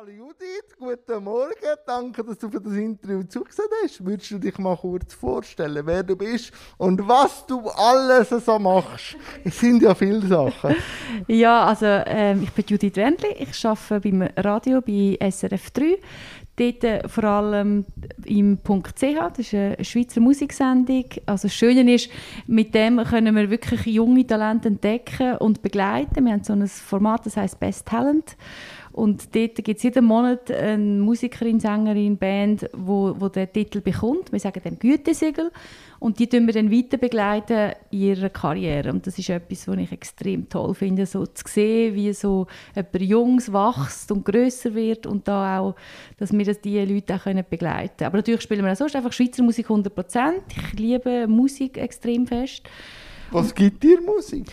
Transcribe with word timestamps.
Hallo 0.00 0.12
Judith, 0.12 0.78
guten 0.78 1.24
Morgen. 1.24 1.76
Danke, 1.84 2.24
dass 2.24 2.38
du 2.38 2.48
für 2.48 2.60
das 2.60 2.72
Interview 2.72 3.22
zugesehen 3.24 3.68
hast. 3.82 4.02
Würdest 4.02 4.30
du 4.30 4.38
dich 4.38 4.56
mal 4.56 4.74
kurz 4.74 5.12
vorstellen, 5.12 5.84
wer 5.84 6.02
du 6.02 6.16
bist 6.16 6.52
und 6.78 7.06
was 7.06 7.44
du 7.44 7.68
alles 7.68 8.30
so 8.30 8.58
machst? 8.58 9.16
Es 9.44 9.58
sind 9.60 9.82
ja 9.82 9.94
viele 9.94 10.26
Sachen. 10.26 10.76
ja, 11.28 11.66
also 11.66 11.84
ähm, 11.84 12.44
ich 12.44 12.50
bin 12.52 12.64
Judith 12.66 12.96
Wendli. 12.96 13.28
Ich 13.40 13.66
arbeite 13.66 14.00
beim 14.00 14.22
Radio 14.38 14.80
bei 14.80 15.18
SRF 15.30 15.70
3. 15.70 15.98
Dort 16.56 16.84
äh, 16.84 17.06
vor 17.06 17.24
allem 17.24 17.84
im 18.24 18.58
.ch, 18.62 19.00
das 19.00 19.38
ist 19.38 19.54
eine 19.54 19.84
Schweizer 19.84 20.20
Musiksendung. 20.20 21.04
Also 21.26 21.48
das 21.48 21.54
Schöne 21.54 21.94
ist, 21.94 22.08
mit 22.46 22.74
dem 22.74 23.04
können 23.04 23.36
wir 23.36 23.50
wirklich 23.50 23.84
junge 23.84 24.26
Talente 24.26 24.68
entdecken 24.68 25.36
und 25.36 25.60
begleiten. 25.60 26.24
Wir 26.24 26.32
haben 26.32 26.44
so 26.44 26.54
ein 26.54 26.66
Format, 26.68 27.26
das 27.26 27.36
heißt 27.36 27.60
Best 27.60 27.86
Talent. 27.86 28.36
Und 29.00 29.34
dort 29.34 29.54
gibt 29.64 29.78
es 29.78 29.82
jeden 29.82 30.04
Monat 30.04 30.50
eine 30.50 31.00
Musikerin, 31.00 31.58
Sängerin, 31.58 32.18
Band, 32.18 32.68
wo, 32.74 33.14
wo 33.18 33.30
den 33.30 33.50
Titel 33.50 33.80
bekommt. 33.80 34.30
Wir 34.30 34.38
sagen 34.40 34.60
dem 34.62 34.78
Gütesiegel. 34.78 35.50
Und 36.00 36.18
die 36.18 36.26
begleiten 36.26 36.46
wir 36.46 36.52
dann 36.52 36.70
weiter 36.70 36.98
begleiten 36.98 37.72
in 37.90 37.98
ihrer 37.98 38.28
Karriere. 38.28 38.90
Und 38.90 39.06
das 39.06 39.18
ist 39.18 39.30
etwas, 39.30 39.66
was 39.66 39.78
ich 39.78 39.90
extrem 39.90 40.50
toll 40.50 40.74
finde, 40.74 41.06
so 41.06 41.24
zu 41.24 41.44
sehen, 41.46 41.94
wie 41.94 42.12
so 42.12 42.46
jemand 42.76 43.00
Jungs 43.00 43.50
wächst 43.50 44.12
und 44.12 44.22
grösser 44.22 44.74
wird 44.74 45.06
und 45.06 45.26
da 45.26 45.60
auch, 45.60 45.76
dass 46.18 46.30
wir 46.30 46.44
diese 46.44 46.84
Leute 46.84 47.14
auch 47.14 47.42
begleiten 47.44 47.96
können. 47.96 48.06
Aber 48.06 48.18
natürlich 48.18 48.42
spielen 48.42 48.62
wir 48.62 48.72
auch 48.72 48.76
sonst 48.76 48.96
einfach 48.96 49.14
Schweizer 49.14 49.42
Musik 49.42 49.68
100%. 49.68 50.32
Ich 50.54 50.78
liebe 50.78 51.26
Musik 51.26 51.78
extrem 51.78 52.26
fest. 52.26 52.68
Was 53.30 53.54
gibt 53.54 53.82
dir 53.82 53.98
Musik? 54.02 54.44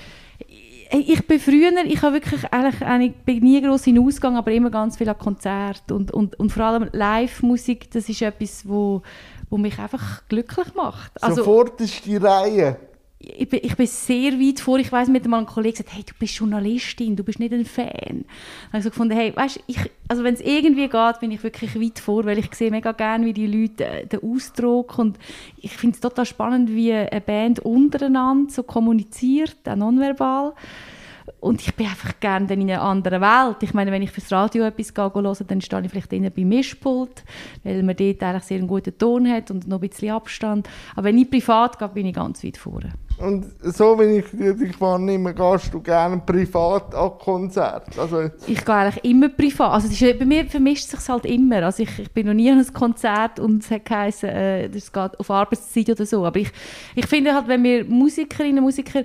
Ich 0.91 1.27
bin 1.27 1.39
früher, 1.39 1.71
ich 1.85 2.01
habe 2.01 2.15
wirklich 2.15 2.51
eigentlich, 2.51 3.11
ich 3.11 3.15
bin 3.23 3.39
nie 3.39 3.61
groß 3.61 3.87
in 3.87 3.99
Ausgang, 3.99 4.37
aber 4.37 4.51
immer 4.51 4.69
ganz 4.69 4.97
viel 4.97 5.09
an 5.09 5.17
Konzert 5.17 5.91
und, 5.91 6.11
und, 6.11 6.39
und 6.39 6.51
vor 6.51 6.63
allem 6.63 6.89
Live-Musik, 6.91 7.91
das 7.91 8.09
ist 8.09 8.21
etwas, 8.21 8.67
wo, 8.67 9.01
wo 9.49 9.57
mich 9.57 9.77
einfach 9.79 10.27
glücklich 10.27 10.73
macht. 10.75 11.11
Also, 11.21 11.43
Sofort 11.43 11.81
ist 11.81 12.05
die 12.05 12.17
Reihe 12.17 12.77
ich 13.19 13.49
bin, 13.49 13.59
ich 13.63 13.75
bin 13.75 13.87
sehr 13.87 14.33
weit 14.33 14.59
vor. 14.59 14.77
Ich 14.77 14.91
weiß, 14.91 15.07
mit 15.09 15.25
einem 15.25 15.45
Kollegen 15.45 15.73
gesagt, 15.73 15.95
hey, 15.95 16.03
du 16.03 16.13
bist 16.19 16.35
Journalistin, 16.35 17.15
du 17.15 17.23
bist 17.23 17.39
nicht 17.39 17.53
ein 17.53 17.65
Fan. 17.65 17.87
Dann 17.87 18.25
habe 18.69 18.77
ich 18.77 18.83
so 18.83 18.89
gefunden, 18.89 19.15
hey, 19.15 19.35
weißt, 19.35 19.63
ich, 19.65 19.79
also 20.07 20.23
wenn 20.23 20.35
es 20.35 20.41
irgendwie 20.41 20.87
geht, 20.87 21.19
bin 21.19 21.31
ich 21.31 21.41
wirklich 21.41 21.79
weit 21.79 21.99
vor, 21.99 22.25
weil 22.25 22.37
ich 22.37 22.53
sehe 22.53 22.69
mega 22.69 22.91
gerne, 22.91 23.25
wie 23.25 23.33
die 23.33 23.47
Leute 23.47 23.85
äh, 23.85 24.05
den 24.05 24.21
Ausdruck 24.21 24.99
und 24.99 25.17
ich 25.57 25.75
finde 25.75 25.95
es 25.95 26.01
total 26.01 26.25
spannend, 26.25 26.69
wie 26.69 26.93
eine 26.93 27.21
Band 27.21 27.59
untereinander 27.59 28.51
so 28.51 28.63
kommuniziert, 28.63 29.57
auch 29.65 29.75
nonverbal. 29.75 30.53
Und 31.39 31.61
ich 31.61 31.75
bin 31.75 31.85
einfach 31.85 32.19
gerne 32.19 32.51
in 32.51 32.61
einer 32.63 32.81
anderen 32.81 33.21
Welt. 33.21 33.57
Ich 33.61 33.73
meine, 33.73 33.91
wenn 33.91 34.01
ich 34.01 34.11
fürs 34.11 34.31
Radio 34.31 34.63
etwas 34.63 34.91
höre, 34.95 35.35
dann 35.47 35.61
stehe 35.61 35.81
ich 35.83 35.91
vielleicht 35.91 36.11
innen 36.11 36.31
beim 36.35 36.49
Mischpult, 36.49 37.23
weil 37.63 37.83
man 37.83 37.95
dort 37.95 38.23
eigentlich 38.23 38.43
sehr 38.43 38.57
einen 38.57 38.67
guten 38.67 38.97
Ton 38.97 39.29
hat 39.29 39.51
und 39.51 39.67
noch 39.67 39.81
ein 39.81 39.87
bisschen 39.87 40.11
Abstand. 40.11 40.67
Aber 40.95 41.05
wenn 41.05 41.17
ich 41.17 41.29
privat 41.29 41.77
gehe, 41.77 41.89
bin 41.89 42.07
ich 42.07 42.15
ganz 42.15 42.43
weit 42.43 42.57
vorne. 42.57 42.93
Und 43.19 43.45
so, 43.63 43.97
wenn 43.97 44.15
ich 44.15 44.25
dich 44.31 44.79
wahrnehme, 44.79 45.33
gehst 45.33 45.73
du 45.73 45.81
gerne 45.81 46.21
privat 46.23 46.93
an 46.93 47.11
Konzerte? 47.17 47.99
Also 47.99 48.29
ich 48.45 48.63
gehe 48.63 48.75
eigentlich 48.75 49.03
immer 49.03 49.29
privat. 49.29 49.71
Also 49.71 49.87
ist, 49.87 50.19
bei 50.19 50.25
mir 50.25 50.45
vermischt 50.45 50.85
es 50.85 50.91
sich 50.91 51.09
halt 51.09 51.25
immer. 51.25 51.63
Also 51.63 51.81
ich, 51.81 51.97
ich 51.97 52.11
bin 52.11 52.27
noch 52.27 52.35
nie 52.35 52.51
an 52.51 52.59
einem 52.59 52.73
Konzert 52.73 53.39
und 53.39 53.63
es 53.63 53.71
hat 53.71 53.85
geheißen, 53.85 54.29
äh, 54.29 54.69
das 54.69 54.91
geht 54.91 55.19
auf 55.19 55.31
Arbeitszeit 55.31 55.89
oder 55.89 56.05
so. 56.05 56.25
Aber 56.25 56.39
ich, 56.39 56.51
ich 56.93 57.07
finde 57.07 57.33
halt, 57.33 57.47
wenn 57.47 57.63
wir 57.63 57.85
Musikerinnen 57.85 58.59
und 58.59 58.65
Musiker 58.65 59.03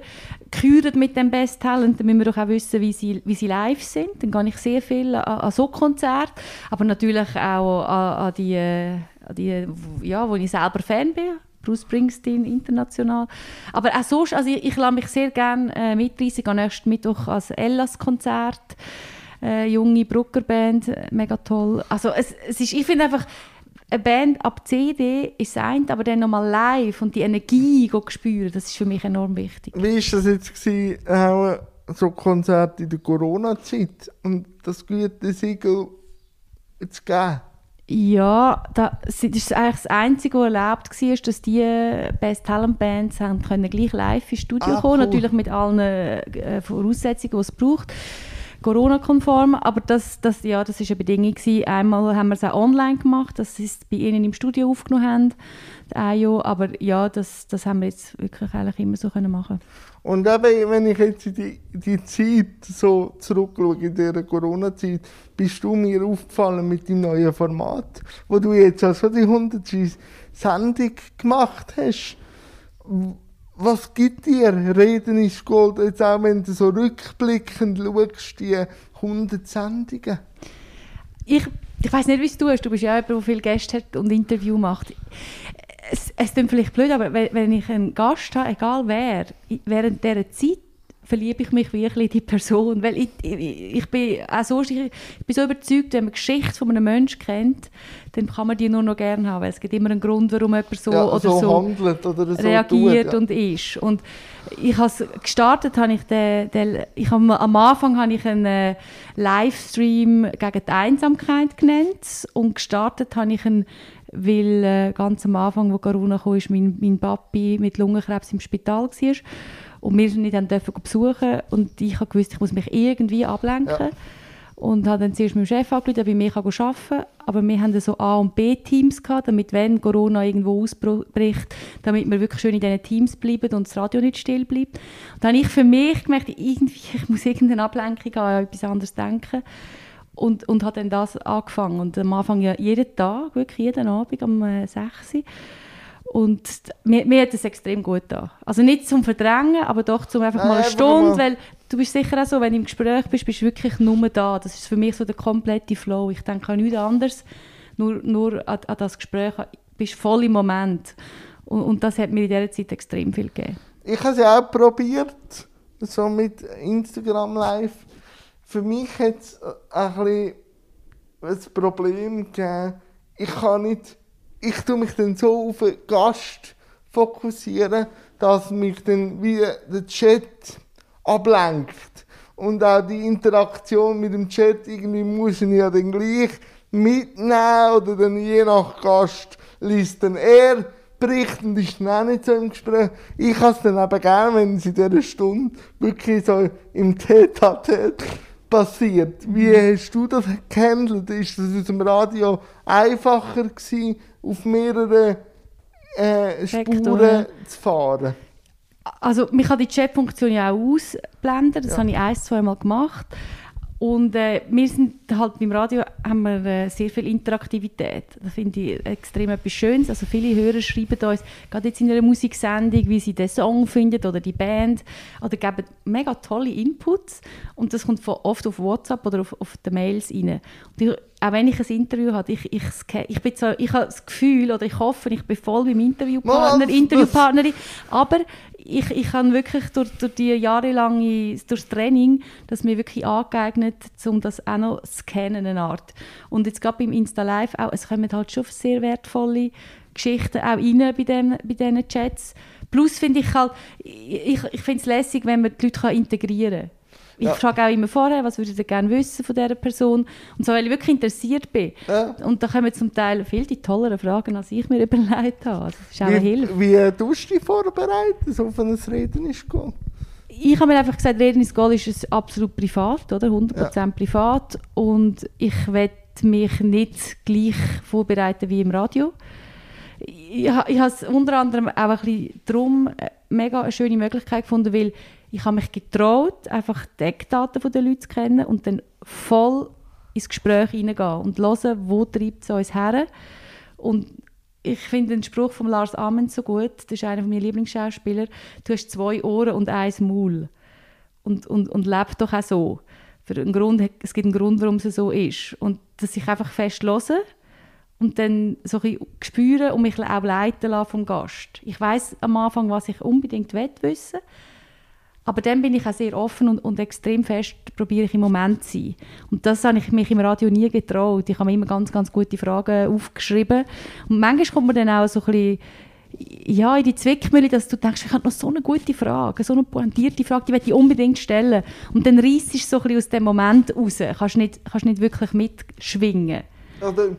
küren 0.51 0.99
mit 0.99 1.17
dem 1.17 1.31
Best 1.31 1.63
Talent, 1.63 1.99
dann 1.99 2.07
müssen 2.07 2.19
wir 2.25 2.33
doch 2.33 2.39
auch 2.39 2.49
wissen, 2.49 2.81
wie 2.81 2.93
sie, 2.93 3.23
wie 3.25 3.35
sie 3.35 3.47
live 3.47 3.83
sind. 3.83 4.23
Dann 4.23 4.31
gehe 4.31 4.49
ich 4.49 4.57
sehr 4.57 4.83
viel 4.83 5.15
an, 5.15 5.41
an 5.41 5.51
so 5.51 5.69
Konzerte, 5.69 6.33
aber 6.71 6.85
natürlich 6.85 7.29
auch 7.37 7.85
an, 7.85 8.27
an 8.27 8.35
die, 8.35 8.55
äh, 8.55 8.99
an 9.27 9.35
die, 9.37 9.67
ja, 10.03 10.29
wo 10.29 10.37
ich 10.37 10.51
selber 10.51 10.81
Fan 10.81 11.15
bin 11.15 11.39
Bruce 11.63 11.83
Springsteen 11.83 12.45
international. 12.45 13.29
Aber 13.73 13.91
auch 13.91 14.03
sonst, 14.03 14.35
also 14.35 14.51
ich, 14.51 14.65
ich 14.65 14.77
lasse 14.77 14.95
mich 14.95 15.07
sehr 15.07 15.31
gerne 15.31 15.75
äh, 15.75 15.95
mitreisen. 15.95 16.39
Ich 16.39 16.45
gehe 16.45 16.55
nächsten 16.55 16.89
Mittwoch 16.89 17.29
als 17.29 17.51
Ellas-Konzert. 17.51 18.61
Äh, 19.41 19.67
junge 19.67 20.05
Bruckerband, 20.05 20.89
äh, 20.89 21.07
mega 21.11 21.37
toll. 21.37 21.85
Also 21.89 22.11
es, 22.11 22.35
es 22.49 22.61
ist, 22.61 22.73
ich 22.73 22.87
finde 22.87 23.05
einfach, 23.05 23.27
eine 23.91 24.03
Band 24.03 24.45
ab 24.45 24.67
CD 24.67 25.35
ist 25.37 25.59
ein, 25.59 25.89
aber 25.91 26.05
dann 26.05 26.21
nochmal 26.21 26.49
live 26.49 27.03
und 27.03 27.15
die 27.15 27.21
Energie 27.21 27.91
spüren, 28.09 28.51
das 28.53 28.67
ist 28.67 28.77
für 28.77 28.87
mich 28.87 29.05
enorm 29.05 29.37
wichtig. 29.37 29.75
Wie 29.77 29.83
war 29.83 29.95
das 29.97 30.25
jetzt 30.25 30.55
gewesen, 30.55 31.07
auch 31.07 31.59
so 31.89 32.11
Konzerte 32.11 32.85
in 32.85 32.89
der 32.89 32.99
Corona-Zeit 32.99 34.11
und 34.23 34.47
das 34.63 34.87
gute 34.87 35.33
Siegel 35.33 35.89
zu 36.89 37.03
geben? 37.05 37.41
Ja, 37.89 38.63
das 38.75 39.23
ist 39.23 39.53
eigentlich 39.53 39.75
das 39.75 39.87
Einzige, 39.89 40.39
was 40.39 40.53
erlebt 40.53 41.03
war, 41.03 41.17
dass 41.17 41.43
die 41.43 42.09
Best 42.21 42.47
Talent 42.47 42.79
Bands 42.79 43.21
haben 43.21 43.43
können 43.43 43.69
gleich 43.69 43.93
live 43.93 44.31
ins 44.33 44.41
Studio 44.41 44.75
ah, 44.75 44.81
kommen, 44.81 45.01
cool. 45.01 45.07
natürlich 45.07 45.33
mit 45.33 45.49
allen 45.49 45.79
äh, 45.79 46.61
Voraussetzungen, 46.63 47.33
die 47.33 47.39
es 47.39 47.53
braucht. 47.53 47.93
Corona-konform, 48.63 49.55
aber 49.55 49.81
das, 49.81 50.21
das, 50.21 50.43
ja, 50.43 50.65
das 50.65 50.81
ist 50.81 50.91
eine 50.91 50.97
Bedingung 50.97 51.35
gewesen. 51.35 51.65
Einmal 51.65 52.17
haben 52.17 52.29
wir 52.29 52.35
es 52.35 52.45
auch 52.45 52.55
online 52.55 52.99
gemacht, 52.99 53.39
dass 53.39 53.57
sie 53.57 53.65
es 53.65 53.81
bei 53.91 53.99
ihnen 53.99 54.25
im 54.25 54.33
Studio 54.33 54.71
aufgenommen 54.71 55.35
haben, 55.95 56.41
aber 56.43 56.83
ja, 56.83 57.09
das, 57.09 57.47
das 57.47 57.67
haben 57.67 57.81
wir 57.81 57.89
jetzt 57.89 58.21
wirklich 58.21 58.55
eigentlich 58.55 58.79
immer 58.79 58.97
so 58.97 59.11
können 59.11 59.31
machen 59.31 59.61
und 60.03 60.27
eben, 60.27 60.71
wenn 60.71 60.87
ich 60.87 60.99
jetzt 60.99 61.27
die, 61.27 61.61
die 61.73 62.05
Zeit 62.05 62.65
so 62.65 63.15
zurückschaue, 63.21 63.77
in 63.77 63.95
dieser 63.95 64.25
Corona-Zeit, 64.25 65.03
bist 65.37 65.63
du 65.63 65.77
mir 65.77 66.05
aufgefallen 66.05 66.69
mit 66.69 66.89
dem 66.89 67.03
neuen 67.03 67.33
Format, 67.33 68.03
wo 68.27 68.41
du 68.41 68.53
jetzt 68.53 68.83
also 68.83 69.09
die 69.09 69.21
100. 69.21 69.63
Sendung 70.33 70.93
gemacht 71.17 71.75
hast. 71.77 72.17
Was 73.65 73.95
gibt 73.95 74.27
dir 74.27 74.53
Reden 74.77 75.19
ist 75.19 75.45
Gold, 75.45 75.79
jetzt 75.79 76.03
auch 76.03 76.21
wenn 76.21 76.43
du 76.43 76.53
so 76.53 76.71
rückblickend 76.71 77.79
schaust, 77.79 78.41
die 78.41 78.57
100 78.97 79.47
Sendungen? 79.47 80.19
Ich, 81.25 81.47
ich 81.81 81.93
weiß 81.93 82.09
nicht, 82.09 82.21
wie 82.21 82.27
es 82.27 82.37
du 82.37 82.49
hast. 82.49 82.67
Du 82.67 82.71
bist 82.71 82.83
ja 82.83 82.97
jemand, 82.97 83.11
der 83.11 83.21
viele 83.21 83.41
Gäste 83.41 83.77
hat 83.77 83.95
und 83.95 84.11
Interview 84.11 84.59
macht 84.59 84.93
es, 85.93 86.13
es 86.17 86.33
klingt 86.33 86.51
vielleicht 86.51 86.73
blöd, 86.73 86.91
aber 86.91 87.13
wenn, 87.13 87.33
wenn 87.33 87.53
ich 87.53 87.69
einen 87.69 87.95
Gast 87.95 88.35
habe, 88.35 88.51
egal 88.51 88.87
wer, 88.87 89.27
während 89.65 90.03
dieser 90.03 90.31
Zeit 90.31 90.59
verliebe 91.13 91.43
ich 91.43 91.53
mich 91.53 91.71
wirklich 91.75 92.07
in 92.07 92.21
die 92.21 92.21
Person, 92.23 92.83
weil 92.83 92.97
ich, 92.97 93.11
ich, 93.23 93.77
ich 93.77 93.91
bin 93.91 94.21
auch 94.27 94.45
so, 94.45 94.63
ich, 94.63 94.71
ich, 94.71 95.27
bin 95.27 95.35
so 95.35 95.43
überzeugt, 95.43 95.93
wenn 95.93 96.05
man 96.05 96.13
Geschichte 96.13 96.55
von 96.55 96.71
einem 96.71 96.85
Menschen 96.85 97.19
kennt, 97.19 97.71
dann 98.13 98.29
kann 98.29 98.47
man 98.47 98.57
die 98.57 98.71
nur 98.71 98.83
noch 98.83 98.97
gerne 98.97 99.29
haben, 99.29 99.43
weil 99.43 99.51
es 99.51 99.61
gibt 99.61 99.75
immer 99.75 99.91
einen 99.91 100.01
Grund, 100.01 100.33
warum 100.33 100.55
jemand 100.55 100.75
so 100.75 100.91
ja, 100.91 101.05
oder 101.05 101.21
so, 101.21 101.39
so 101.39 101.55
handelt 101.55 102.07
oder 102.07 102.35
so 102.35 102.43
reagiert 102.43 103.11
tut, 103.11 103.13
ja. 103.13 103.19
und 103.19 103.31
ist. 103.31 103.77
Und 103.77 104.03
ich 104.59 104.75
habe 104.79 104.91
gestartet, 105.23 105.77
habe 105.77 105.93
ich 105.93 106.03
den, 106.05 106.51
den 106.51 106.85
ich 106.95 107.11
habe, 107.11 107.39
am 107.39 107.57
Anfang 107.57 107.99
habe 107.99 108.15
ich 108.15 108.27
einen 108.27 108.47
äh, 108.47 108.77
Livestream 109.17 110.31
gegen 110.39 110.63
die 110.67 110.73
Einsamkeit 110.73 111.59
genannt 111.59 112.27
und 112.33 112.55
gestartet 112.55 113.15
habe 113.17 113.35
ich 113.35 113.45
einen 113.45 113.67
weil 114.15 114.63
äh, 114.63 114.93
ganz 114.93 115.25
am 115.25 115.37
Anfang, 115.37 115.73
wo 115.73 115.79
Corona 115.79 116.19
kam, 116.19 116.35
ist 116.35 116.51
mein, 116.51 116.77
mein 116.81 116.99
Papi 116.99 117.57
mit 117.59 117.79
Lungenkrebs 117.79 118.33
im 118.33 118.41
Spital 118.41 118.91
war 118.91 119.15
und 119.83 119.99
wir 119.99 120.09
ihn 120.09 120.23
nicht 120.23 120.51
dürfen 120.51 120.75
besuchen 120.83 121.41
und 121.51 121.79
ich 121.81 121.97
habe 121.97 122.07
gewusst, 122.07 122.33
ich 122.33 122.41
muss 122.41 122.53
mich 122.53 122.73
irgendwie 122.73 123.27
ablenken 123.27 123.89
ja. 123.89 123.91
und 124.55 124.87
habe 124.87 125.03
dann 125.03 125.13
zuerst 125.13 125.35
mit 125.35 125.45
dem 125.45 125.47
Chef 125.47 125.73
angerufen, 125.73 126.01
ob 126.01 126.07
ich 126.07 126.15
mehr 126.15 126.37
arbeiten 126.37 126.79
kann, 126.89 127.05
aber 127.27 127.43
wir 127.43 127.61
haben 127.61 127.81
so 127.81 127.99
A- 127.99 128.17
und 128.17 128.37
B-Teams 128.37 129.03
gehabt, 129.03 129.27
damit 129.27 129.53
wenn 129.53 129.81
Corona 129.81 130.25
irgendwo 130.25 130.63
ausbricht, 130.63 131.55
damit 131.83 132.09
wir 132.09 132.21
wirklich 132.21 132.41
schön 132.41 132.55
in 132.55 132.61
diesen 132.61 132.83
Teams 132.83 133.17
bleiben 133.17 133.53
und 133.55 133.67
das 133.67 133.77
Radio 133.77 134.01
nicht 134.01 134.19
still 134.19 134.45
bleibt. 134.45 134.79
Und 135.15 135.25
dann 135.25 135.35
habe 135.35 135.45
ich 135.45 135.49
für 135.49 135.65
mich 135.65 136.05
gemerkt, 136.05 136.29
irgendwie, 136.29 136.81
ich 136.95 137.09
muss 137.09 137.27
irgendeine 137.27 137.65
Ablenkung 137.65 138.13
haben, 138.15 138.37
an 138.37 138.45
etwas 138.45 138.63
anderes 138.63 138.95
denken 138.95 139.43
und, 140.15 140.49
und 140.49 140.63
habe 140.63 140.79
dann 140.79 140.91
das 140.91 141.17
angefangen. 141.17 141.81
Und 141.81 141.99
am 141.99 142.13
Anfang 142.13 142.41
ja 142.41 142.55
jeden 142.57 142.95
Tag, 142.95 143.35
wirklich 143.35 143.59
jeden 143.59 143.89
Abend 143.89 144.23
um 144.23 144.45
äh, 144.45 144.67
6 144.67 145.15
Uhr. 145.15 145.23
Und 146.13 146.43
mir, 146.85 147.07
mir 147.07 147.23
hat 147.23 147.33
es 147.33 147.45
extrem 147.45 147.83
gut 147.83 148.03
da. 148.09 148.33
Also 148.45 148.63
nicht 148.63 148.87
zum 148.87 149.03
Verdrängen, 149.03 149.65
aber 149.65 149.83
doch 149.83 150.05
zum 150.05 150.23
einfach 150.23 150.45
mal 150.45 150.59
eine 150.59 150.65
Stunde, 150.65 151.17
weil 151.17 151.39
du 151.71 151.79
bist 151.79 151.93
sicher 151.93 152.21
auch 152.23 152.27
so, 152.27 152.41
wenn 152.41 152.53
du 152.53 152.59
im 152.59 152.65
Gespräch 152.65 153.07
bist, 153.07 153.25
bist 153.25 153.41
du 153.41 153.47
wirklich 153.47 153.79
nur 153.79 154.09
da. 154.11 154.39
Das 154.39 154.55
ist 154.55 154.67
für 154.67 154.77
mich 154.77 154.95
so 154.95 155.07
der 155.07 155.15
komplette 155.15 155.75
Flow. 155.75 156.11
Ich 156.11 156.21
denke 156.21 156.53
an 156.53 156.59
nichts 156.59 156.77
anderes, 156.77 157.25
nur, 157.79 157.95
nur 158.03 158.47
an, 158.47 158.59
an 158.67 158.77
das 158.77 158.99
Gespräch. 158.99 159.35
Du 159.37 159.45
bist 159.79 159.95
voll 159.95 160.25
im 160.25 160.33
Moment. 160.33 160.95
Und, 161.47 161.63
und 161.63 161.83
das 161.83 161.99
hat 161.99 162.11
mir 162.11 162.25
in 162.25 162.29
dieser 162.29 162.51
Zeit 162.51 162.73
extrem 162.73 163.13
viel 163.13 163.29
gegeben. 163.29 163.57
Ich 163.85 163.99
habe 164.01 164.11
es 164.11 164.19
ja 164.19 164.39
auch 164.39 164.51
probiert, 164.51 165.17
so 165.81 166.09
mit 166.09 166.43
Instagram 166.43 167.35
Live 167.35 167.73
für 168.53 168.61
mich 168.61 168.99
hat 168.99 169.19
es 169.19 169.41
ein 169.71 169.95
bisschen 169.95 170.35
ein 171.23 171.55
Problem 171.55 172.25
gegeben. 172.25 172.75
Ich 173.17 173.31
kann 173.31 173.63
nicht, 173.63 173.97
ich 174.43 174.61
tue 174.61 174.77
mich 174.77 174.95
dann 174.95 175.17
so 175.17 175.49
auf 175.49 175.59
den 175.59 175.77
Gast 175.87 176.55
fokussieren, 176.91 177.87
dass 178.19 178.51
mich 178.51 178.83
dann 178.85 179.23
wie 179.23 179.39
der 179.39 179.87
Chat 179.87 180.59
ablenkt. 181.05 182.07
und 182.37 182.63
auch 182.65 182.87
die 182.87 183.07
Interaktion 183.07 184.01
mit 184.01 184.13
dem 184.13 184.29
Chat, 184.29 184.67
irgendwie 184.67 185.05
muss 185.05 185.43
ich 185.43 185.51
ja 185.51 185.71
dann 185.71 185.93
gleich 185.93 186.31
mitnehmen 186.71 187.73
oder 187.77 187.97
dann 187.97 188.17
je 188.17 188.45
nach 188.45 188.81
Gast 188.81 189.39
liest 189.61 190.03
dann 190.03 190.17
er 190.17 190.65
Bericht 190.99 191.43
und 191.43 191.59
ist 191.59 191.81
dann 191.81 191.89
auch 191.89 192.05
nicht 192.05 192.25
so 192.25 192.33
im 192.33 192.51
Gespräch. 192.51 192.91
Ich 193.17 193.39
habe 193.39 193.53
es 193.53 193.63
dann 193.63 193.79
eben 193.79 194.01
gerne, 194.01 194.37
wenn 194.37 194.57
es 194.57 194.67
in 194.67 194.75
dieser 194.75 195.03
Stunde 195.03 195.57
wirklich 195.79 196.25
so 196.25 196.49
im 196.73 196.97
Tete-a-Tete 196.97 198.05
passiert. 198.53 199.23
Wie 199.27 199.51
hast 199.57 199.95
du 199.95 200.07
das 200.07 200.25
gehandelt? 200.49 201.09
Ist 201.11 201.39
das 201.39 201.47
aus 201.59 201.65
dem 201.65 201.81
Radio 201.81 202.39
einfacher 202.67 203.45
gewesen, 203.45 203.97
auf 204.23 204.45
mehrere 204.45 205.17
äh, 205.97 206.47
Spuren 206.47 207.27
zu 207.47 207.59
fahren? 207.61 208.15
Also, 209.01 209.29
mich 209.31 209.47
kann 209.47 209.59
die 209.59 209.69
Chat-Funktion 209.69 210.33
ja 210.33 210.51
auch 210.51 210.59
ausblenden. 210.59 211.63
Das 211.63 211.73
Ja. 211.73 211.79
habe 211.79 211.91
ich 211.91 211.97
ein, 211.97 212.17
zwei 212.17 212.43
Mal 212.43 212.57
gemacht. 212.57 213.07
Und 213.83 214.15
äh, 214.15 214.43
wir 214.49 214.69
sind 214.69 214.95
halt 215.13 215.41
beim 215.41 215.51
Radio 215.51 215.83
haben 216.07 216.23
wir 216.23 216.47
äh, 216.47 216.69
sehr 216.69 216.89
viel 216.89 217.05
Interaktivität. 217.09 218.05
Das 218.23 218.33
finde 218.33 218.61
ich 218.61 218.87
extrem 218.87 219.31
etwas 219.31 219.53
Schönes. 219.53 219.91
Also 219.91 220.07
viele 220.07 220.41
Hörer 220.41 220.63
schreiben 220.63 220.97
uns, 221.09 221.25
gerade 221.51 221.67
jetzt 221.67 221.81
in 221.81 221.91
einer 221.91 222.01
Musiksendung, 222.01 222.89
wie 222.89 223.01
sie 223.01 223.13
den 223.13 223.27
Song 223.27 223.67
finden 223.67 224.07
oder 224.07 224.21
die 224.21 224.31
Band, 224.31 224.85
oder 225.21 225.37
geben 225.37 225.65
mega 225.85 226.15
tolle 226.15 226.51
Inputs. 226.51 227.23
Und 227.57 227.75
das 227.75 227.85
kommt 227.85 227.99
von, 227.99 228.19
oft 228.23 228.47
auf 228.47 228.61
WhatsApp 228.61 229.05
oder 229.05 229.23
auf, 229.23 229.35
auf 229.41 229.57
die 229.57 229.71
Mails 229.71 230.13
rein. 230.13 230.41
Und 230.79 230.81
ich, 230.81 230.97
auch 231.21 231.33
wenn 231.33 231.49
ich 231.49 231.59
ein 231.59 231.77
Interview 231.77 232.13
habe, 232.13 232.33
ich, 232.33 232.53
ich, 232.53 232.63
ich, 233.09 233.21
bin 233.21 233.33
so, 233.35 233.51
ich 233.59 233.73
habe 233.73 233.87
das 233.87 234.07
Gefühl 234.07 234.53
oder 234.53 234.65
ich 234.65 234.79
hoffe, 234.79 235.09
ich 235.09 235.25
bin 235.25 235.37
voll 235.37 235.65
beim 235.65 235.79
Interviewpartner, 235.79 236.69
Interviewpartnerin, 236.69 237.55
aber 237.91 238.21
ich, 238.65 238.91
ich 238.91 239.13
habe 239.13 239.33
wirklich 239.33 239.69
durch, 239.71 239.91
durch 239.99 240.15
die 240.15 240.33
jahrelange 240.33 241.37
durch 241.49 241.63
das 241.63 241.69
Training, 241.69 242.23
das 242.47 242.65
mir 242.65 242.77
wirklich 242.77 243.07
angeeignet, 243.07 243.77
um 244.07 244.21
das 244.21 244.47
auch 244.47 244.59
noch 244.59 244.83
zu 244.83 244.99
scannen, 244.99 245.47
eine 245.47 245.61
Art. 245.61 245.95
Und 246.31 246.47
jetzt 246.47 246.61
gerade 246.61 246.79
beim 246.79 246.93
Insta 246.93 247.23
Live 247.23 247.55
auch, 247.59 247.73
es 247.73 247.89
kommen 247.89 248.09
halt 248.13 248.33
schon 248.33 248.45
sehr 248.45 248.83
wertvolle 248.83 249.51
Geschichten 249.95 250.39
auch 250.39 250.57
rein 250.57 250.95
bei, 250.97 251.05
dem, 251.05 251.31
bei 251.31 251.55
diesen 251.55 251.87
Chats. 251.89 252.35
Plus 252.71 252.99
finde 252.99 253.21
ich 253.21 253.35
halt, 253.35 253.53
ich, 253.79 254.43
ich 254.53 254.61
finde 254.63 254.81
es 254.81 254.87
lässig, 254.87 255.27
wenn 255.27 255.43
man 255.43 255.53
die 255.61 255.67
Leute 255.67 255.89
integrieren 255.89 256.61
kann. 256.61 256.82
Ich 257.19 257.27
Ja. 257.27 257.35
frage 257.35 257.63
auch 257.65 257.69
immer 257.71 257.89
vorher, 257.89 258.25
was 258.25 258.39
würdet 258.39 258.59
ihr 258.59 258.65
gerne 258.65 258.89
wissen 258.91 259.25
von 259.25 259.35
dieser 259.35 259.55
Person. 259.55 260.07
Und 260.39 260.45
so, 260.45 260.53
weil 260.53 260.65
ich 260.65 260.71
wirklich 260.71 260.91
interessiert 260.91 261.53
bin. 261.53 261.73
Ja. 261.87 262.15
Und 262.25 262.43
da 262.43 262.49
kommen 262.49 262.73
zum 262.73 262.93
Teil 262.93 263.25
viel 263.25 263.47
die 263.47 263.61
tolleren 263.61 263.99
Fragen, 263.99 264.37
als 264.37 264.51
ich 264.53 264.69
mir 264.69 264.83
überlegt 264.83 265.45
habe. 265.47 265.67
Also, 265.67 265.77
das 265.79 265.91
ist 265.93 266.03
auch 266.03 266.07
eine 266.07 266.19
Hilfe. 266.19 266.59
Wie, 266.59 266.73
wie 266.73 266.93
tust 266.93 267.31
du 267.31 267.35
dich 267.35 267.45
vorbereiten, 267.45 268.33
so 268.33 268.47
auf 268.47 268.59
ein 268.59 268.75
Reden 268.75 269.27
ist 269.27 269.49
gut? 269.49 269.75
ich 270.35 270.59
habe 270.59 270.73
mir 270.73 270.79
einfach 270.79 270.97
gesagt, 270.97 271.21
Reden 271.21 271.41
ins 271.41 271.55
Goal 271.55 271.75
ist 271.75 271.87
es 271.87 272.11
absolut 272.11 272.57
privat, 272.57 273.13
oder? 273.13 273.29
100% 273.29 273.93
privat. 273.93 274.59
Und 274.75 275.29
ich 275.39 275.71
werde 275.71 275.93
mich 276.23 276.59
nicht 276.61 277.25
gleich 277.27 277.55
vorbereiten 277.85 278.49
wie 278.49 278.63
im 278.63 278.71
Radio. 278.71 279.13
Ich, 279.99 280.47
ich 280.47 280.51
habe 280.51 280.71
es 280.87 281.03
unter 281.05 281.39
anderem 281.39 281.69
auch 281.69 281.75
ein 281.77 281.99
bisschen 281.99 282.41
darum 282.47 282.89
äh, 282.97 283.11
mega 283.29 283.61
eine 283.61 283.73
schöne 283.73 283.97
Möglichkeit 283.97 284.45
gefunden, 284.45 284.73
weil 284.73 284.93
ich 285.33 285.47
habe 285.47 285.57
mich 285.57 285.73
getraut, 285.73 286.47
einfach 286.49 286.85
die 287.01 287.05
Eckdaten 287.05 287.73
der 287.73 287.83
Leute 287.83 288.01
zu 288.01 288.09
kennen 288.09 288.45
und 288.45 288.67
dann 288.67 288.83
voll 289.03 289.71
ins 290.13 290.29
Gespräch 290.29 290.71
hineingehen 290.71 291.23
und 291.23 291.39
hören, 291.39 291.89
wo 291.89 292.05
treibt 292.05 292.45
es 292.45 292.51
uns 292.51 292.75
her. 292.75 293.07
Und 293.79 294.13
ich 294.63 294.79
finde 294.79 295.15
den 295.15 295.23
Spruch 295.23 295.51
von 295.51 295.69
Lars 295.69 295.95
Ament 295.95 296.31
so 296.31 296.43
gut, 296.43 296.73
das 296.77 296.93
ist 296.93 297.05
einer 297.05 297.23
meiner 297.23 297.41
Lieblingsschauspieler, 297.41 298.27
du 298.65 298.73
hast 298.75 298.91
zwei 298.91 299.25
Ohren 299.25 299.55
und 299.55 299.71
ein 299.71 299.93
Maul. 300.01 300.51
Und, 301.25 301.47
und, 301.47 301.71
und 301.71 301.87
lebe 301.87 302.15
doch 302.19 302.33
auch 302.35 302.43
so. 302.43 302.81
Für 303.25 303.41
einen 303.41 303.55
Grund, 303.55 303.91
es 304.03 304.13
gibt 304.13 304.27
einen 304.27 304.35
Grund, 304.35 304.61
warum 304.61 304.77
es 304.77 304.83
so 304.83 305.11
ist. 305.11 305.55
Und 305.61 305.81
dass 305.97 306.17
ich 306.17 306.29
einfach 306.29 306.51
fest 306.51 306.83
höre 306.83 307.23
und 307.99 308.19
dann 308.19 308.59
so 308.65 308.81
ein 308.83 308.99
spüren 309.23 309.73
und 309.73 309.81
mich 309.81 309.99
auch 309.99 310.23
leiten 310.25 310.73
lassen 310.73 310.91
vom 310.91 311.07
Gast. 311.07 311.61
Ich 311.63 311.81
weiß 311.81 312.17
am 312.21 312.37
Anfang, 312.37 312.69
was 312.69 312.89
ich 312.91 313.01
unbedingt 313.01 313.55
will 313.55 313.71
wissen 313.81 314.21
aber 315.25 315.41
dann 315.41 315.63
bin 315.63 315.75
ich 315.75 315.87
auch 315.87 315.93
sehr 315.93 316.17
offen 316.17 316.49
und, 316.49 316.59
und 316.59 316.81
extrem 316.81 317.23
fest 317.23 317.55
probiere 317.77 318.07
ich 318.07 318.15
im 318.15 318.21
Moment 318.21 318.65
zu 318.65 318.79
sein. 318.79 318.95
Und 319.31 319.47
das 319.47 319.63
habe 319.65 319.79
ich 319.79 319.93
mich 319.93 320.11
im 320.11 320.21
Radio 320.21 320.51
nie 320.51 320.69
getraut. 320.69 321.29
Ich 321.29 321.39
habe 321.39 321.51
mir 321.51 321.55
immer 321.55 321.67
ganz, 321.67 321.93
ganz 321.93 322.11
gute 322.11 322.37
Fragen 322.37 322.93
aufgeschrieben. 322.93 323.65
Und 324.09 324.19
manchmal 324.19 324.47
kommt 324.47 324.67
man 324.67 324.77
dann 324.77 324.89
auch 324.89 325.09
so 325.09 325.21
ein 325.21 325.27
bisschen 325.27 325.59
ja, 326.19 326.77
in 326.77 326.85
die 326.85 326.95
Zwickmühle, 326.95 327.49
dass 327.49 327.69
du 327.69 327.77
denkst, 327.77 328.05
ich 328.07 328.13
habe 328.13 328.25
noch 328.25 328.33
so 328.33 328.49
eine 328.49 328.61
gute 328.61 328.95
Frage, 328.95 329.45
so 329.45 329.55
eine 329.55 329.63
pointierte 329.63 330.25
Frage, 330.25 330.47
die 330.47 330.53
möchte 330.53 330.71
ich 330.71 330.75
unbedingt 330.75 331.19
stellen. 331.19 331.63
Und 331.95 332.07
dann 332.07 332.19
reißt 332.19 332.53
du 332.53 332.59
so 332.59 332.77
ein 332.77 332.83
bisschen 332.83 332.99
aus 332.99 333.09
dem 333.09 333.25
Moment 333.25 333.75
raus. 333.75 333.99
Kannst 334.19 334.37
nicht, 334.37 334.61
kannst 334.65 334.85
nicht 334.85 335.01
wirklich 335.01 335.33
mitschwingen. 335.33 336.43
Oder 336.81 337.11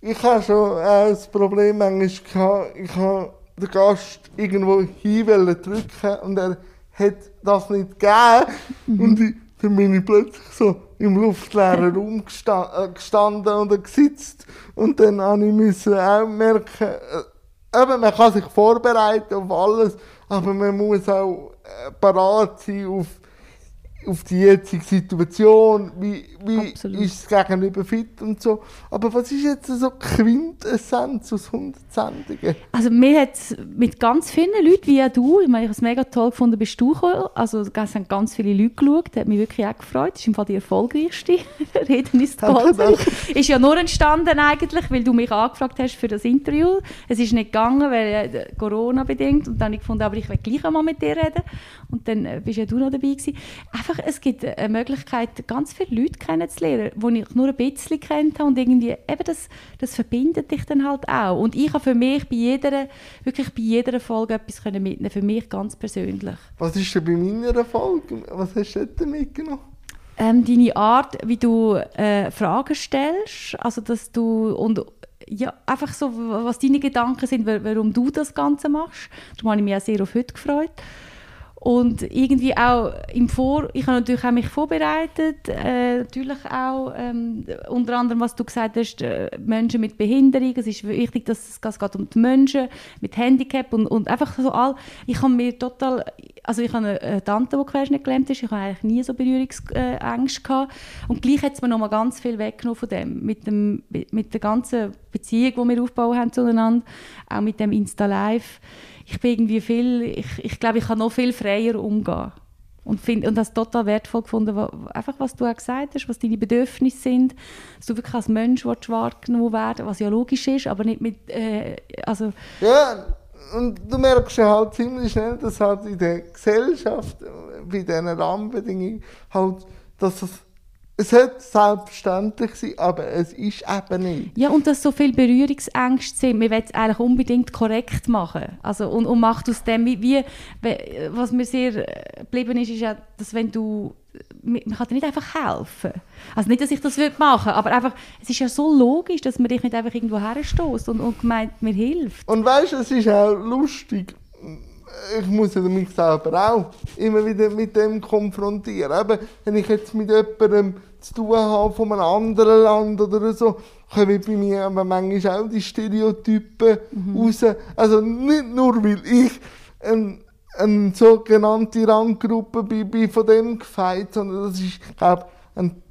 ich 0.00 0.22
habe 0.22 0.42
schon 0.42 0.76
das 0.76 1.30
Problem 1.30 1.78
manchmal 1.78 2.08
gehabt, 2.08 2.76
ich 2.76 2.94
habe 2.96 3.32
den 3.56 3.70
Gast 3.70 4.30
irgendwo 4.36 4.82
hin 4.82 5.26
drücken 5.26 6.18
und 6.22 6.38
er 6.38 6.58
hat 6.98 7.16
das 7.42 7.70
nicht 7.70 7.98
gegeben. 7.98 8.52
Und 8.86 9.20
ich, 9.20 9.34
dann 9.60 9.76
bin 9.76 9.94
ich 9.94 10.04
plötzlich 10.04 10.48
so 10.52 10.76
im 10.98 11.16
luftleeren 11.16 11.94
Raum 11.94 12.22
äh, 12.22 12.88
gestanden 12.88 13.52
oder 13.52 13.78
gesitzt. 13.78 14.46
Und 14.74 14.98
dann 14.98 15.20
habe 15.20 15.46
ich 15.46 15.52
müssen 15.52 15.94
auch 15.94 16.26
merken, 16.26 16.84
äh, 16.84 17.82
eben, 17.82 18.00
man 18.00 18.14
kann 18.14 18.32
sich 18.32 18.44
vorbereiten 18.44 19.34
auf 19.34 19.50
alles, 19.50 19.96
aber 20.28 20.54
man 20.54 20.76
muss 20.76 21.08
auch 21.08 21.52
äh, 21.64 21.90
parat 21.92 22.60
sein 22.60 22.86
auf, 22.86 23.06
auf 24.06 24.24
die 24.24 24.40
jetzige 24.40 24.84
Situation, 24.84 25.92
wie, 25.98 26.24
wie 26.44 26.70
Absolut. 26.70 27.00
ist 27.00 27.30
das 27.30 27.46
Gegenüber 27.46 27.84
fit 27.84 28.22
und 28.22 28.40
so. 28.42 28.62
Aber 28.90 29.12
was 29.12 29.32
ist 29.32 29.44
jetzt 29.44 29.66
so 29.66 29.90
Quintessenz 29.90 31.32
aus 31.32 31.52
100 31.52 31.80
Sendungen? 31.92 32.56
Also 32.72 32.90
mir 32.90 33.20
hat 33.22 33.38
mit 33.76 33.98
ganz 33.98 34.30
vielen 34.30 34.64
Leuten, 34.64 34.86
wie 34.86 35.02
auch 35.02 35.08
du, 35.08 35.40
ich 35.40 35.48
meine, 35.48 35.64
ich 35.64 35.68
habe 35.68 35.76
es 35.76 35.82
mega 35.82 36.04
toll 36.04 36.30
gefunden, 36.30 36.58
bist 36.58 36.80
du 36.80 36.92
gekommen. 36.92 37.24
Also 37.34 37.60
es 37.60 37.70
haben 37.74 38.08
ganz 38.08 38.34
viele 38.34 38.54
Leute 38.54 38.74
geschaut, 38.74 39.08
das 39.12 39.20
hat 39.22 39.28
mich 39.28 39.38
wirklich 39.38 39.66
auch 39.66 39.76
gefreut. 39.76 40.14
Das 40.14 40.20
ist 40.20 40.26
im 40.26 40.34
Fall 40.34 40.44
die 40.44 40.54
erfolgreichste 40.54 41.38
Reden 41.88 42.20
ist 42.20 42.42
Danke, 42.42 42.62
Gold. 42.62 42.78
danke. 42.78 43.10
Ist 43.34 43.48
ja 43.48 43.58
nur 43.58 43.76
entstanden 43.76 44.38
eigentlich, 44.38 44.90
weil 44.90 45.04
du 45.04 45.12
mich 45.12 45.30
angefragt 45.30 45.78
hast 45.78 45.94
für 45.96 46.08
das 46.08 46.24
Interview. 46.24 46.78
Es 47.08 47.18
ist 47.18 47.32
nicht 47.32 47.52
gegangen, 47.52 47.90
weil 47.90 48.34
äh, 48.34 48.46
Corona 48.58 49.04
bedingt. 49.04 49.48
Und 49.48 49.58
dann 49.58 49.66
habe 49.66 49.74
ich 49.76 49.80
gefunden, 49.80 50.02
aber 50.02 50.16
ich 50.16 50.28
will 50.28 50.38
gleich 50.42 50.64
einmal 50.64 50.82
mit 50.82 51.02
dir 51.02 51.16
reden. 51.16 51.42
Und 51.90 52.06
dann 52.08 52.24
äh, 52.26 52.40
bist 52.44 52.58
ja 52.58 52.66
du 52.66 52.78
noch 52.78 52.90
dabei 52.90 53.08
gewesen. 53.08 53.36
Einfach, 53.72 53.95
es 54.04 54.20
gibt 54.20 54.44
eine 54.44 54.68
Möglichkeit, 54.68 55.46
ganz 55.46 55.72
viele 55.72 56.02
Leute 56.02 56.18
kennenzulernen, 56.18 56.90
die 56.96 57.20
ich 57.20 57.34
nur 57.34 57.48
ein 57.48 57.56
bisschen 57.56 58.00
kennt 58.00 58.38
habe 58.38 58.48
und 58.48 58.58
irgendwie, 58.58 58.90
eben 58.90 59.24
das, 59.24 59.48
das 59.78 59.94
verbindet 59.94 60.50
dich 60.50 60.64
dann 60.66 60.86
halt 60.86 61.08
auch. 61.08 61.38
Und 61.40 61.54
ich 61.54 61.72
habe 61.72 61.82
für 61.82 61.94
mich 61.94 62.28
bei 62.28 62.36
jeder, 62.36 62.88
wirklich 63.24 63.52
bei 63.54 63.62
jeder 63.62 63.98
Folge 64.00 64.34
etwas 64.34 64.62
können 64.62 64.82
mitnehmen, 64.82 65.10
für 65.10 65.22
mich 65.22 65.48
ganz 65.48 65.76
persönlich. 65.76 66.36
Was 66.58 66.76
ist 66.76 66.94
denn 66.94 67.04
bei 67.04 67.12
meiner 67.12 67.64
Folge? 67.64 68.22
Was 68.30 68.54
hast 68.54 68.74
du 68.74 68.86
dort 68.86 69.08
mitgenommen? 69.08 69.60
Ähm, 70.18 70.44
deine 70.44 70.74
Art, 70.74 71.18
wie 71.26 71.36
du 71.36 71.74
äh, 71.74 72.30
Fragen 72.30 72.74
stellst, 72.74 73.54
also 73.58 73.80
dass 73.82 74.10
du 74.12 74.50
und 74.54 74.80
ja, 75.28 75.52
einfach 75.66 75.92
so, 75.92 76.10
was 76.44 76.58
deine 76.58 76.78
Gedanken 76.78 77.26
sind, 77.26 77.44
wa- 77.46 77.58
warum 77.62 77.92
du 77.92 78.10
das 78.10 78.32
Ganze 78.32 78.68
machst. 78.68 79.10
Darum 79.36 79.50
habe 79.50 79.60
ich 79.60 79.64
mich 79.64 79.74
auch 79.74 79.80
sehr 79.80 80.00
auf 80.00 80.14
heute 80.14 80.32
gefreut. 80.32 80.70
Und 81.66 82.02
irgendwie 82.02 82.56
auch 82.56 82.92
im 83.12 83.28
Vor... 83.28 83.70
Ich 83.72 83.88
habe 83.88 83.98
natürlich 83.98 84.22
auch 84.22 84.30
mich 84.30 84.46
vorbereitet. 84.46 85.48
Äh, 85.48 85.98
natürlich 85.98 86.38
auch 86.48 86.92
ähm, 86.96 87.44
unter 87.68 87.98
anderem, 87.98 88.20
was 88.20 88.36
du 88.36 88.44
gesagt 88.44 88.76
hast, 88.76 89.02
äh, 89.02 89.30
Menschen 89.44 89.80
mit 89.80 89.98
Behinderung. 89.98 90.54
Es 90.54 90.68
ist 90.68 90.86
wichtig, 90.86 91.26
dass 91.26 91.38
es, 91.40 91.60
es 91.60 91.78
geht 91.80 91.96
um 91.96 92.08
die 92.08 92.20
Menschen 92.20 92.68
mit 93.00 93.16
Handicap 93.16 93.72
und, 93.72 93.88
und 93.88 94.06
einfach 94.06 94.38
so 94.38 94.52
all... 94.52 94.76
Ich 95.06 95.20
habe 95.20 95.32
mir 95.32 95.58
total... 95.58 96.04
Also 96.44 96.62
ich 96.62 96.72
habe 96.72 97.00
eine, 97.02 97.24
Tante, 97.24 97.58
die 97.58 97.64
querschnittgelähmt 97.68 98.30
ist. 98.30 98.44
Ich 98.44 98.48
habe 98.48 98.62
eigentlich 98.62 98.84
nie 98.84 99.02
so 99.02 99.12
Berührungsängste 99.12 100.42
gehabt. 100.42 100.72
Und 101.08 101.20
gleich 101.20 101.42
hat 101.42 101.54
es 101.54 101.62
mir 101.62 101.68
noch 101.68 101.78
mal 101.78 101.88
ganz 101.88 102.20
viel 102.20 102.38
weggenommen 102.38 102.76
von 102.76 102.88
dem. 102.88 103.26
Mit, 103.26 103.44
dem, 103.48 103.82
mit 104.12 104.32
der 104.32 104.40
ganzen 104.40 104.92
Beziehung, 105.10 105.68
die 105.68 105.74
wir 105.74 105.82
aufgebaut 105.82 106.16
haben 106.16 106.32
zueinander. 106.32 106.86
Auch 107.28 107.40
mit 107.40 107.58
dem 107.58 107.72
Insta-Live 107.72 108.60
ich 109.06 109.20
bin 109.20 109.30
irgendwie 109.32 109.60
viel, 109.60 110.02
ich, 110.02 110.26
ich 110.44 110.58
glaube, 110.60 110.78
ich 110.78 110.86
kann 110.86 110.98
noch 110.98 111.12
viel 111.12 111.32
freier 111.32 111.76
umgehen. 111.82 112.32
Und, 112.84 113.00
find, 113.00 113.26
und 113.26 113.34
das 113.34 113.52
total 113.52 113.84
wertvoll 113.86 114.22
gefunden, 114.22 114.54
wa- 114.54 114.70
einfach 114.94 115.14
was 115.18 115.34
du 115.34 115.44
auch 115.44 115.56
gesagt 115.56 115.94
hast, 115.94 116.08
was 116.08 116.20
deine 116.20 116.38
Bedürfnisse 116.38 116.98
sind, 116.98 117.34
dass 117.78 117.86
du 117.86 117.96
wirklich 117.96 118.14
als 118.14 118.28
Mensch 118.28 118.64
wahrgenommen 118.64 119.52
werden 119.52 119.86
was 119.86 119.98
ja 119.98 120.08
logisch 120.08 120.46
ist, 120.46 120.68
aber 120.68 120.84
nicht 120.84 121.00
mit, 121.00 121.28
äh, 121.28 121.76
also 122.04 122.32
Ja, 122.60 123.06
und 123.56 123.80
du 123.90 123.98
merkst 123.98 124.36
ja 124.36 124.48
halt 124.48 124.74
ziemlich 124.74 125.10
schnell, 125.10 125.36
dass 125.36 125.58
halt 125.60 125.84
in 125.84 125.98
der 125.98 126.20
Gesellschaft, 126.20 127.16
bei 127.68 127.78
diesen 127.82 128.06
Rahmenbedingungen, 128.08 129.02
halt, 129.30 129.66
dass 129.98 130.22
es, 130.22 130.30
es 130.98 131.10
sollte 131.10 131.40
selbstverständlich 131.40 132.54
sein, 132.54 132.74
aber 132.78 133.06
es 133.06 133.32
ist 133.34 133.64
eben 133.68 134.02
nicht. 134.02 134.38
Ja, 134.38 134.48
und 134.48 134.66
dass 134.66 134.82
so 134.82 134.92
viele 134.92 135.12
Berührungsängste 135.12 136.18
sind. 136.18 136.38
Man 136.38 136.50
will 136.50 136.62
es 136.64 136.72
eigentlich 136.72 136.98
unbedingt 136.98 137.52
korrekt 137.52 138.08
machen. 138.08 138.58
Also, 138.62 138.88
und, 138.88 139.04
und 139.04 139.20
macht 139.20 139.48
aus 139.50 139.62
dem, 139.62 139.84
wie, 139.84 140.00
wie, 140.00 140.24
was 141.10 141.32
mir 141.32 141.44
sehr 141.44 141.76
äh, 141.76 142.20
geblieben 142.20 142.56
ist, 142.56 142.70
ist 142.70 142.80
ja, 142.80 142.96
dass 143.18 143.34
wenn 143.34 143.50
du 143.50 143.94
man 144.42 144.62
kann 144.62 144.86
dir 144.88 144.94
nicht 144.94 145.04
einfach 145.04 145.34
helfen. 145.34 145.92
Also 146.34 146.48
nicht, 146.48 146.62
dass 146.62 146.70
ich 146.70 146.80
das 146.80 146.96
machen 147.18 147.46
würde, 147.46 147.54
aber 147.54 147.70
einfach, 147.70 147.92
es 148.22 148.30
ist 148.30 148.38
ja 148.38 148.48
so 148.48 148.72
logisch, 148.72 149.20
dass 149.20 149.38
man 149.38 149.48
dich 149.48 149.62
nicht 149.62 149.74
einfach 149.74 149.94
irgendwo 149.94 150.18
herstößt 150.18 150.88
und, 150.88 151.00
und 151.00 151.20
gemeint, 151.20 151.60
mir 151.60 151.74
hilft. 151.74 152.26
Und 152.26 152.44
weißt 152.44 152.72
du, 152.72 152.76
es 152.76 152.90
ist 152.90 153.08
auch 153.08 153.34
lustig, 153.34 154.14
ich 155.18 155.26
muss 155.26 155.54
mich 155.54 155.90
selber 155.90 156.50
auch 156.50 156.66
immer 156.96 157.24
wieder 157.24 157.50
mit 157.50 157.74
dem 157.76 158.00
konfrontieren. 158.00 159.00
Eben, 159.00 159.18
wenn 159.44 159.56
ich 159.56 159.68
jetzt 159.68 159.94
mit 159.94 160.10
jemandem 160.10 160.74
zu 161.00 161.14
tun 161.14 161.36
habe 161.36 161.74
von 161.74 161.92
einem 161.92 162.02
anderen 162.02 162.62
Land 162.62 163.00
oder 163.00 163.32
so, 163.32 163.56
kommen 163.92 164.20
bei 164.26 164.36
mir 164.36 164.64
aber 164.64 164.84
manchmal 164.84 165.42
auch 165.42 165.48
die 165.48 165.60
Stereotypen 165.60 166.78
mhm. 166.90 167.16
raus. 167.16 167.44
Also 167.74 168.00
nicht 168.00 168.46
nur, 168.46 168.82
weil 168.82 169.02
ich 169.06 169.40
ein, 169.80 170.24
eine 170.56 170.94
sogenannte 170.94 171.86
Randgruppe 171.86 172.62
bin, 172.62 172.90
bin 172.90 173.10
von 173.10 173.26
dem 173.26 173.58
gefeit, 173.58 174.14
sondern 174.14 174.50
das 174.50 174.60
ist, 174.60 174.80
glaube 174.96 175.26
ein 175.54 175.82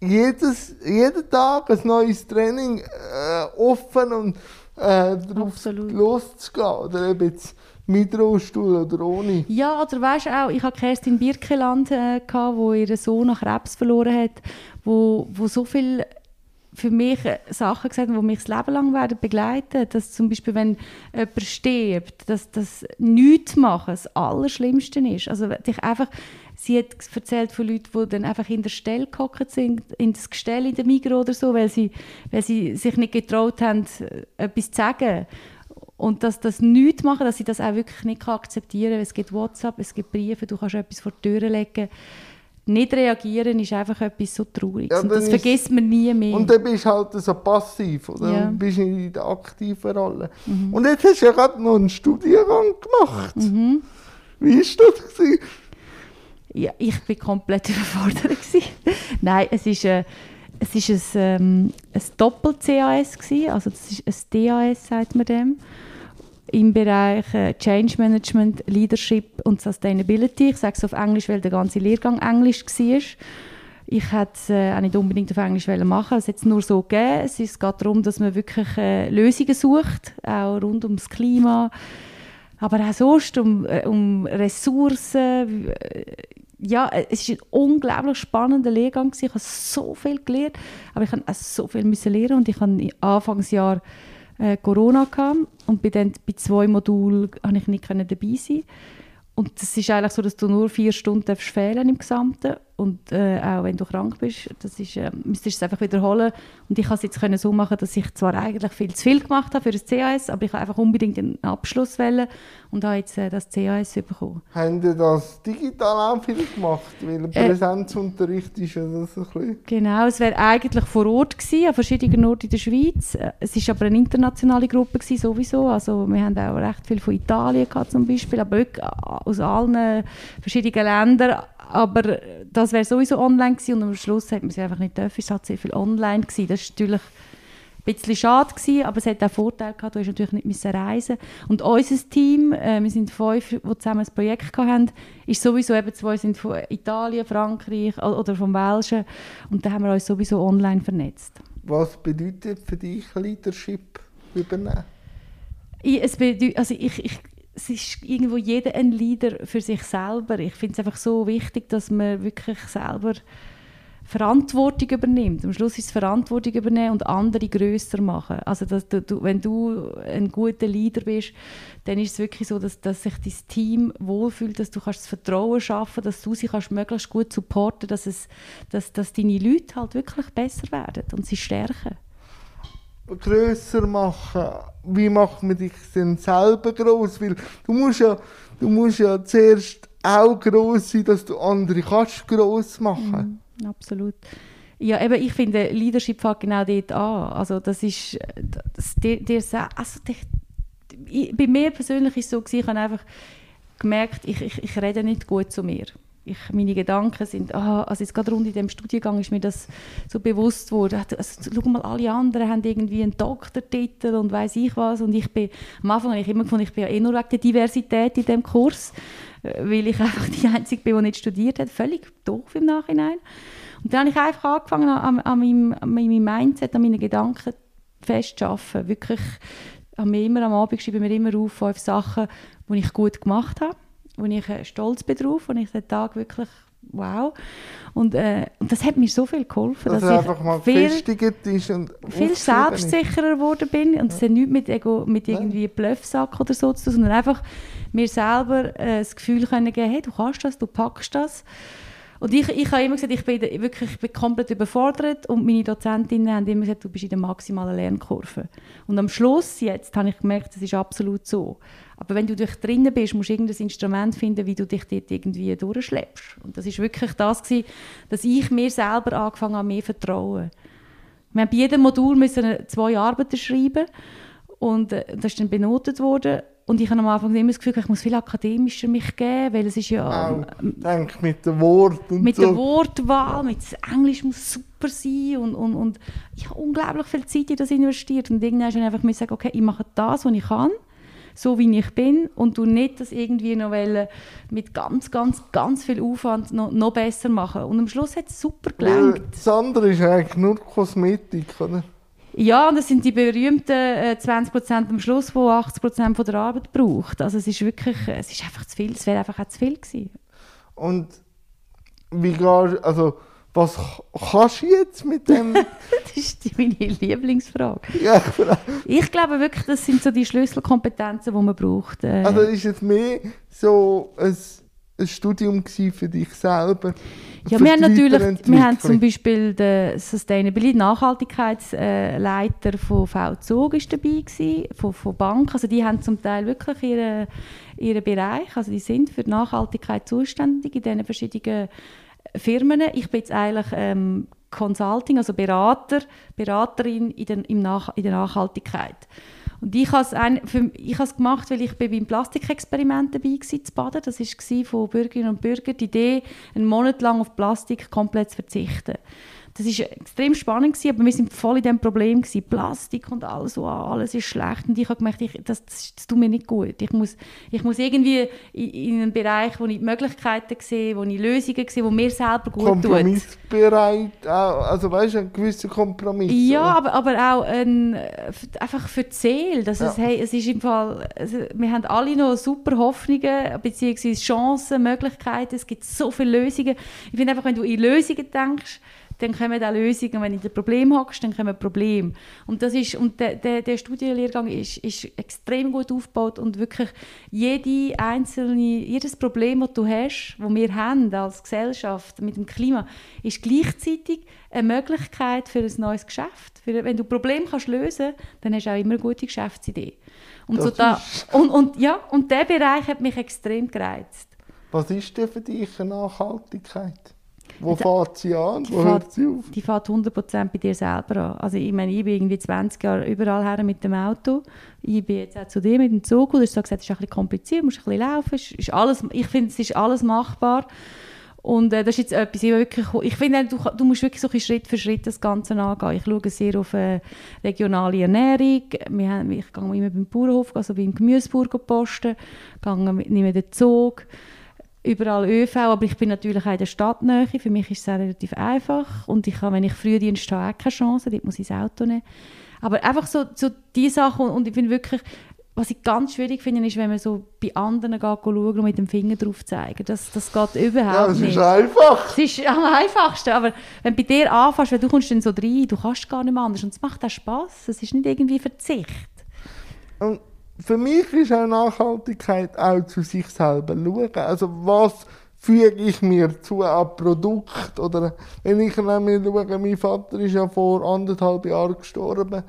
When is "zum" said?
20.12-20.28, 127.92-128.06, 328.78-329.00, 336.02-336.20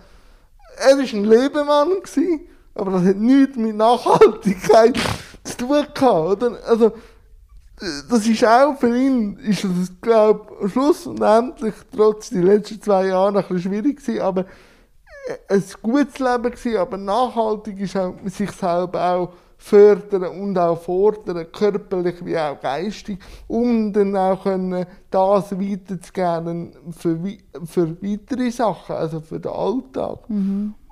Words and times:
Er 0.77 0.97
war 0.97 1.03
ein 1.03 1.25
Lebemann, 1.25 1.89
aber 2.75 2.91
das 2.91 3.03
hat 3.03 3.17
nichts 3.17 3.57
mit 3.57 3.75
Nachhaltigkeit 3.75 4.97
zu 5.43 5.57
tun 5.57 5.85
gehabt, 5.93 6.43
oder? 6.43 6.57
Also, 6.67 6.91
das 8.09 8.27
ist 8.27 8.45
auch 8.45 8.77
für 8.79 8.95
ihn, 8.95 9.37
ist 9.37 9.63
das, 9.63 9.91
glaube 10.01 10.65
ich, 10.65 10.71
schlussendlich, 10.71 11.73
trotz 11.95 12.29
die 12.29 12.41
letzten 12.41 12.81
zwei 12.81 13.07
Jahre, 13.07 13.39
ein 13.39 13.47
bisschen 13.47 13.71
schwierig 13.71 13.97
gewesen, 13.97 14.21
aber 14.21 14.45
ein 15.47 15.63
gutes 15.81 16.19
Leben 16.19 16.51
gewesen, 16.51 16.77
aber 16.77 16.97
nachhaltig 16.97 17.79
ist 17.79 17.95
auch 17.95 18.13
sich 18.25 18.51
selber 18.51 19.13
auch 19.13 19.33
fördern 19.57 20.23
und 20.41 20.57
auch 20.57 20.81
fordern, 20.81 21.49
körperlich 21.53 22.15
wie 22.25 22.37
auch 22.37 22.59
geistig, 22.59 23.17
um 23.47 23.93
dann 23.93 24.15
auch 24.17 24.43
können, 24.43 24.85
das 25.09 25.57
weiterzugeben 25.57 26.73
für, 26.91 27.17
für 27.63 28.01
weitere 28.01 28.51
Sachen, 28.51 28.95
also 28.95 29.21
für 29.21 29.39
den 29.39 29.51
Alltag. 29.53 30.19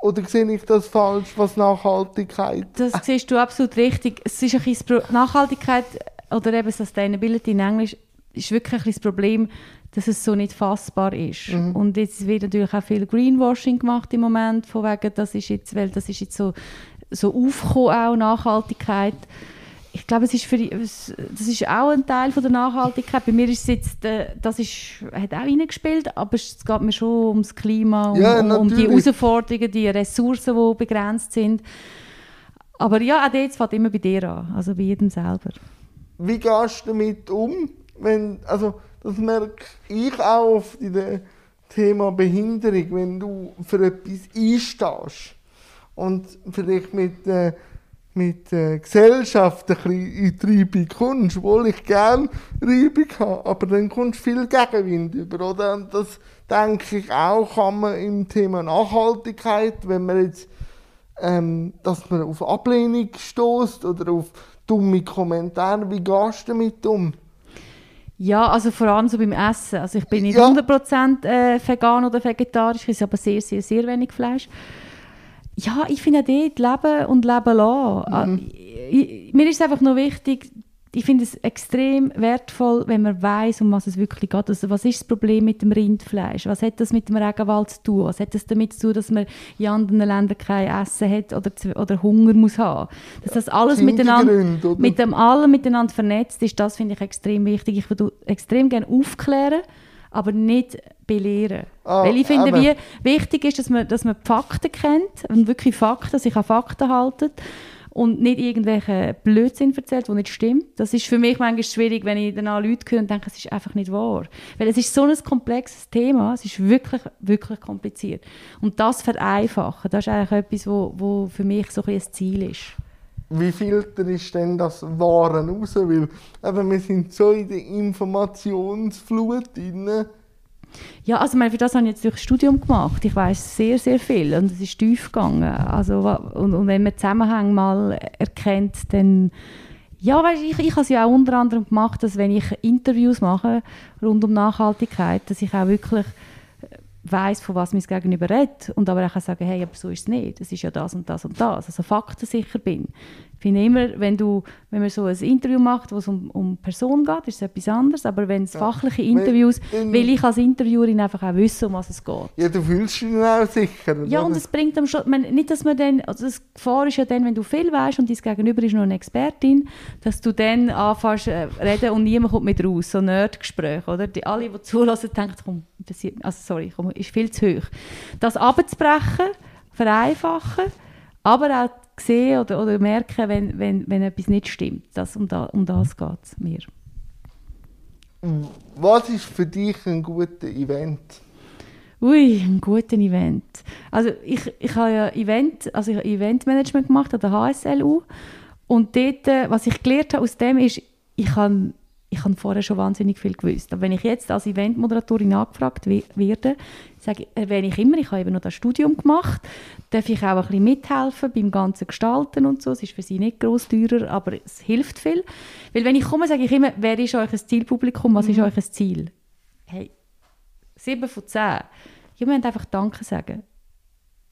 Oder 0.01 0.23
sehe 0.23 0.49
ich 0.49 0.63
das 0.63 0.87
falsch, 0.87 1.33
was 1.35 1.57
Nachhaltigkeit 1.57 2.67
Das 2.77 2.93
siehst 3.03 3.29
du 3.29 3.37
absolut 3.37 3.75
richtig. 3.75 4.21
Es 4.23 4.41
ist 4.41 4.55
ein 4.55 4.61
bisschen 4.61 5.01
Nachhaltigkeit 5.09 5.85
oder 6.31 6.53
eben 6.53 6.71
Sustainability 6.71 7.51
in 7.51 7.59
Englisch 7.59 7.97
ist 8.33 8.51
wirklich 8.51 8.73
ein 8.73 8.77
bisschen 8.77 8.93
das 8.93 8.99
Problem, 9.01 9.49
dass 9.93 10.08
es 10.08 10.23
so 10.23 10.36
nicht 10.36 10.54
fassbar 10.54 11.13
ist. 11.13 11.49
Und 11.73 11.97
jetzt 11.97 12.25
wird 12.25 12.43
natürlich 12.43 12.73
auch 12.73 12.84
viel 12.84 13.06
Greenwashing 13.06 13.80
gemacht 13.80 14.13
im 14.13 14.21
Moment, 14.21 14.65
von 14.65 14.84
wegen, 14.84 15.13
das 15.13 15.36
ist 15.36 15.49
jetzt, 15.49 15.75
weil 15.75 15.89
das 15.89 16.08
ist 16.08 16.21
jetzt 16.21 16.38
so, 16.38 16.54
so 17.10 17.34
aufgekommen, 17.34 17.91
auch 17.91 18.15
Nachhaltigkeit. 18.15 19.15
Ich 19.93 20.08
glaube, 20.08 20.23
es 20.23 20.34
ist 20.34 20.45
für 20.45 20.58
die, 20.58 20.69
das 20.69 21.10
ist 21.47 21.67
auch 21.67 21.89
ein 21.89 22.06
Teil 22.06 22.32
von 22.32 22.41
der 22.41 22.51
Nachhaltigkeit. 22.51 23.25
Bei 23.25 23.34
mir 23.34 23.49
ist 23.49 23.62
es 23.63 23.67
jetzt, 23.67 24.06
äh, 24.06 24.27
das 24.41 24.58
ist, 24.58 25.04
hat 25.12 25.34
auch 25.34 25.39
reingespielt, 25.39 26.15
aber 26.15 26.36
es 26.36 26.63
geht 26.63 26.82
mir 26.82 26.93
schon 26.93 27.27
ums 27.27 27.54
Klima, 27.54 28.12
um, 28.12 28.21
Ja, 28.21 28.39
um, 28.39 28.69
die. 28.69 28.88
Herausforderungen, 28.88 29.69
die 29.69 29.89
Ressourcen, 29.89 30.56
die 30.56 30.77
begrenzt 30.77 31.34
sind. 31.34 31.62
Aber 32.80 33.01
ja, 33.01 33.25
auch 33.27 33.32
dort 33.32 33.51
fängt 33.51 33.73
immer 33.73 33.89
bei 33.89 33.97
dir 33.97 34.23
an, 34.23 34.54
also 34.56 34.73
bei 34.73 34.84
jedem 34.84 35.10
selber. 35.10 35.51
Wie 36.17 36.39
gehst 36.39 36.84
du 36.86 36.91
damit 36.91 37.30
um, 37.30 37.69
wenn, 38.03 38.39
also 38.45 38.75
das 39.03 39.17
merke 39.17 39.65
ich 39.87 40.19
auch 40.19 40.63
in 40.79 40.93
dem 40.93 41.21
Thema 41.69 42.11
Behinderung, 42.11 42.87
wenn 42.91 43.19
du 43.19 43.53
für 43.65 43.85
etwas 43.85 44.29
einstehst 44.35 45.35
und 45.95 46.27
vielleicht 46.51 46.93
mit, 46.93 47.25
äh, 47.27 47.53
mit 48.13 48.51
der 48.51 48.79
Gesellschaft 48.79 49.69
ein 49.69 49.75
bisschen 49.77 49.91
in 49.91 50.37
die 50.37 50.45
Reibung 50.45 50.87
kommst, 50.87 51.37
obwohl 51.37 51.67
ich 51.67 51.83
gerne 51.83 52.29
Reibung 52.61 53.07
habe, 53.19 53.45
aber 53.45 53.67
dann 53.67 53.89
kommst 53.89 54.19
du 54.19 54.23
viel 54.23 54.47
Gegenwind 54.47 55.15
über, 55.15 55.49
oder? 55.49 55.73
Und 55.73 55.93
das 55.93 56.19
denke 56.49 56.97
ich 56.97 57.11
auch, 57.11 57.55
kann 57.55 57.79
man 57.79 57.97
im 57.99 58.27
Thema 58.27 58.61
Nachhaltigkeit, 58.63 59.87
wenn 59.87 60.05
man 60.05 60.25
jetzt, 60.25 60.49
ähm, 61.21 61.73
dass 61.83 62.09
man 62.09 62.23
auf 62.23 62.45
Ablehnung 62.45 63.09
stößt 63.17 63.85
oder 63.85 64.11
auf 64.11 64.31
dumme 64.67 65.03
Kommentare, 65.03 65.89
wie 65.89 66.03
gehst 66.03 66.47
du 66.47 66.51
damit 66.51 66.85
um? 66.85 67.13
Ja, 68.23 68.49
also 68.49 68.69
vor 68.69 68.86
allem 68.86 69.07
so 69.07 69.17
beim 69.17 69.31
Essen. 69.31 69.79
Also 69.79 69.97
ich 69.97 70.05
bin 70.05 70.21
nicht 70.21 70.38
Ja. 70.38 70.45
100% 70.47 71.25
äh, 71.25 71.60
vegan 71.67 72.05
oder 72.05 72.23
vegetarisch, 72.23 72.84
ich 72.84 72.89
esse 72.89 73.05
aber 73.05 73.17
sehr, 73.17 73.41
sehr, 73.41 73.63
sehr 73.63 73.88
wenig 73.88 74.12
Fleisch. 74.12 74.47
Ja, 75.55 75.86
ich 75.88 76.03
finde 76.03 76.19
auch 76.19 76.25
dort 76.25 76.84
leben 76.84 77.05
und 77.07 77.25
leben 77.25 77.57
lassen. 77.57 78.51
Ich, 78.91 79.10
ich, 79.10 79.34
mir 79.34 79.49
ist 79.49 79.55
es 79.55 79.62
einfach 79.63 79.81
nur 79.81 79.95
wichtig, 79.95 80.51
ich 80.93 81.06
finde 81.06 81.23
es 81.23 81.36
extrem 81.36 82.12
wertvoll, 82.15 82.84
wenn 82.88 83.04
man 83.04 83.21
weiß, 83.21 83.62
um 83.62 83.71
was 83.71 83.88
es 83.88 83.95
wirklich 83.95 84.30
geht. 84.30 84.49
Also 84.49 84.69
was 84.69 84.84
ist 84.84 84.99
das 84.99 85.08
Problem 85.08 85.45
mit 85.45 85.62
dem 85.62 85.71
Rindfleisch? 85.71 86.45
Was 86.47 86.62
hat 86.62 86.82
das 86.82 86.91
mit 86.91 87.08
dem 87.08 87.15
Regenwald 87.15 87.69
zu 87.69 87.84
tun? 87.84 88.06
Was 88.06 88.19
hat 88.19 88.34
das 88.36 88.45
damit 88.45 88.73
zu 88.73 88.88
tun, 88.88 88.93
dass 88.93 89.10
man 89.10 89.25
in 89.58 89.67
anderen 89.67 89.99
Ländern 89.99 90.38
kein 90.38 90.67
Essen 90.67 91.10
hat 91.10 91.32
oder, 91.32 91.51
oder 91.80 92.04
Hunger 92.04 92.34
muss 92.34 92.58
haben? 92.58 92.89
Dass 93.23 93.34
das 93.34 93.47
alles 93.47 93.82
miteinander, 93.82 94.34
Gründe, 94.34 94.75
mit 94.80 94.99
dem 94.99 95.13
allem 95.13 95.51
miteinander 95.51 95.93
vernetzt 95.93 96.43
ist, 96.43 96.60
das 96.60 96.75
finde 96.75 96.95
ich 96.95 97.01
extrem 97.01 97.45
wichtig. 97.45 97.77
Ich 97.77 97.89
würde 97.89 98.12
extrem 98.25 98.67
gerne 98.67 98.88
aufklären, 98.89 99.62
aber 100.10 100.34
nicht 100.34 100.77
belehren. 101.08 101.67
Ah, 101.86 102.04
Weil 102.04 102.17
ich 102.17 102.27
finde, 102.27 102.49
eben. 102.49 102.62
wie 103.01 103.13
wichtig 103.13 103.45
ist, 103.45 103.60
dass 103.60 103.69
man, 103.69 103.88
dass 103.88 104.04
man 104.04 104.17
die 104.21 104.27
Fakten 104.27 104.73
kennt 104.73 105.30
und 105.30 105.47
wirklich 105.47 105.73
Fakten, 105.73 106.19
sich 106.19 106.36
an 106.36 106.43
Fakten 106.43 106.89
haltet 106.89 107.32
und 107.91 108.21
nicht 108.21 108.39
irgendwelche 108.39 109.15
Blödsinn 109.23 109.75
erzählt, 109.75 110.08
der 110.08 110.15
nicht 110.15 110.30
stimmt. 110.30 110.65
Das 110.77 110.93
ist 110.93 111.06
für 111.06 111.19
mich 111.19 111.39
manchmal 111.39 111.63
schwierig, 111.63 112.06
wenn 112.06 112.17
ich 112.17 112.34
danach 112.34 112.62
Leute 112.62 112.86
höre 112.89 112.99
und 112.99 113.10
denke, 113.10 113.27
es 113.27 113.38
ist 113.38 113.51
einfach 113.51 113.75
nicht 113.75 113.91
wahr. 113.91 114.23
Weil 114.58 114.69
es 114.69 114.77
ist 114.77 114.93
so 114.93 115.04
ein 115.04 115.15
komplexes 115.23 115.89
Thema, 115.89 116.34
es 116.34 116.45
ist 116.45 116.60
wirklich, 116.60 117.01
wirklich 117.19 117.60
kompliziert. 117.60 118.23
Und 118.62 118.80
das 118.80 119.01
vereinfachen, 119.01 119.91
das 119.91 120.08
ist 120.08 120.13
eigentlich 120.13 120.32
etwas, 120.32 120.67
wo, 120.67 120.93
wo 120.95 121.27
für 121.27 121.43
mich 121.43 121.69
so 121.69 121.84
ein 121.86 121.91
ein 121.93 122.13
Ziel 122.13 122.43
ist. 122.51 122.73
Wie 123.30 123.51
filter 123.51 124.06
ist 124.08 124.34
denn 124.36 124.58
das 124.58 124.84
Waren 124.84 125.49
raus? 125.49 125.75
Weil 125.75 126.10
eben, 126.43 126.71
wir 126.71 126.80
sind 126.80 127.13
so 127.13 127.32
in 127.32 127.47
der 127.47 127.65
Informationsflut 127.65 129.56
drin. 129.56 130.06
Ja, 131.03 131.17
also 131.17 131.38
meine, 131.38 131.51
für 131.51 131.57
das 131.57 131.75
habe 131.75 131.86
ich 131.86 131.91
jetzt 131.91 132.03
durch 132.03 132.15
das 132.15 132.23
Studium 132.23 132.62
gemacht. 132.62 133.03
Ich 133.05 133.15
weiß 133.15 133.57
sehr, 133.57 133.79
sehr 133.79 133.99
viel 133.99 134.34
und 134.34 134.51
es 134.51 134.60
ist 134.60 134.77
tief 134.77 135.12
gegangen. 135.12 135.43
Also, 135.43 135.99
und, 135.99 136.53
und 136.53 136.67
wenn 136.67 136.84
man 136.84 136.95
Zusammenhänge 136.95 137.53
mal 137.53 137.99
erkennt, 138.17 138.93
dann... 138.93 139.31
Ja, 140.03 140.23
weißt, 140.23 140.41
ich, 140.41 140.57
ich 140.57 140.71
habe 140.71 140.81
es 140.81 140.89
ja 140.89 141.05
auch 141.05 141.12
unter 141.12 141.38
anderem 141.38 141.65
gemacht, 141.65 142.01
dass 142.01 142.17
wenn 142.17 142.31
ich 142.31 142.45
Interviews 142.63 143.21
mache 143.21 143.62
rund 144.01 144.23
um 144.23 144.34
Nachhaltigkeit, 144.34 145.21
dass 145.29 145.43
ich 145.43 145.53
auch 145.53 145.67
wirklich 145.67 146.07
weiß, 147.03 147.41
von 147.41 147.55
was 147.55 147.73
mein 147.73 147.81
Gegenüber 147.81 148.29
redet 148.29 148.71
und 148.75 148.89
aber 148.89 149.05
auch 149.05 149.21
sagen, 149.21 149.45
hey, 149.45 149.62
aber 149.62 149.75
so 149.75 149.89
ist 149.89 150.01
es 150.01 150.07
nicht. 150.07 150.41
Es 150.41 150.51
ist 150.51 150.62
ja 150.62 150.71
das 150.71 150.93
und 150.93 151.10
das 151.10 151.25
und 151.25 151.39
das. 151.39 151.67
Also 151.67 151.84
faktensicher 151.84 152.60
bin. 152.60 152.88
Ich 153.41 153.43
finde 153.43 153.65
immer, 153.65 153.99
wenn, 153.99 154.15
du, 154.15 154.43
wenn 154.69 154.82
man 154.82 154.89
so 154.91 155.06
ein 155.06 155.17
Interview 155.17 155.58
macht, 155.58 155.91
wo 155.91 155.97
es 155.97 156.08
um, 156.08 156.30
um 156.30 156.58
Person 156.58 157.04
geht, 157.04 157.27
ist 157.27 157.38
es 157.38 157.41
etwas 157.41 157.67
anderes. 157.69 158.06
Aber 158.06 158.27
wenn 158.27 158.43
es 158.43 158.51
fachliche 158.51 159.01
Interviews, 159.01 159.60
Wenn- 159.71 159.91
will 159.91 160.10
ich 160.10 160.23
als 160.23 160.38
Interviewerin 160.38 160.99
einfach 160.99 161.23
auch 161.23 161.34
wissen, 161.34 161.65
um 161.65 161.73
was 161.73 161.89
es 161.89 162.04
geht. 162.04 162.30
Ja, 162.36 162.49
du 162.49 162.62
fühlst 162.62 163.01
dich 163.01 163.15
auch 163.15 163.47
sicher. 163.47 164.06
Ja, 164.06 164.19
oder? 164.19 164.27
und 164.27 164.38
es 164.38 164.47
bringt 164.47 164.77
am 164.77 164.86
Schluss, 164.86 165.08
man, 165.08 165.21
nicht, 165.21 165.49
dass 165.49 165.63
man 165.63 165.75
dann, 165.75 166.01
also 166.01 166.25
das 166.25 166.39
Gefahr 166.54 166.86
ist 166.86 166.97
ja 166.97 167.06
dann, 167.06 167.25
wenn 167.25 167.34
du 167.34 167.41
viel 167.41 167.71
weißt 167.71 167.97
und 167.97 168.12
dein 168.12 168.17
Gegenüber 168.17 168.62
ist 168.62 168.73
noch 168.73 168.84
eine 168.84 168.93
Expertin, 168.93 169.67
dass 170.01 170.21
du 170.21 170.36
dann 170.36 170.69
anfängst 170.69 171.25
äh, 171.25 171.47
reden 171.60 171.89
und 171.89 172.04
niemand 172.04 172.34
kommt 172.34 172.45
mit 172.45 172.63
raus, 172.63 172.91
so 172.91 173.01
Nerdgespräche, 173.01 173.89
oder? 173.89 174.06
Die, 174.06 174.23
alle, 174.23 174.49
die 174.49 174.62
zulassen, 174.62 175.10
denken, 175.17 175.36
komm, 175.43 175.63
interessiert 175.80 176.23
also 176.23 176.38
sorry, 176.43 176.71
komm, 176.75 176.91
ist 176.91 177.10
viel 177.10 177.32
zu 177.32 177.47
hoch. 177.47 177.65
Das 178.19 178.38
abzubrechen, 178.38 179.32
vereinfachen, 179.71 180.65
aber 181.23 181.63
auch 181.63 181.69
sehen 182.05 182.39
oder, 182.39 182.61
oder 182.61 182.79
merken, 182.79 183.29
wenn, 183.29 183.59
wenn, 183.59 183.85
wenn 183.87 184.01
etwas 184.01 184.27
nicht 184.27 184.47
stimmt. 184.47 184.85
Das, 184.93 185.15
um, 185.15 185.27
da, 185.27 185.45
um 185.45 185.65
das 185.65 185.95
geht 185.95 186.19
es 186.23 186.37
mir. 186.37 186.59
Was 188.75 189.09
ist 189.09 189.25
für 189.25 189.45
dich 189.45 189.77
ein 189.85 190.03
guter 190.03 190.47
Event? 190.47 191.21
Ui, 192.01 192.41
ein 192.41 192.59
guter 192.61 192.97
Event. 192.97 193.63
Also 193.91 194.09
ich, 194.23 194.51
ich 194.59 194.75
habe 194.75 194.91
ja 194.91 195.09
Event, 195.09 195.73
also 195.73 195.91
ich 195.91 195.97
habe 195.97 196.07
Eventmanagement 196.07 196.87
gemacht 196.87 197.13
an 197.13 197.19
der 197.19 197.31
HSLU 197.31 198.03
und 198.67 198.95
dort, 198.95 199.27
äh, 199.27 199.49
was 199.49 199.67
ich 199.67 199.83
gelernt 199.83 200.13
habe 200.13 200.23
aus 200.23 200.37
dem 200.37 200.57
ist, 200.57 200.81
ich 201.15 201.35
habe 201.35 201.73
ich 202.13 202.26
habe 202.26 202.36
vorher 202.36 202.62
schon 202.62 202.76
wahnsinnig 202.76 203.17
viel 203.17 203.34
gewusst. 203.34 203.71
Aber 203.71 203.84
wenn 203.84 203.93
ich 203.93 204.04
jetzt 204.04 204.30
als 204.32 204.45
Eventmoderatorin 204.45 205.34
angefragt 205.34 205.88
we- 205.88 206.04
werde, 206.15 206.58
sage 207.00 207.24
ich, 207.24 207.28
erwähne 207.36 207.67
ich 207.67 207.78
immer, 207.78 207.97
ich 207.97 208.12
habe 208.12 208.19
eben 208.19 208.34
noch 208.34 208.41
das 208.41 208.54
Studium 208.54 208.97
gemacht, 208.97 209.41
darf 209.91 210.10
ich 210.10 210.21
auch 210.21 210.36
ein 210.36 210.41
bisschen 210.41 210.63
mithelfen 210.65 211.32
beim 211.34 211.52
ganzen 211.52 211.88
Gestalten 211.88 212.45
und 212.45 212.62
so. 212.62 212.71
Es 212.71 212.84
ist 212.84 212.91
für 212.91 213.02
sie 213.02 213.17
nicht 213.17 213.39
gross 213.39 213.69
teurer, 213.69 214.10
aber 214.12 214.34
es 214.45 214.60
hilft 214.60 215.00
viel. 215.00 215.24
Weil 215.71 215.86
wenn 215.86 215.95
ich 215.95 216.04
komme, 216.04 216.28
sage 216.28 216.43
ich 216.43 216.52
immer, 216.52 216.74
wer 216.76 217.00
ist 217.00 217.15
euch 217.15 217.32
ein 217.32 217.39
Zielpublikum, 217.39 218.13
was 218.13 218.28
ist 218.28 218.39
euch 218.39 218.58
ein 218.58 218.62
Ziel? 218.63 219.06
Hey, 219.67 219.89
7 220.76 221.08
von 221.08 221.26
10. 221.26 221.41
Ja, 221.41 221.63
wir 222.28 222.34
einfach 222.34 222.65
Danke 222.65 223.06
sagen. 223.06 223.43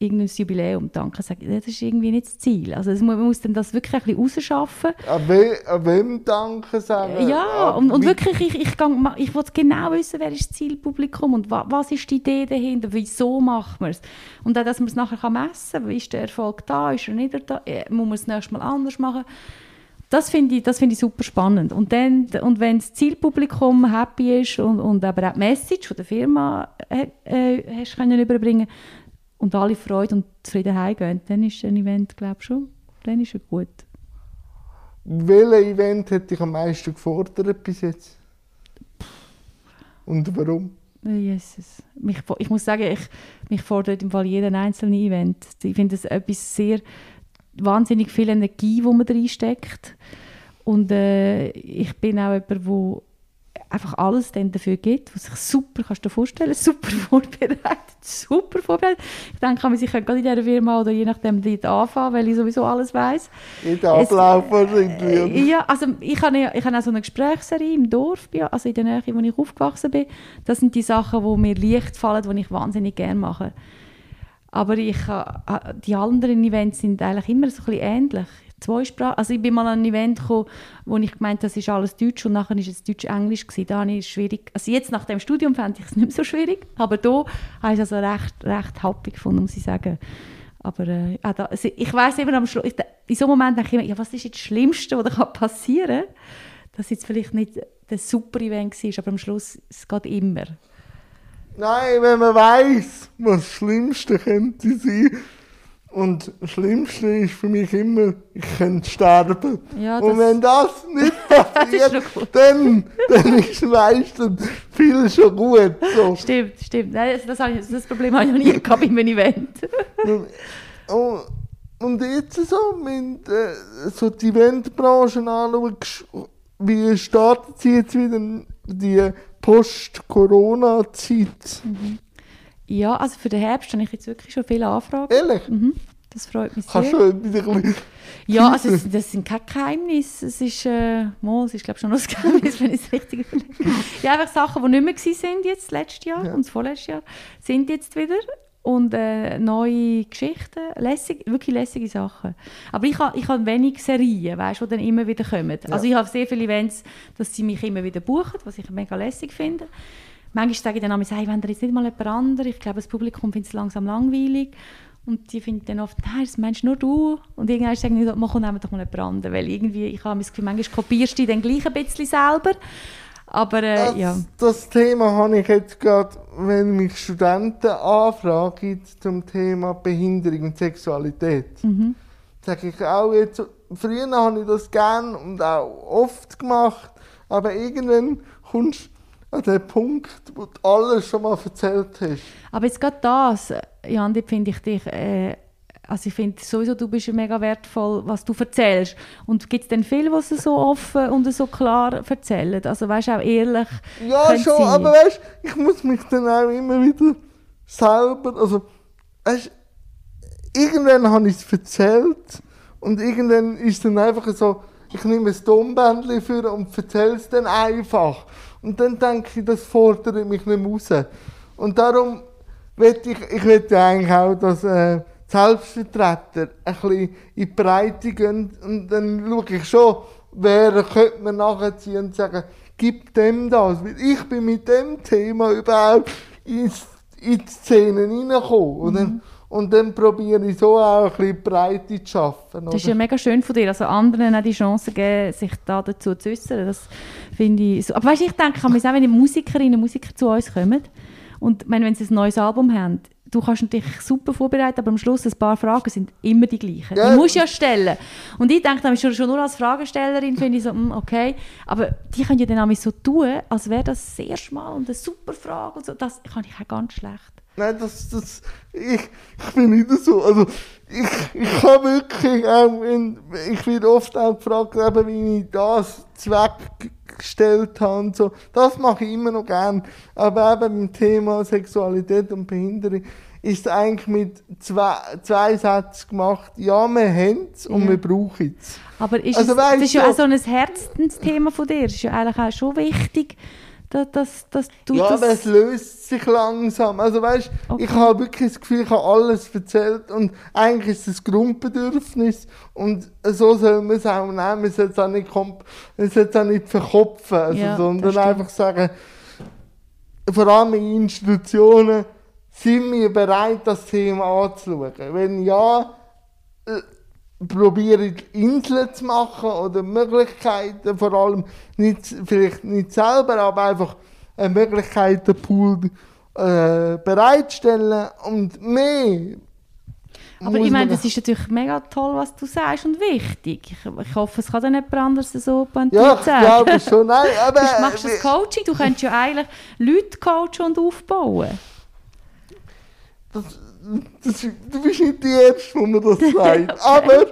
Irgendein 0.02 0.28
Jubiläum 0.34 0.90
Danke 0.94 1.22
sagen. 1.22 1.46
Das 1.54 1.68
ist 1.68 1.82
irgendwie 1.82 2.12
nicht 2.12 2.26
das 2.26 2.38
Ziel. 2.38 2.74
Also 2.74 2.90
es 2.92 3.02
mu- 3.02 3.08
man 3.08 3.20
muss 3.20 3.42
dann 3.42 3.54
das 3.54 3.74
wirklich 3.74 3.94
ein 3.96 4.06
bisschen 4.06 4.18
rausschaffen. 4.24 4.92
An, 5.06 5.28
we 5.28 5.58
an 5.68 5.86
wem 5.86 6.24
Danke 6.24 6.80
sagen? 6.80 7.28
Ja, 7.28 7.72
und, 7.72 7.92
und 7.92 8.06
wirklich, 8.06 8.40
ich, 8.40 8.62
ich, 8.62 8.78
gang, 8.78 9.14
ich 9.18 9.36
will 9.36 9.44
genau 9.54 9.92
wissen, 9.92 10.22
wer 10.22 10.32
ist 10.32 10.52
das 10.52 10.58
Zielpublikum 10.58 11.34
und 11.34 11.52
wa, 11.52 11.66
was 11.70 11.92
ist 11.92 12.10
die 12.10 12.16
Idee 12.16 12.46
dahinter, 12.46 12.94
wieso 12.94 13.42
machen 13.42 13.76
wir 13.82 13.90
es. 13.90 14.02
Und 14.46 14.58
auch, 14.58 14.64
dass 14.64 14.80
man 14.80 14.88
es 14.88 14.96
nachher 14.96 15.30
messen 15.30 15.84
kann. 15.84 15.92
Ist 15.92 16.14
der 16.14 16.22
Erfolg 16.22 16.66
da, 16.66 16.94
ist 16.94 17.06
er 17.10 17.16
nicht 17.16 17.36
da, 17.48 17.62
äh, 17.66 17.84
muss 17.92 18.06
man 18.08 18.14
es 18.16 18.26
nächstes 18.26 18.52
Mal 18.52 18.62
anders 18.62 19.00
machen. 19.00 19.26
Das 20.10 20.32
finde 20.32 20.56
ich, 20.56 20.64
das 20.64 20.80
finde 20.80 20.94
ich 20.94 21.00
super 21.00 21.24
spannend. 21.24 21.72
Und, 21.72 21.94
dann, 21.94 22.26
und 22.42 22.60
wenn 22.60 22.80
das 22.80 22.94
Zielpublikum 22.96 23.96
happy 23.96 24.42
ist 24.42 24.58
und, 24.58 24.80
und 24.80 25.06
aber 25.06 25.28
auch 25.30 25.34
die 25.34 25.40
Message 25.40 25.88
von 25.88 25.98
der 25.98 26.06
Firma 26.06 26.68
äh, 26.90 27.08
äh, 27.26 27.64
hast 27.82 27.96
können 27.96 28.20
überbringen 28.20 28.68
und 29.40 29.56
alle 29.56 29.76
Freude 29.76 30.16
und 30.16 30.26
zufrieden 30.44 30.78
heimgehen, 30.78 31.22
dann 31.28 31.44
ist 31.44 31.66
ein 31.66 31.76
Event, 31.76 32.16
glaube 32.16 32.38
ich, 32.40 32.46
schon, 32.46 32.68
dann 33.04 33.20
ist 33.20 33.34
er 33.34 33.40
gut. 33.40 33.68
Welches 35.06 35.66
Event 35.66 36.12
hat 36.12 36.30
dich 36.30 36.40
am 36.40 36.52
meisten 36.52 36.94
gefordert 36.94 37.64
bis 37.64 37.82
jetzt? 37.82 38.18
Und 40.06 40.36
warum? 40.38 40.72
Jesus. 41.02 41.82
Mich, 41.96 42.18
ich 42.38 42.50
muss 42.50 42.66
sagen, 42.66 42.84
ich, 42.84 43.00
mich 43.50 43.62
fordert 43.62 44.04
im 44.04 44.12
Fall 44.12 44.26
jeden 44.26 44.54
einzelne 44.54 44.98
Event. 44.98 45.48
Ich 45.64 45.76
finde 45.76 45.96
es 45.96 46.06
etwas 46.06 46.56
sehr 46.56 46.82
wahnsinnig 47.54 48.12
viel 48.12 48.30
Energie, 48.30 48.84
wo 48.84 48.92
man 48.92 49.08
reinsteckt. 49.08 49.96
Und 50.66 50.92
äh, 50.92 51.50
ich 51.52 51.96
bin 51.98 52.20
auch 52.20 52.34
jemand, 52.34 52.66
wo 52.66 53.04
einfach 53.72 53.94
alles 54.00 54.32
dann 54.32 54.52
dafür 54.52 54.78
gibt, 54.78 55.14
was 55.16 55.26
sich 55.26 55.36
super, 55.36 55.84
kannst 55.84 56.04
du 56.04 56.10
dir 56.10 56.14
vorstellen, 56.14 56.54
super 56.56 56.90
vorbereitet, 56.90 57.60
super 58.02 58.60
vorbereitet. 58.60 59.00
Ich 59.34 59.40
denke, 59.40 59.68
ich 59.76 59.92
könnte 59.92 60.06
gerade 60.06 60.20
in 60.20 60.24
dieser 60.26 60.44
Firma 60.44 60.82
oder 60.82 60.92
je 60.92 61.06
nachdem 61.06 61.42
dort 61.42 61.66
anfangen, 61.66 62.14
weil 62.16 62.28
ich 62.28 62.36
sowieso 62.36 62.66
alles 62.66 62.94
weiß. 62.94 63.30
Jeder 63.64 64.00
Es- 64.00 64.12
Ablauf 64.12 64.46
irgendwie. 64.74 65.20
oder? 65.20 65.28
Ja, 65.36 65.66
also 65.68 65.86
ich 66.00 66.20
habe, 66.22 66.52
ich 66.54 66.66
habe 66.66 66.78
auch 66.78 66.82
so 66.82 66.90
eine 66.90 67.02
Gesprächsserie 67.02 67.76
im 67.76 67.90
Dorf, 67.90 68.28
also 68.52 68.70
in 68.70 68.76
der 68.76 68.84
Nähe, 68.86 69.04
wo 69.06 69.20
ich 69.20 69.38
aufgewachsen 69.38 69.92
bin. 69.92 70.06
Das 70.46 70.60
sind 70.60 70.74
die 70.74 70.82
Sachen, 70.82 71.24
die 71.24 71.38
mir 71.40 71.56
leicht 71.56 71.96
fallen, 71.96 72.24
die 72.36 72.42
ich 72.42 72.50
wahnsinnig 72.52 72.96
gerne 72.96 73.16
mache. 73.20 73.54
Aber 74.52 74.78
ich, 74.80 74.98
äh, 75.08 75.74
die 75.86 75.94
anderen 75.94 76.44
Events 76.44 76.80
sind 76.80 77.00
eigentlich 77.04 77.30
immer 77.30 77.52
so 77.52 77.62
ein 77.62 77.66
bisschen 77.66 77.82
ähnlich. 77.84 78.28
Zweisprach 78.60 79.18
also 79.18 79.34
ich 79.34 79.42
bin 79.42 79.54
mal 79.54 79.68
an 79.68 79.82
ein 79.82 79.86
Event 79.86 80.20
gekommen, 80.20 80.46
wo 80.86 80.98
ich 80.98 81.12
gemeint 81.12 81.44
das 81.44 81.58
ist 81.58 81.70
alles 81.70 81.96
Deutsch 81.96 82.26
und 82.26 82.34
nachher 82.34 82.58
ist 82.58 82.68
es 82.68 82.84
Deutsch-Englisch 82.84 83.48
gewesen. 83.48 83.68
Da 83.68 83.80
habe 83.80 83.98
es 83.98 84.08
schwierig, 84.08 84.52
also 84.54 84.72
jetzt 84.72 84.92
nach 84.92 85.06
dem 85.06 85.20
Studium 85.20 85.56
fand 85.56 85.80
ich 85.80 85.86
es 85.86 85.96
nicht 85.96 86.08
mehr 86.08 86.16
so 86.16 86.24
schwierig, 86.24 86.66
aber 86.76 86.98
da 86.98 87.26
habe 87.62 87.74
ich 87.74 87.80
es 87.80 87.94
also 87.94 88.08
recht, 88.08 88.36
recht 88.44 88.84
happy 88.84 89.12
gefunden, 89.12 89.42
muss 89.42 89.58
ich 89.58 89.64
sagen. 89.64 89.98
Aber 90.62 90.88
äh, 90.88 91.18
also 91.22 91.70
ich 91.76 91.94
weiß 91.94 92.18
immer 92.20 92.34
am 92.34 92.46
Schluss, 92.46 92.66
in 93.08 93.16
so 93.16 93.26
einem 93.26 93.38
Moment 93.38 93.58
denke 93.58 93.70
ich 93.70 93.74
immer, 93.74 93.84
ja, 93.84 93.98
was 93.98 94.14
ist 94.14 94.24
jetzt 94.24 94.36
das 94.36 94.42
Schlimmste, 94.42 94.98
was 94.98 95.16
da 95.16 95.26
passieren 95.26 96.06
kann? 96.06 96.16
Dass 96.76 96.90
jetzt 96.90 97.06
vielleicht 97.06 97.34
nicht 97.34 97.60
das 97.88 98.10
super 98.10 98.40
Event 98.42 98.76
war, 98.84 98.92
aber 98.98 99.08
am 99.08 99.18
Schluss, 99.18 99.60
es 99.70 99.88
geht 99.88 100.06
immer. 100.06 100.46
Nein, 101.58 102.02
wenn 102.02 102.20
man 102.20 102.36
weiß, 102.36 103.10
was 103.18 103.42
das 103.42 103.52
Schlimmste 103.52 104.20
könnte 104.20 104.78
sein 104.78 105.10
Und 105.92 106.32
das 106.40 106.52
Schlimmste 106.52 107.08
ist 107.08 107.34
für 107.34 107.50
mich 107.50 107.74
immer, 107.74 108.14
ich 108.34 108.44
könnte 108.58 108.88
sterben. 108.90 109.60
Ja, 109.80 109.98
und 109.98 110.10
das- 110.10 110.18
wenn 110.20 110.42
das 110.42 110.70
nicht 110.94 111.14
passiert, 111.54 112.14
gut. 112.14 112.28
dann, 112.32 112.84
dann 113.10 113.40
ist 113.40 113.66
meistens 113.66 114.48
viel 114.72 115.10
schon 115.10 115.36
gut. 115.36 115.76
So. 115.96 116.16
Stimmt, 116.16 116.54
stimmt. 116.64 116.94
Nein, 116.94 117.20
das, 117.26 117.38
das, 117.38 117.50
ich, 117.50 117.68
das 117.72 117.86
Problem 117.88 118.14
habe 118.14 118.26
ich 118.26 118.32
noch 118.32 118.38
nie 118.38 118.60
gehabt 118.62 118.82
beim 118.82 118.98
Event. 119.00 119.50
Und, 120.88 121.22
und 121.80 122.02
jetzt 122.02 122.36
so, 122.48 122.56
wenn 122.84 123.22
du 123.24 123.32
äh, 123.32 123.54
so 123.94 124.10
die 124.10 124.30
Eventbranche 124.30 125.20
anschaust, 125.20 126.06
wie 126.60 126.98
startet 126.98 127.60
sie 127.60 127.76
jetzt 127.76 127.94
wieder 127.96 128.20
die 128.66 129.12
Post-Corona-Zeit? 129.40 131.62
Ja, 132.70 132.96
also 132.96 133.18
für 133.18 133.30
den 133.30 133.40
Herbst 133.42 133.74
habe 133.74 133.82
ich 133.82 133.92
jetzt 133.92 134.06
wirklich 134.08 134.34
schon 134.34 134.44
viele 134.44 134.68
Anfragen. 134.68 135.12
Ehrlich? 135.12 135.48
Mhm, 135.50 135.74
das 136.12 136.28
freut 136.28 136.56
mich 136.56 136.68
Kannst 136.68 136.92
sehr. 136.92 137.00
du 137.00 137.06
ein 137.10 137.22
bisschen... 137.32 137.76
Ja, 138.28 138.50
also 138.52 138.70
es, 138.70 138.88
das 138.88 139.12
sind 139.12 139.28
keine 139.28 139.42
Geheimnisse. 139.52 140.28
Es 140.28 140.40
ist, 140.40 140.64
äh, 140.68 141.06
mal, 141.22 141.46
es 141.46 141.56
ist 141.56 141.64
glaube 141.64 141.80
schon 141.80 141.90
noch 141.90 142.00
ein 142.00 142.06
Geheimnis, 142.08 142.60
wenn 142.62 142.74
ich 142.74 142.82
es 142.82 142.92
richtig 142.92 143.26
überlege. 143.28 143.72
Ja, 144.04 144.14
einfach 144.14 144.32
Sachen, 144.32 144.62
die 144.64 144.70
nicht 144.70 144.86
mehr 144.86 144.98
sind 144.98 145.46
jetzt 145.46 145.72
letztes 145.72 146.06
Jahr 146.06 146.24
Ja. 146.24 146.34
und 146.34 146.46
das 146.46 146.52
vorletzte 146.52 146.92
Jahr, 146.92 147.02
sind 147.42 147.70
jetzt 147.72 147.96
wieder. 147.96 148.16
Und 148.62 148.94
äh, 148.94 149.40
neue 149.40 150.04
Geschichten, 150.06 150.60
lässig, 150.76 151.24
wirklich 151.26 151.56
lässige 151.56 151.88
Sachen. 151.88 152.36
Aber 152.72 152.86
ich 152.86 153.00
habe 153.00 153.18
ich 153.18 153.28
ha 153.28 153.40
wenig 153.46 153.82
Serien, 153.82 154.38
weißt, 154.38 154.62
die 154.62 154.68
dann 154.68 154.80
immer 154.80 155.08
wieder 155.08 155.24
kommen. 155.24 155.58
Also 155.72 155.86
ich 155.86 155.96
habe 155.96 156.08
sehr 156.08 156.28
viele 156.28 156.44
Events, 156.44 156.84
dass 157.18 157.34
sie 157.34 157.42
mich 157.42 157.64
immer 157.64 157.84
wieder 157.84 158.02
buchen, 158.02 158.40
was 158.44 158.58
ich 158.60 158.70
mega 158.70 158.96
lässig 158.96 159.32
finde. 159.32 159.68
Manchmal 160.34 160.56
sage 160.56 160.78
ich 160.78 160.82
dann 160.82 160.92
auch, 160.92 161.12
hey, 161.12 161.28
wenn 161.28 161.42
da 161.42 161.48
jetzt 161.48 161.62
nicht 161.62 161.74
mal 161.74 161.84
jemand 161.84 162.06
anderes, 162.06 162.48
ich 162.48 162.60
glaube, 162.60 162.78
das 162.78 162.88
Publikum 162.88 163.34
findet 163.34 163.48
es 163.48 163.54
langsam 163.54 163.86
langweilig. 163.86 164.52
Und 165.06 165.34
die 165.34 165.42
finden 165.42 165.66
dann 165.66 165.80
oft, 165.80 165.98
nein, 166.06 166.24
das 166.24 166.38
meinst 166.38 166.64
nur 166.64 166.76
du. 166.76 167.18
Und 167.36 167.50
irgendwann 167.50 167.76
sagen 167.76 168.00
die, 168.00 168.12
mach 168.16 168.36
und 168.36 168.44
nehmen 168.44 168.60
doch 168.60 168.70
mal 168.70 168.80
jemand 168.80 169.00
anderen. 169.00 169.34
Weil 169.34 169.48
irgendwie, 169.50 169.86
ich 169.86 170.04
habe 170.04 170.20
das 170.20 170.30
Gefühl, 170.30 170.46
manchmal 170.46 170.76
kopierst 170.76 171.14
du 171.14 171.26
dich 171.26 171.28
dann 171.28 171.42
gleich 171.42 171.66
ein 171.66 171.74
bisschen 171.74 172.06
selber. 172.06 172.52
Aber 173.26 173.64
äh, 173.64 173.76
Das, 173.76 173.96
ja. 173.98 174.18
das 174.38 174.70
Thema 174.70 175.12
habe 175.12 175.40
ich 175.40 175.48
jetzt 175.48 175.80
gerade, 175.80 176.16
wenn 176.38 176.76
mich 176.76 176.98
Studenten 176.98 177.68
anfragen 177.68 178.82
zum 179.00 179.26
Thema 179.26 179.74
Behinderung 179.74 180.44
und 180.44 180.58
Sexualität. 180.58 181.64
Mhm. 181.64 181.96
Sage 182.46 182.70
ich 182.70 182.84
auch 182.84 183.14
jetzt, 183.14 183.42
früher 183.74 184.10
habe 184.10 184.42
ich 184.42 184.48
das 184.48 184.72
gern 184.72 185.16
und 185.16 185.42
auch 185.42 185.86
oft 185.88 186.40
gemacht, 186.40 186.92
aber 187.28 187.54
irgendwann 187.54 188.22
kommst 188.50 188.86
du 188.86 188.99
an 189.32 189.42
den 189.44 189.66
Punkt, 189.68 190.10
wo 190.36 190.46
du 190.46 190.60
alles 190.64 191.08
schon 191.08 191.22
mal 191.22 191.38
erzählt 191.44 192.02
hast. 192.02 192.22
Aber 192.52 192.66
jetzt 192.66 192.82
gerade 192.82 192.98
das, 193.02 193.54
Jan, 193.88 194.14
finde 194.26 194.52
ich 194.52 194.60
dich, 194.60 194.86
äh, 194.88 195.36
also 195.88 196.08
ich 196.08 196.14
finde 196.14 196.42
sowieso, 196.44 196.76
du 196.76 196.88
bist 196.88 197.12
mega 197.14 197.42
wertvoll, 197.42 198.04
was 198.06 198.24
du 198.24 198.34
erzählst. 198.38 198.96
Und 199.26 199.50
gibt 199.50 199.64
es 199.64 199.68
denn 199.70 199.84
viele, 199.84 200.10
die 200.12 200.16
es 200.18 200.44
so 200.44 200.56
offen 200.58 201.10
und 201.10 201.32
so 201.34 201.48
klar 201.48 201.94
erzählen? 202.08 202.64
Also 202.66 202.88
weißt 202.88 203.08
du, 203.08 203.12
auch 203.18 203.22
ehrlich 203.22 203.68
Ja, 204.08 204.38
schon, 204.38 204.58
sein. 204.58 204.68
aber 204.68 204.92
weißt 204.92 205.20
ich 205.44 205.56
muss 205.56 205.84
mich 205.84 206.02
dann 206.10 206.28
auch 206.28 206.50
immer 206.50 206.82
wieder 206.82 207.16
selber, 207.66 208.36
also, 208.40 208.62
weißt 209.26 209.52
irgendwann 210.56 211.10
habe 211.10 211.30
ich 211.30 211.38
es 211.38 211.52
erzählt 211.52 212.42
und 212.80 213.00
irgendwann 213.00 213.58
ist 213.58 213.84
dann 213.86 213.98
einfach 213.98 214.28
so, 214.36 214.64
ich 214.94 215.04
nehme 215.04 215.30
ein 215.30 215.46
Tonbändchen 215.46 216.22
für 216.22 216.52
und 216.52 216.76
erzähle 216.76 217.16
es 217.16 217.30
dann 217.30 217.46
einfach. 217.46 218.26
Und 218.62 218.80
dann 218.80 219.00
denke 219.00 219.30
ich, 219.36 219.46
das 219.46 219.64
fordert 219.64 220.16
mich 220.16 220.46
nicht 220.46 220.48
mehr 220.48 220.60
raus. 220.60 220.90
Und 221.56 221.78
darum 221.78 222.24
will 222.76 223.00
ich, 223.04 223.46
ich 223.46 223.72
ja 223.72 223.88
eigentlich 223.88 224.12
auch, 224.12 224.36
dass 224.36 224.64
äh, 224.64 224.98
die 224.98 225.04
Selbstvertreter 225.32 226.50
ein 226.66 226.74
bisschen 226.76 226.92
in 226.92 227.16
die 227.36 227.46
Breite 227.46 228.14
gehen 228.14 228.52
und 228.64 228.88
dann 228.88 229.26
schaue 229.28 229.46
ich 229.50 229.66
schon, 229.68 229.98
wer 230.32 230.84
könnte 230.84 231.22
man 231.22 231.38
nachziehen 231.38 232.06
und 232.06 232.16
sagen, 232.16 232.44
gib 232.78 233.14
dem 233.14 233.50
das. 233.50 233.84
Weil 233.84 233.96
ich 234.00 234.24
bin 234.24 234.46
mit 234.46 234.68
dem 234.68 235.04
Thema 235.04 235.52
überhaupt 235.52 236.12
in 236.46 236.72
die 237.22 237.46
Szene 237.48 238.04
reingekommen. 238.04 238.94
Dann, 238.96 239.22
und 239.50 239.74
dann 239.74 239.94
probiere 239.94 240.46
ich 240.46 240.58
so 240.58 240.78
auch 240.78 241.06
ein 241.06 241.18
bisschen 241.18 241.44
Breite 241.44 242.04
zu 242.04 242.12
schaffen. 242.12 242.66
Das 242.66 242.76
ist 242.76 242.86
ja 242.86 242.94
mega 242.94 243.18
schön 243.18 243.42
von 243.42 243.56
dir, 243.56 243.68
also 243.68 243.86
anderen 243.86 244.36
auch 244.36 244.44
die 244.44 244.52
Chance 244.52 244.92
geben, 244.92 245.34
sich 245.34 245.52
da 245.66 245.82
dazu 245.82 246.14
zu 246.16 246.30
äußern. 246.30 246.68
Das 246.68 246.88
finde 247.36 247.64
ich 247.64 247.88
so. 247.88 247.96
Aber 247.96 248.10
weißt, 248.10 248.22
ich 248.22 248.32
denke, 248.34 248.60
auch 248.66 248.72
wenn 248.72 249.02
die 249.02 249.08
Musikerinnen 249.08 249.74
und 249.74 249.82
Musiker 249.82 250.14
zu 250.14 250.30
uns 250.30 250.54
kommen 250.54 250.84
und 251.40 251.68
meine, 251.68 251.86
wenn 251.86 251.96
sie 251.96 252.06
ein 252.06 252.14
neues 252.14 252.38
Album 252.38 252.72
haben, 252.72 253.02
du 253.32 253.42
kannst 253.42 253.64
natürlich 253.64 254.02
super 254.02 254.34
vorbereiten, 254.34 254.80
aber 254.80 254.90
am 254.90 254.98
Schluss 255.00 255.26
ein 255.26 255.34
paar 255.34 255.58
Fragen 255.58 255.90
sind 255.90 256.12
immer 256.22 256.46
die 256.46 256.60
gleichen. 256.60 256.96
Ja. 256.96 257.12
Die 257.12 257.16
musst 257.16 257.36
du 257.36 257.40
ja 257.40 257.48
stellen. 257.48 257.98
Und 258.38 258.52
ich 258.52 258.62
denke, 258.62 258.82
dann 258.82 258.98
schon, 258.98 259.14
schon 259.14 259.28
nur 259.28 259.40
als 259.40 259.56
Fragestellerin 259.56 260.38
finde 260.38 260.60
ich 260.60 260.64
so, 260.64 260.74
mm, 260.74 260.92
okay, 260.92 261.36
aber 261.66 261.92
die 262.16 262.24
können 262.24 262.40
ja 262.40 262.46
dann 262.46 262.70
auch 262.70 262.76
so 262.76 262.92
tun, 262.92 263.42
als 263.50 263.70
wäre 263.70 263.84
das 263.84 264.16
das 264.16 264.28
erste 264.28 264.54
Mal 264.54 264.74
und 264.74 264.88
eine 264.88 264.96
super 264.96 265.34
Frage 265.34 265.78
und 265.78 265.86
so. 265.86 265.94
Das 265.94 266.22
kann 266.24 266.44
ich 266.46 266.54
auch 266.62 266.68
ganz 266.68 266.94
schlecht. 266.94 267.34
Nein, 267.60 267.76
das, 267.78 268.08
das, 268.10 268.42
ich, 268.72 269.02
ich 269.02 269.54
bin 269.54 269.70
nicht 269.72 269.90
so. 270.04 270.24
Also, 270.24 270.46
ich, 270.90 271.42
ich 271.42 271.64
habe 271.64 271.84
wirklich 271.84 272.46
auch, 272.48 272.82
in, 272.84 273.20
ich 273.52 273.68
werde 273.68 273.92
oft 273.92 274.18
auch 274.18 274.38
gefragt, 274.38 274.76
eben, 274.76 275.08
wie 275.08 275.38
ich 275.40 275.46
das 275.52 276.06
zweckgestellt 276.16 277.80
habe 277.82 278.00
und 278.00 278.16
so. 278.16 278.32
Das 278.54 278.78
mache 278.78 279.04
ich 279.04 279.12
immer 279.12 279.32
noch 279.32 279.46
gern. 279.46 279.84
Aber 280.16 280.54
eben 280.54 280.60
beim 280.62 280.94
Thema 280.94 281.44
Sexualität 281.44 282.32
und 282.32 282.48
Behinderung 282.48 283.04
ist 283.42 283.66
es 283.66 283.68
eigentlich 283.72 284.08
mit 284.08 284.44
zwei, 284.60 284.96
zwei 285.22 285.58
Sätzen 285.58 286.10
gemacht. 286.10 286.52
Ja, 286.56 286.88
wir 286.88 287.10
haben 287.14 287.48
es 287.54 287.68
und 287.68 287.84
Ja. 287.84 287.90
wir 287.90 287.98
brauchen 288.02 288.56
es. 288.60 288.78
Aber 289.00 289.24
ist 289.24 289.38
Also 289.38 289.52
es, 289.52 289.58
das 289.58 289.82
ist 289.82 289.94
ja 289.94 290.10
auch 290.10 290.16
so 290.16 290.24
ein 290.24 290.32
Herzensthema 290.32 291.52
von 291.52 291.68
dir. 291.68 291.86
Es 291.86 291.96
ist 291.96 292.04
ja 292.04 292.12
eigentlich 292.12 292.38
auch 292.38 292.52
schon 292.52 292.76
wichtig, 292.78 293.38
dass, 293.90 294.12
dass, 294.12 294.50
dass 294.50 294.68
du 294.86 294.94
Ja, 294.94 295.10
das... 295.10 295.22
aber 295.22 295.32
es 295.32 295.46
löst 295.46 296.08
sich 296.10 296.26
langsam. 296.26 297.00
Also 297.00 297.22
weißt, 297.22 297.50
Okay. 297.70 297.84
ich 297.84 297.90
habe 297.90 298.20
wirklich 298.20 298.52
das 298.54 298.60
Gefühl, 298.62 298.82
ich 298.82 298.90
habe 298.90 299.04
alles 299.04 299.50
erzählt 299.54 300.12
und 300.12 300.32
eigentlich 300.54 300.98
ist 300.98 301.08
es 301.08 301.20
ein 301.20 301.24
Grundbedürfnis 301.32 302.48
und 302.74 303.10
so 303.24 303.56
soll 303.56 303.82
man 303.82 303.98
es 303.98 304.06
auch 304.06 304.26
nehmen. 304.28 304.36
Man 304.62 304.72
soll 304.72 304.88
es 304.88 305.00
auch 305.00 305.08
nicht, 305.08 305.30
komp 305.30 305.64
es 305.98 306.18
auch 306.36 306.44
nicht 306.44 306.68
verkopfen, 306.70 307.38
also, 307.38 307.58
Ja, 307.60 307.70
das 307.70 307.78
sondern 307.78 308.18
einfach 308.18 308.50
sagen, 308.50 308.90
vor 310.32 310.48
allem 310.48 310.74
in 310.76 311.04
Institutionen, 311.04 312.06
sind 312.52 312.92
wir 312.92 313.12
bereit, 313.12 313.62
das 313.66 313.86
Thema 313.86 314.44
anzuschauen? 314.44 314.94
Wenn 314.98 315.44
ja, 315.44 315.94
äh, 316.66 316.82
probieren 317.48 318.16
Inseln 318.34 318.94
zu 318.94 319.06
machen 319.06 319.50
oder 319.50 319.82
Möglichkeiten, 319.82 320.98
vor 320.98 321.14
allem 321.14 321.46
nicht, 321.78 322.14
vielleicht 322.26 322.64
nicht 322.64 322.92
selber, 322.92 323.38
aber 323.38 323.64
einfach 323.64 323.96
einen 324.36 324.54
Möglichkeitenpool 324.54 325.80
äh, 326.36 326.98
bereitstellen 326.98 328.10
und 328.26 328.62
mehr. 328.62 329.38
aber 330.42 330.58
ich 330.60 330.72
meine, 330.72 330.92
das 330.92 331.04
ist 331.04 331.18
natürlich 331.18 331.48
mega 331.50 331.80
toll, 331.82 332.16
was 332.16 332.36
du 332.36 332.46
sagst 332.46 332.86
und 332.86 333.00
wichtig. 333.00 333.72
Ich, 333.72 333.86
ich 334.08 334.16
hoffe, 334.16 334.42
es 334.42 334.52
kann 334.52 334.62
dann 334.62 334.74
jemand 334.74 334.94
anderes 334.94 335.32
so 335.32 335.62
ja, 335.62 335.66
pointiert 335.66 336.20
ich 336.20 336.26
sagen. 336.26 336.46
glaube 336.46 336.80
schon, 336.80 337.08
nein, 337.08 337.28
aber 337.48 337.60
Du 337.62 337.82
machst 337.82 338.04
das 338.06 338.12
äh, 338.14 338.20
Coaching, 338.20 338.64
du 338.66 338.74
könntest 338.74 339.02
ja 339.04 339.18
eigentlich 339.20 339.48
Leute 339.78 340.18
coachen 340.20 340.66
und 340.68 340.80
aufbauen. 340.80 341.58
das, 343.34 343.60
das, 344.24 344.42
du 344.42 344.82
bist 344.82 345.00
nicht 345.00 345.24
die 345.24 345.32
Erste, 345.32 345.80
die 345.80 345.86
mir 345.86 346.02
das 346.02 346.20
sagt. 346.34 346.86
Aber 346.86 347.28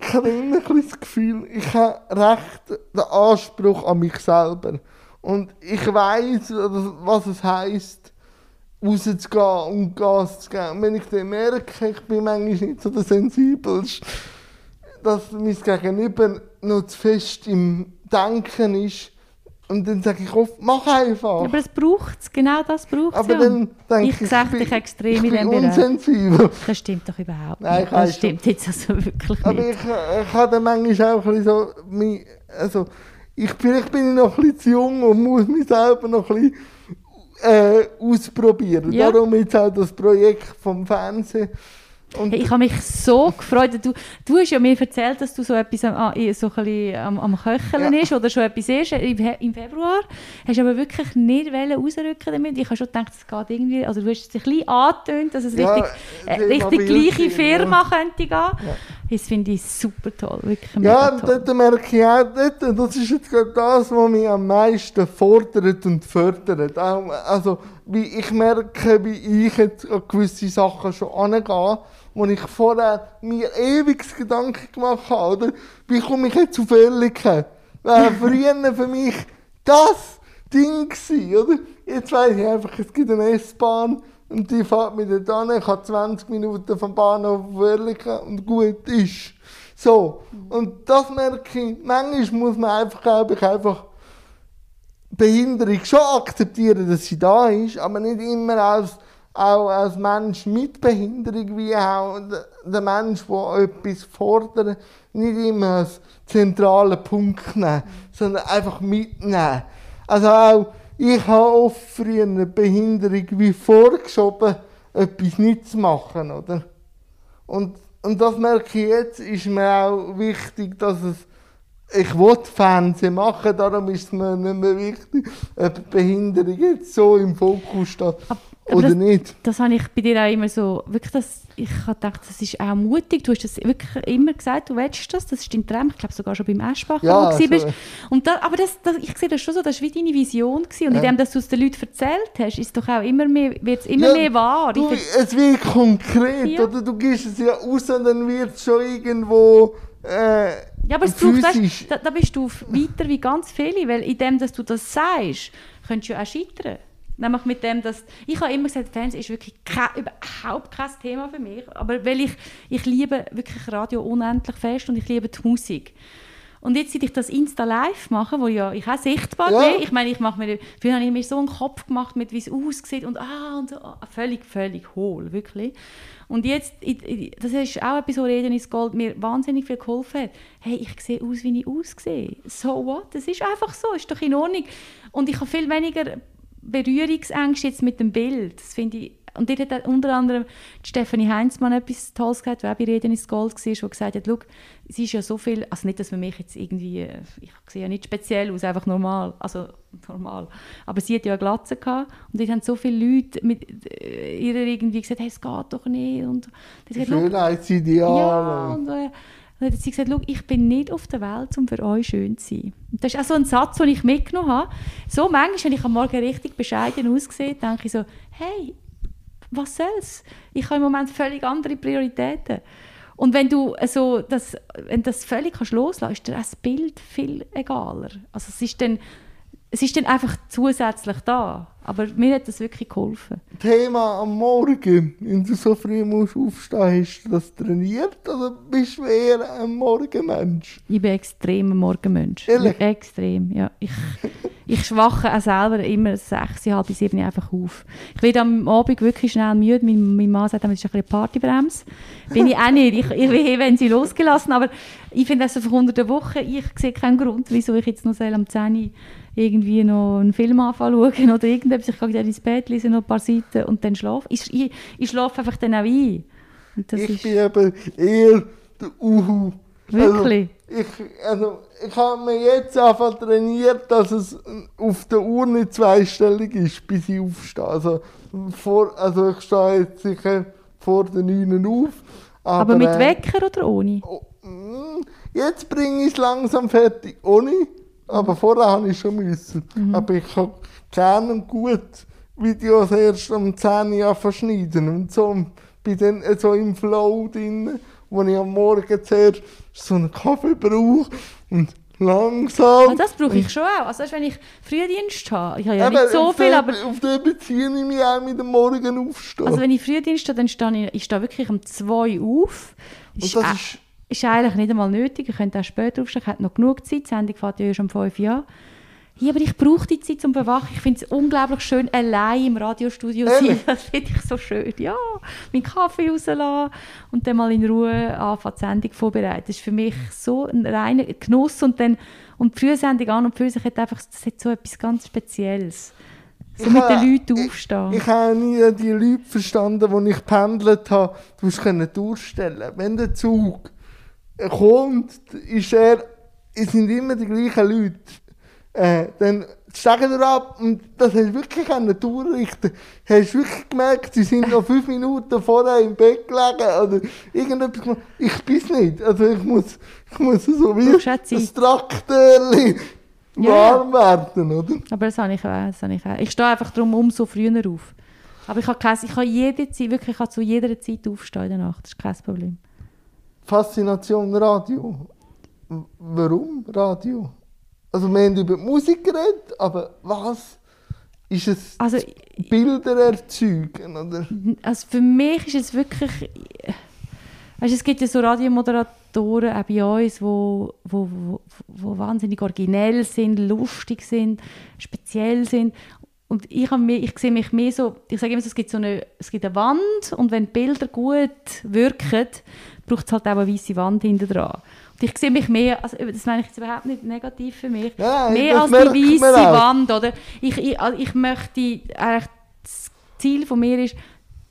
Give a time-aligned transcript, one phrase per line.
[0.00, 4.80] ich habe immer ein bisschen das Gefühl, ich habe recht den Anspruch an mich selber.
[5.20, 6.52] Und ich weiß,
[7.04, 8.12] was es heisst,
[8.82, 10.70] rauszugehen und Gas zu geben.
[10.70, 14.06] Und wenn ich dann merke, ich bin manchmal nicht so der Sensibelste,
[15.02, 19.12] dass mein Gegenüber noch zu fest im Denken ist,
[19.70, 21.44] und dann sage ich oft, mach einfach.
[21.44, 23.38] Aber es braucht es, genau das braucht es Aber ja.
[23.40, 25.64] dann denke ich ich, bin- dich extrem ich in Bereich.
[25.64, 26.50] unsensibel.
[26.66, 27.92] Das stimmt doch überhaupt Nein, nicht.
[27.92, 29.78] Das stimmt jetzt also wirklich Aber nicht.
[29.80, 29.86] ich,
[30.26, 31.68] ich habe dann manchmal auch ein so,
[32.58, 32.84] also,
[33.36, 36.50] ich, vielleicht bin ich noch ein bisschen zu jung und muss mich selber noch ein
[36.50, 36.56] bisschen
[37.42, 38.92] äh, ausprobieren.
[38.92, 39.10] Ja.
[39.10, 41.48] Darum jetzt auch das Projekt vom Fernsehen,
[42.18, 43.72] Und Hey, ich habe mich so gefreut.
[43.84, 43.92] Du,
[44.26, 47.36] du hast ja mir erzählt, dass du so etwas am, ah, so ein am, am
[47.36, 48.16] Köcheln Ja.
[48.16, 50.00] oder schon etwas ist im, He- im Februar.
[50.46, 52.58] Hast aber wirklich nicht rausrücken damit.
[52.58, 55.44] Ich habe schon gedacht, es geht irgendwie, also du hast es ein bisschen angetönt, dass
[55.44, 55.92] es Ja, richtig,
[56.26, 58.76] äh, Thema richtig gleiche Firma könnte gehen.
[59.10, 61.42] Das finde ich super toll, wirklich Ja, toll.
[61.44, 65.84] dort merke ich auch, dort, das ist jetzt gerade das, was mich am meisten fordert
[65.86, 66.76] und fördert.
[66.78, 71.78] Also, wie ich merke, wie ich jetzt an gewisse Sachen schon angehe,
[72.14, 75.52] wo ich vorher mir ewig Gedanken gemacht habe, oder?
[75.86, 77.44] Wie komme ich jetzt auf Oerlikon?
[77.82, 79.14] Wäre früher für mich
[79.64, 80.18] das
[80.52, 81.58] Ding gewesen, oder?
[81.86, 85.66] Jetzt weiss ich einfach, es gibt eine S-Bahn und die fährt mich dort an, ich
[85.66, 89.34] habe 20 Minuten vom Bahnhof auf Oerlikon und gut ist.
[89.74, 93.84] So, und das merke ich, manchmal muss man einfach, glaube ich, einfach
[95.10, 98.96] Behinderung schon akzeptieren, dass sie da ist, aber nicht immer als,
[99.34, 102.20] auch als Mensch mit Behinderung, wie auch
[102.64, 104.78] der, Mensch, der etwas fordert,
[105.12, 109.62] nicht immer als zentralen Punkt nehmen, sondern einfach mitnehmen.
[110.06, 114.56] Also auch, ich habe oft früher eine Behinderung wie vorgeschoben,
[114.92, 116.64] etwas nicht zu machen, oder?
[117.46, 121.16] Und, und das merke ich jetzt, ist mir auch wichtig, dass es
[121.92, 127.16] ich will Fernsehen machen, darum ist es mir nicht mehr wichtig, ob Behinderung jetzt so
[127.16, 128.38] im Fokus steht Aber-
[128.72, 129.34] oder das- nicht.
[129.42, 132.60] Das habe ich bei dir auch immer so, wirklich das, ich habe gedacht, das ist
[132.60, 135.88] auch mutig, du hast das wirklich immer gesagt, du willst das, das ist dein Traum,
[135.90, 137.66] ich glaube sogar schon beim Eschbacher, Ja, wo du bist.
[138.10, 140.62] Und da, aber das, das, ich sehe das schon so, das war wie deine Vision
[140.62, 140.86] gewesen.
[140.86, 141.00] und Ja.
[141.00, 143.86] indem dass du es den Leuten erzählt hast, ist doch auch immer mehr, wird es
[143.86, 144.72] immer Ja, mehr wahr.
[144.72, 146.62] Du, es wird konkret, Ja.
[146.62, 146.80] oder?
[146.82, 150.50] Du gehst es ja raus und dann wird es schon irgendwo äh,
[150.88, 154.18] ja, aber es braucht, weißt, da, da bist du weiter wie ganz viele, weil in
[154.18, 155.52] dem, dass du das sagst,
[155.86, 156.78] könntest du ja auch scheitern.
[157.16, 161.28] Nämlich mit dem, dass, ich habe immer gesagt, Fernsehen ist wirklich kein, überhaupt kein Thema
[161.28, 162.32] für mich, aber weil ich,
[162.70, 165.92] ich liebe wirklich Radio unendlich fest und ich liebe die Musik.
[166.60, 169.72] Und jetzt, seit ich das Insta Live mache, wo ja ich auch sichtbar Ja.
[169.72, 172.32] bin, ich meine, ich mache mir, früher habe ich mir so einen Kopf gemacht, mit
[172.32, 175.72] wie es aussieht und ah, und ah, völlig, völlig hohl, wirklich.
[176.28, 176.74] Und jetzt,
[177.40, 180.30] das ist auch etwas, wo Reden ins Gold mir wahnsinnig viel geholfen hat.
[180.60, 182.36] Hey, ich sehe aus, wie ich aussehe.
[182.44, 183.14] So what?
[183.14, 184.64] Das ist einfach so, ist doch in Ordnung.
[185.10, 186.18] Und ich habe viel weniger
[186.62, 188.60] Berührungsängste jetzt mit dem Bild.
[188.60, 190.44] Das finde ich, und dort hat unter anderem
[190.84, 194.16] die Stefanie Heinzmann etwas Tolles gesagt, die auch bei Reden ins Gold war, die gesagt
[194.16, 194.38] hat, «Schau,
[194.88, 197.82] es ist ja so viel, also nicht, dass man mich jetzt irgendwie, äh, ich sehe
[197.82, 199.68] ja nicht speziell aus, einfach normal, also
[200.08, 200.48] normal,
[200.86, 203.66] aber sie hat ja eine Glatze gehabt und dort haben so viele Leute mit
[204.02, 206.46] äh, ihr irgendwie gesagt, hey, es geht doch nicht und
[206.88, 208.16] die hat gesagt, «Schau, Schönheitsideal.
[208.16, 209.10] ja, und, äh,
[209.60, 212.38] dann hat sie gesagt, «Schau, ich bin nicht auf der Welt, um für euch schön
[212.38, 212.72] zu sein.
[212.90, 214.70] Und das ist auch so ein Satz, den ich mitgenommen habe.
[215.06, 218.74] So manchmal, wenn ich am Morgen richtig bescheiden aussehe, denke ich so, hey,
[219.50, 220.24] was soll's?
[220.52, 222.60] Ich habe im Moment völlig andere Prioritäten.
[223.16, 227.44] Und wenn du so das, wenn das völlig kannst loslassen, ist dir das Bild viel
[227.52, 228.08] egaler.
[228.32, 228.98] Also es ist dann,
[229.70, 231.66] es ist dann einfach zusätzlich da.
[231.84, 233.40] Aber mir hat das wirklich geholfen.
[233.58, 238.98] Thema am Morgen, wenn du so früh musst aufstehen, hast du das trainiert oder bist
[238.98, 240.80] du eher ein Morgenmensch?
[240.88, 242.48] Ich bin extrem ein Morgenmensch.
[242.48, 242.80] Ehrlich?
[242.80, 243.70] Extrem, ja.
[243.80, 243.90] Ich,
[244.70, 247.84] ich schwache auch selber immer sechs, halb sieben einfach auf.
[248.14, 249.84] Ich werde am Abend wirklich schnell müde.
[249.84, 251.84] Mein, mein Mann sagt, das ist ein bisschen Partybremse.
[252.32, 252.94] Bin ich auch nicht.
[252.94, 254.52] Ich, ich will, wenn sie losgelassen.
[254.52, 254.68] Aber
[255.10, 258.14] ich finde das einfach unter der Woche, ich sehe keinen Grund, wieso ich jetzt noch
[258.14, 258.90] soll am 10 Uhr
[259.34, 261.88] irgendwie noch einen Film anfangen schauen oder irgendetwas.
[261.88, 264.54] Ich gehe dann ins Bett, lese noch ein paar Seiten und dann schlafe ich.
[264.54, 266.24] Ich, ich schlafe einfach dann auch ein.
[266.76, 268.44] Ich ist bin eben eher
[268.80, 269.52] der Uhu.
[269.88, 270.48] wirklich...
[270.68, 274.38] Also, ich, also, ich habe mir jetzt einfach trainiert, dass es
[274.76, 277.64] auf der Uhr nicht zweistellig ist, bis ich aufstehe.
[277.64, 278.00] Also,
[278.56, 280.46] vor, also ich stehe jetzt sicher
[280.78, 281.94] vor den 9 Uhr auf.
[282.44, 284.00] aber mit äh, Wecker oder ohne?
[284.04, 287.52] oh, mm, Jetzt bringe ich es langsam fertig, ohne.
[288.08, 289.62] Aber vorher habe ich schon müssen.
[289.74, 289.94] Mhm.
[289.94, 290.50] Aber ich kann
[290.90, 294.88] gerne und gut Videos erst um 10 Uhr verschneiden.
[294.88, 295.46] Und so
[295.82, 297.78] bin dann so im Flow drin,
[298.10, 299.42] wo ich am Morgen zuerst
[299.72, 301.08] so einen Kaffee brauche
[301.50, 302.90] und langsam.
[302.90, 303.86] Ah, das brauche ich schon auch.
[303.86, 307.00] Also wenn ich Frühdienst habe, ich habe ja Eben, nicht so viel, den- aber Auf
[307.00, 309.46] den beziehe ich mich auch mit dem Morgen aufstehen.
[309.46, 312.74] also wenn ich Frühdienst habe, dann stehe ich, ich stehe wirklich um 2 Uhr auf.
[313.14, 315.28] und Ist, das äh, ist ist eigentlich nicht einmal nötig.
[315.28, 317.04] Ich könnte auch später aufstehen, ich hätte noch genug Zeit.
[317.04, 318.44] Die Sendung fährt ja erst um 5 Uhr.
[319.20, 320.68] Ja, aber ich brauche die Zeit zum Bewachen.
[320.72, 323.60] Ich finde es unglaublich schön, allein im Radiostudio zu sein.
[323.66, 324.72] Das finde ich so schön.
[324.78, 324.94] Ja,
[325.52, 326.72] meinen Kaffee rauslassen
[327.10, 329.44] und dann mal in Ruhe anfangen, die Sendung vorbereiten.
[329.46, 331.62] Das ist für mich so ein reiner Genuss.
[331.62, 331.98] Und dann
[332.38, 335.92] und die Frühsendung an und für sich hat einfach das hat so etwas ganz Spezielles.
[336.56, 337.92] So mit den Leuten ich- aufstehen.
[337.92, 341.14] Ich habe nie die Leute verstanden, die ich pendelt habe.
[341.38, 342.72] Du musst können durchstellen.
[342.76, 343.70] Wenn der Zug
[344.48, 345.12] kommt,
[345.46, 346.04] ist er,
[346.54, 348.00] es sind immer die gleichen Leute.
[348.72, 352.72] Äh, dann steigen wir ab und das hast du wirklich durchrichten.
[353.08, 357.00] Hast du wirklich gemerkt, sie sind noch fünf Minuten vorher im Bett gelegen oder
[357.32, 358.00] irgendetwas gemacht.
[358.18, 359.02] Ich bin's nicht.
[359.02, 359.78] Also ich muss,
[360.10, 362.76] ich muss so wie ein Traktörli
[363.36, 364.74] Ja, warm werden, oder?
[364.90, 365.66] Aber das habe ich auch.
[365.66, 366.18] Das habe ich, auch.
[366.18, 367.94] ich stehe einfach darum umso früher auf.
[368.46, 371.42] Aber ich habe, kein, ich habe jede Zeit, wirklich, ich kann zu jeder Zeit aufstehen
[371.44, 371.84] in der Nacht.
[371.84, 372.58] Das ist kein Problem.
[373.44, 375.06] Faszination Radio.
[375.98, 377.30] Warum Radio?
[377.92, 380.58] Also wir haben über die Musik geredet, aber was
[381.28, 381.74] ist es?
[381.78, 381.98] Also,
[382.48, 384.26] Bilder erzeugen, oder?
[384.62, 386.30] also für mich ist es wirklich...
[387.58, 393.04] Weißt, es gibt ja so Radiomoderatoren auch bei uns, wo, wo, wo, wo wahnsinnig originell
[393.04, 394.40] sind, lustig sind,
[394.78, 395.74] speziell sind.
[396.26, 398.76] Und ich, habe ich sehe mich mehr so, ich sage immer so, es gibt so
[398.76, 401.30] eine, es gibt eine Wand und wenn Bilder gut
[401.64, 402.28] wirken,
[402.86, 404.62] braucht es halt auch eine weiße Wand hinter dran.
[405.02, 408.28] Ich sehe mich mehr, also das meine ich jetzt überhaupt nicht negativ für mich, Ja,
[408.30, 409.52] mehr als die weiße.
[409.52, 410.12] Wand, oder?
[410.40, 412.28] Ich, ich, also ich möchte, eigentlich
[412.62, 413.96] das Ziel von mir ist,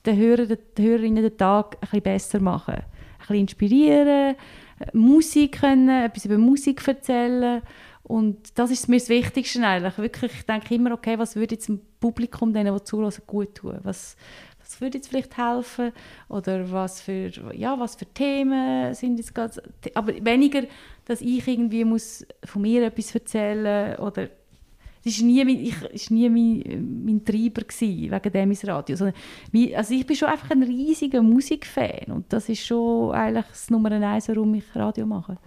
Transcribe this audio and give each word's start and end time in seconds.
den 0.05 0.17
Hörer, 0.17 0.45
den 0.45 0.85
Hörerinnen 0.85 1.23
den 1.23 1.37
Tag 1.37 1.75
ein 1.75 1.79
bisschen 1.81 2.01
besser 2.01 2.39
machen. 2.39 2.75
Ein 2.75 2.85
bisschen 3.19 3.35
inspirieren, 3.35 4.35
Musik 4.93 5.59
können, 5.59 6.05
etwas 6.05 6.25
über 6.25 6.37
Musik 6.37 6.87
erzählen. 6.87 7.61
Und 8.03 8.57
das 8.57 8.71
ist 8.71 8.89
mir 8.89 8.97
das 8.97 9.09
Wichtigste 9.09 9.61
eigentlich. 9.61 9.97
Wirklich, 9.97 10.31
ich 10.33 10.45
denke 10.45 10.73
immer, 10.73 10.93
okay, 10.93 11.19
was 11.19 11.35
würde 11.35 11.55
jetzt 11.55 11.67
dem 11.67 11.81
Publikum, 11.99 12.53
denen, 12.53 12.75
die 12.75 12.83
zuhören, 12.83 13.13
gut 13.27 13.55
tun? 13.55 13.77
Was, 13.83 14.15
was 14.69 14.81
würde 14.81 14.97
jetzt 14.99 15.07
vielleicht 15.07 15.35
helfen? 15.35 15.91
Oder 16.27 16.71
was 16.71 17.01
für, 17.01 17.31
ja, 17.55 17.79
was 17.79 17.95
für 17.95 18.05
Themen 18.05 18.93
sind 18.93 19.17
jetzt 19.17 19.33
gerade... 19.33 19.63
Aber 19.95 20.13
weniger, 20.23 20.63
dass 21.05 21.21
ich 21.21 21.47
irgendwie 21.47 21.83
muss 21.83 22.25
von 22.43 22.61
mir 22.61 22.85
etwas 22.85 23.13
erzählen 23.15 23.97
oder 23.97 24.29
es 25.03 25.19
war 25.19 25.25
nie, 25.25 25.43
mein, 25.45 25.59
ich, 25.59 25.81
ist 25.85 26.11
nie 26.11 26.29
mein, 26.29 27.03
mein 27.05 27.25
Treiber, 27.25 27.61
gewesen, 27.61 28.11
wegen 28.11 28.31
dem 28.31 28.51
ins 28.51 28.67
Radio. 28.67 28.95
Wie- 29.51 29.75
also 29.75 29.93
ich 29.93 30.05
bin 30.05 30.15
schon 30.15 30.27
einfach 30.27 30.51
ein 30.51 30.61
riesiger 30.61 31.21
Musikfan 31.23 32.13
und 32.13 32.31
das 32.31 32.49
ist 32.49 32.65
schon 32.65 33.11
eigentlich 33.13 33.45
das 33.47 33.69
Nummer 33.69 33.91
eins, 33.91 34.27
warum 34.27 34.53
ich 34.53 34.65
Radio 34.75 35.05
mache. 35.05 35.37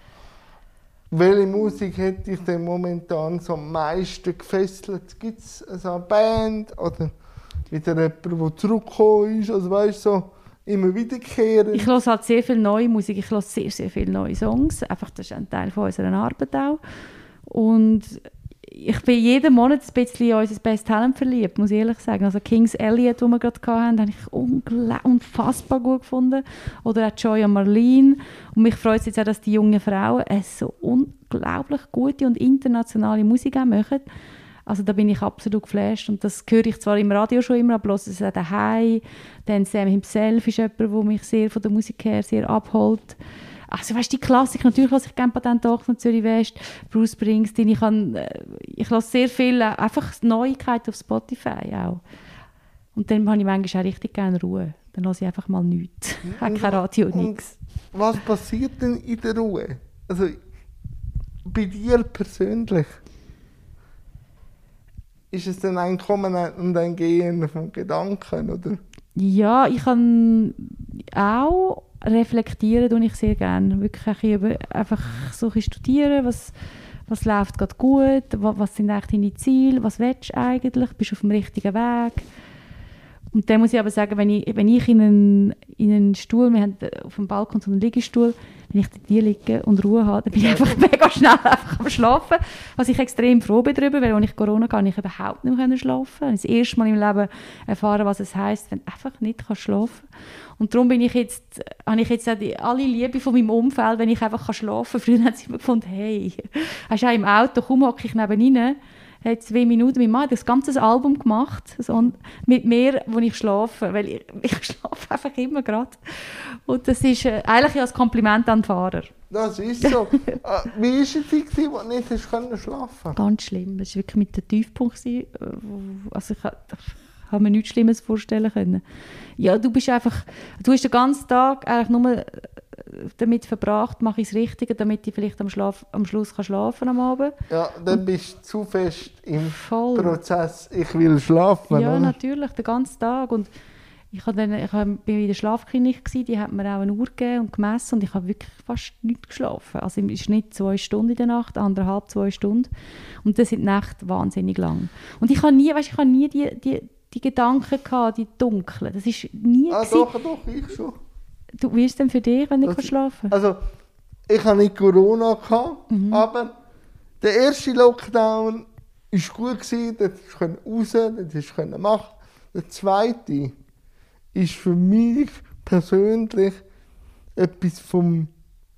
Welche 1.11 1.47
Musik 1.47 1.97
hätte 1.99 2.31
ich 2.31 2.41
denn 2.41 2.65
momentan 2.65 3.39
so 3.39 3.53
am 3.53 3.71
meisten 3.71 4.37
gefesselt? 4.37 5.21
Gibt 5.21 5.39
es 5.41 5.59
so 5.59 5.91
eine 5.93 6.01
Band 6.01 6.77
oder 6.79 7.11
wieder 7.73 7.95
jemand, 7.95 8.25
der 8.25 8.57
zurückgekommen 8.57 9.41
ist? 9.41 9.51
Also 9.51 9.71
weißt 9.71 10.03
so 10.03 10.23
immer 10.65 10.95
wiederkehren? 10.95 11.75
Ich 11.75 11.87
höre 11.87 12.05
halt 12.05 12.25
sehr 12.25 12.43
viel 12.43 12.59
neue 12.59 12.89
Musik, 12.89 13.19
ich 13.19 13.31
höre 13.31 13.43
sehr, 13.43 13.71
sehr 13.71 13.91
viele 13.91 14.13
neue 14.13 14.37
Songs. 14.37 14.83
Einfach, 14.85 15.11
das 15.11 15.27
ist 15.27 15.33
ein 15.33 15.51
Teil 15.51 15.71
von 15.71 15.87
unserer 15.87 16.13
Arbeit 16.13 16.55
auch. 16.55 16.79
Und 17.47 18.03
ich 18.75 19.01
bin 19.03 19.21
jeden 19.21 19.53
Monat 19.53 19.83
ein 19.83 19.93
bisschen 19.93 20.31
in 20.31 20.35
unser 20.35 20.59
Best 20.61 20.87
Talent 20.87 21.17
verliebt, 21.19 21.59
muss 21.59 21.71
ich 21.71 21.79
ehrlich 21.79 21.99
sagen. 21.99 22.25
Also 22.25 22.41
Kings 22.41 22.75
Elliot, 22.75 23.21
den 23.21 23.31
wir 23.31 23.39
gerade 23.39 23.61
hatten, 23.67 24.01
habe 24.01 24.11
ich 24.11 24.33
unfassbar 25.05 25.81
gut 25.81 26.01
gefunden. 26.01 26.43
Oder 26.83 27.09
auch 27.09 27.13
Joy 27.17 27.45
und 27.45 27.53
Marlene. 27.53 28.17
Und 28.55 28.63
mich 28.63 28.75
freut 28.75 29.01
es 29.01 29.07
jetzt 29.07 29.19
auch, 29.19 29.25
dass 29.25 29.41
die 29.41 29.53
jungen 29.53 29.79
Frauen 29.79 30.25
so 30.43 30.75
unglaublich 30.81 31.81
gute 31.93 32.27
und 32.27 32.39
internationale 32.39 33.25
Musik 33.25 33.57
auch 33.57 33.67
machen. 33.67 34.01
Also 34.73 34.85
da 34.85 34.95
bin 34.95 35.11
ich 35.11 35.21
absolut 35.21 35.65
geflasht 35.65 36.09
und 36.09 36.25
das 36.25 36.47
höre 36.49 36.65
ich 36.65 36.81
zwar 36.81 36.97
im 36.97 37.13
Radio 37.13 37.43
schon 37.43 37.57
immer, 37.57 37.75
aber 37.75 37.91
höre 37.91 37.97
es 37.97 38.23
auch 38.23 38.31
daheim. 38.31 39.03
Dann 39.45 39.67
Sam 39.67 39.87
himself 39.87 40.49
ist 40.49 40.57
jemand, 40.57 40.81
der 40.81 40.89
mich 40.89 41.23
sehr 41.25 41.51
von 41.51 41.61
der 41.61 41.71
Musik 41.71 42.03
her 42.07 42.23
sehr 42.23 42.49
abholt. 42.49 43.15
Also 43.69 43.95
weißt 43.95 44.11
die 44.11 44.17
Klassik, 44.17 44.65
natürlich 44.65 44.91
höre 44.91 45.03
ich 45.05 45.15
gerne 45.15 45.31
Patent 45.31 45.67
von 45.83 45.99
Zürich 45.99 46.23
West, 46.23 46.59
Bruce 46.91 47.13
Springsteen, 47.13 47.69
ich, 47.69 47.81
kann, 47.81 48.15
äh, 48.15 48.31
ich 48.63 48.89
höre 48.89 49.03
sehr 49.03 49.29
viel, 49.29 49.61
äh, 49.61 49.65
einfach 49.77 50.11
Neuigkeiten 50.23 50.89
auf 50.89 50.97
Spotify 50.97 51.75
auch. 51.75 52.01
Und 52.95 53.11
dann 53.11 53.29
habe 53.29 53.41
ich 53.41 53.45
manchmal 53.45 53.83
auch 53.83 53.87
richtig 53.87 54.15
gerne 54.15 54.41
Ruhe. 54.41 54.73
Dann 54.95 55.05
höre 55.05 55.13
ich 55.13 55.25
einfach 55.25 55.49
mal 55.49 55.63
nichts. 55.63 56.17
Habe 56.41 56.55
kein 56.55 56.73
Radio, 56.73 57.09
Und 57.09 57.17
nichts. 57.17 57.59
Was 57.93 58.17
passiert 58.21 58.81
denn 58.81 58.97
in 58.97 59.21
der 59.21 59.37
Ruhe? 59.37 59.77
Also 60.09 60.29
bei 61.45 61.67
dir 61.67 62.03
persönlich? 62.05 62.87
Ist 65.33 65.47
es 65.47 65.59
denn 65.61 65.79
ein 65.79 65.97
Kommen 65.97 66.35
und 66.35 66.77
ein 66.77 66.95
Gehen 66.95 67.49
von 67.49 67.73
Gedanken, 67.73 68.51
oder? 68.51 68.79
Ja, 69.15 69.67
ich 69.67 69.83
kann 69.83 70.55
auch 71.15 71.85
reflektieren, 72.05 72.91
tue 72.91 73.05
ich 73.07 73.15
sehr 73.15 73.35
gerne. 73.35 73.81
Wirklich 73.81 74.39
einfach 74.71 75.01
so 75.33 75.51
ein 75.51 75.63
studieren, 75.63 76.27
was, 76.27 76.53
was 77.09 77.25
läuft 77.25 77.57
gerade 77.57 77.75
gut, 77.77 78.25
was, 78.37 78.59
was 78.59 78.77
sind 78.77 78.91
eigentlich 78.91 79.11
deine 79.11 79.35
Ziele, 79.35 79.83
was 79.83 79.99
willst 79.99 80.31
du 80.31 80.37
eigentlich, 80.37 80.93
bist 80.93 81.13
du 81.13 81.15
auf 81.15 81.21
dem 81.21 81.31
richtigen 81.31 81.75
Weg. 81.75 82.13
Und 83.33 83.49
dann 83.49 83.61
muss 83.61 83.73
ich 83.73 83.81
aber 83.81 83.91
sagen, 83.91 84.19
wenn 84.19 84.29
ich, 84.29 84.45
wenn 84.55 84.69
ich 84.69 84.89
in 84.89 85.01
einen, 85.01 85.55
in 85.79 85.93
einen 85.93 86.15
Stuhl, 86.15 86.53
wir 86.53 86.61
haben 86.61 86.77
auf 87.03 87.17
dem 87.17 87.27
Balkon 87.27 87.63
so 87.63 87.71
einen 87.71 87.81
Liegestuhl, 87.81 88.35
wenn 88.69 88.81
ich 88.83 88.89
dort 88.89 89.09
liege 89.09 89.63
und 89.63 89.83
Ruhe 89.85 90.05
habe, 90.05 90.23
dann 90.23 90.33
bin 90.33 90.43
ich 90.43 90.49
einfach 90.51 90.77
mega 90.77 91.11
schnell 91.11 91.31
einfach 91.31 91.81
am 91.81 91.89
Schlafen. 91.89 92.37
Was 92.77 92.89
ich 92.89 92.99
extrem 92.99 93.41
froh 93.41 93.63
bin 93.63 93.75
darüber, 93.75 94.03
weil 94.03 94.13
als 94.13 94.25
ich 94.25 94.37
Corona 94.37 94.69
hatte, 94.71 94.89
ich 94.89 94.99
überhaupt 94.99 95.45
nicht 95.45 95.57
mehr 95.57 95.77
schlafen. 95.79 96.35
Ich 96.35 96.43
das 96.43 96.45
erste 96.45 96.79
Mal 96.79 96.89
im 96.89 96.99
Leben 96.99 97.29
erfahren, 97.67 98.07
was 98.07 98.21
es 98.21 98.35
heisst, 98.35 98.71
wenn 98.71 98.81
du 98.81 98.93
einfach 98.93 99.19
nicht 99.21 99.47
kannst 99.47 99.63
schlafen 99.63 100.07
Und 100.59 100.75
darum 100.75 100.89
bin 100.89 101.01
ich 101.01 101.15
jetzt, 101.15 101.65
habe 101.87 102.01
ich 102.01 102.09
jetzt 102.09 102.29
auch 102.29 102.39
die, 102.39 102.59
alle 102.59 102.85
Liebe 102.85 103.19
von 103.19 103.33
meinem 103.33 103.51
Umfeld, 103.51 103.99
wenn 103.99 104.11
ich 104.11 104.21
einfach 104.21 104.45
kann 104.45 104.55
schlafen 104.55 104.93
kann. 104.93 105.01
Früher 105.01 105.25
haben 105.25 105.35
sie 105.35 105.47
immer 105.47 105.59
gefunden, 105.59 105.87
hey, 105.89 106.33
hast 106.89 107.03
du 107.03 107.07
auch 107.07 107.15
im 107.15 107.25
Auto, 107.25 107.63
komm, 107.63 107.85
hocke 107.85 108.07
ich 108.07 108.15
neben 108.15 108.39
ihnen 109.25 109.33
hat 109.37 109.43
zwei 109.43 109.65
Minuten, 109.65 109.99
mein 109.99 110.11
Mann 110.11 110.29
das 110.29 110.45
ganze 110.45 110.81
Album 110.83 111.19
gemacht, 111.19 111.75
so, 111.79 112.13
mit 112.47 112.65
mir, 112.65 113.03
wo 113.07 113.19
ich 113.19 113.37
schlafe, 113.37 113.93
weil 113.93 114.09
ich, 114.09 114.25
ich 114.43 114.65
schlafe 114.65 115.11
einfach 115.11 115.37
immer 115.37 115.63
gerade. 115.63 115.91
Und 116.67 116.87
das 116.89 117.03
ist 117.03 117.25
äh, 117.25 117.43
eigentlich 117.47 117.75
ja 117.75 117.85
ein 117.85 117.93
Kompliment 117.93 118.49
an 118.49 118.61
den 118.61 118.65
Fahrer. 118.65 119.03
Das 119.31 119.59
ist 119.59 119.89
so. 119.89 120.07
Ah, 120.43 120.63
Wie 120.79 120.93
war 120.97 121.03
es, 121.03 121.13
gewesen, 121.15 121.73
wo 121.73 121.79
du 121.79 121.89
nicht 121.89 122.11
hast 122.11 122.31
können 122.31 122.57
schlafen 122.59 123.15
Ganz 123.15 123.45
schlimm, 123.45 123.79
das 123.79 123.91
war 123.91 124.01
wirklich 124.01 124.17
mit 124.17 124.37
der 124.37 124.47
Tiefpunkt. 124.47 125.05
äh, 125.07 125.27
Also 126.11 126.35
ich, 126.35 126.45
ich 126.45 127.33
habe 127.33 127.43
mir 127.43 127.51
nichts 127.51 127.71
Schlimmes 127.71 128.01
vorstellen 128.01 128.53
können. 128.53 128.83
Ja, 129.39 129.57
du 129.57 129.71
bist 129.71 129.89
einfach, 129.89 130.25
du 130.63 130.73
hast 130.73 130.85
den 130.85 130.91
ganzen 130.91 131.27
Tag 131.29 131.67
eigentlich 131.67 131.89
nur 131.89 132.11
äh, 132.19 132.25
damit 133.17 133.47
verbracht, 133.47 134.03
mache 134.03 134.21
ich 134.21 134.29
das 134.29 134.37
Richtige, 134.37 134.75
damit 134.75 135.07
ich 135.07 135.15
vielleicht 135.15 135.41
am, 135.41 135.49
Schlaf, 135.49 135.87
am 135.93 136.05
Schluss 136.05 136.35
kann 136.35 136.45
schlafen 136.45 136.89
am 136.89 137.01
Abend. 137.01 137.33
Ja, 137.51 137.71
dann 137.85 138.05
bist 138.05 138.39
du 138.39 138.43
zu 138.43 138.65
fest 138.65 139.11
im 139.25 139.49
Voll. 139.51 139.97
Prozess, 140.03 140.69
ich 140.73 140.95
will 140.95 141.19
schlafen. 141.19 141.81
Ja, 141.81 141.91
oder? 141.91 142.01
natürlich, 142.01 142.51
den 142.53 142.65
ganzen 142.65 142.99
Tag. 142.99 143.33
Und 143.33 143.49
ich, 144.15 144.23
dann, 144.25 144.53
ich 144.53 144.71
bin 145.07 145.21
in 145.23 145.27
der 145.27 145.35
Schlafklinik, 145.35 146.05
gewesen, 146.05 146.27
die 146.27 146.39
hat 146.39 146.53
mir 146.53 146.65
auch 146.77 146.81
eine 146.81 146.93
Uhr 146.93 147.07
gegeben 147.07 147.41
und 147.41 147.53
gemessen 147.55 147.95
und 147.95 148.05
ich 148.05 148.13
habe 148.13 148.29
wirklich 148.29 148.51
fast 148.67 148.93
nicht 149.01 149.27
geschlafen. 149.27 149.81
Also 149.81 150.03
im 150.03 150.15
Schnitt 150.17 150.53
zwei 150.53 150.77
Stunden 150.77 151.11
in 151.13 151.17
der 151.17 151.27
Nacht, 151.27 151.57
anderthalb, 151.57 152.11
zwei 152.11 152.31
Stunden. 152.31 152.69
Und 153.25 153.39
das 153.39 153.49
sind 153.49 153.61
die 153.61 153.65
Nächte 153.67 154.07
wahnsinnig 154.09 154.59
lang. 154.59 154.91
Und 155.21 155.31
ich 155.31 155.43
habe 155.43 155.53
nie, 155.53 155.75
weißt, 155.75 155.89
ich 155.93 155.97
habe 155.97 156.07
nie 156.09 156.29
die, 156.29 156.51
die, 156.61 156.83
die 157.15 157.21
Gedanken 157.23 157.79
gehabt, 157.83 158.19
die 158.19 158.29
dunklen. 158.37 158.93
Das 158.93 159.07
ist 159.07 159.33
nie 159.33 159.73
Ah, 159.73 159.83
gewesen. 159.83 159.95
doch, 159.95 160.13
doch, 160.21 160.39
ich 160.47 160.75
schon. 160.75 160.93
Du, 161.59 161.75
wie 161.75 161.85
ist 161.85 161.93
es 161.93 161.97
denn 161.97 162.11
für 162.11 162.21
dich, 162.21 162.49
wenn 162.51 162.61
du 162.63 162.69
nicht 162.69 162.83
schlafen 162.87 163.31
Also, 163.33 163.57
ich 164.29 164.43
hatte 164.45 164.57
nicht 164.59 164.77
Corona, 164.77 165.35
gehabt, 165.35 165.91
Mhm. 165.91 166.13
aber 166.13 166.57
der 167.23 167.37
erste 167.37 167.73
Lockdown 167.73 168.67
war 169.11 169.21
gut, 169.37 169.61
gewesen, 169.61 169.97
dort 169.99 170.13
konnte 170.39 170.59
ich 170.65 170.73
raus, 170.73 170.93
dort 170.93 171.55
konnte 171.57 171.77
ich 171.77 171.83
machen. 171.83 172.07
Der 172.55 172.69
zweite 172.69 173.53
ist 174.33 174.55
für 174.55 174.75
mich 174.75 175.31
persönlich 175.65 176.55
etwas 177.37 177.79
vom 177.81 178.29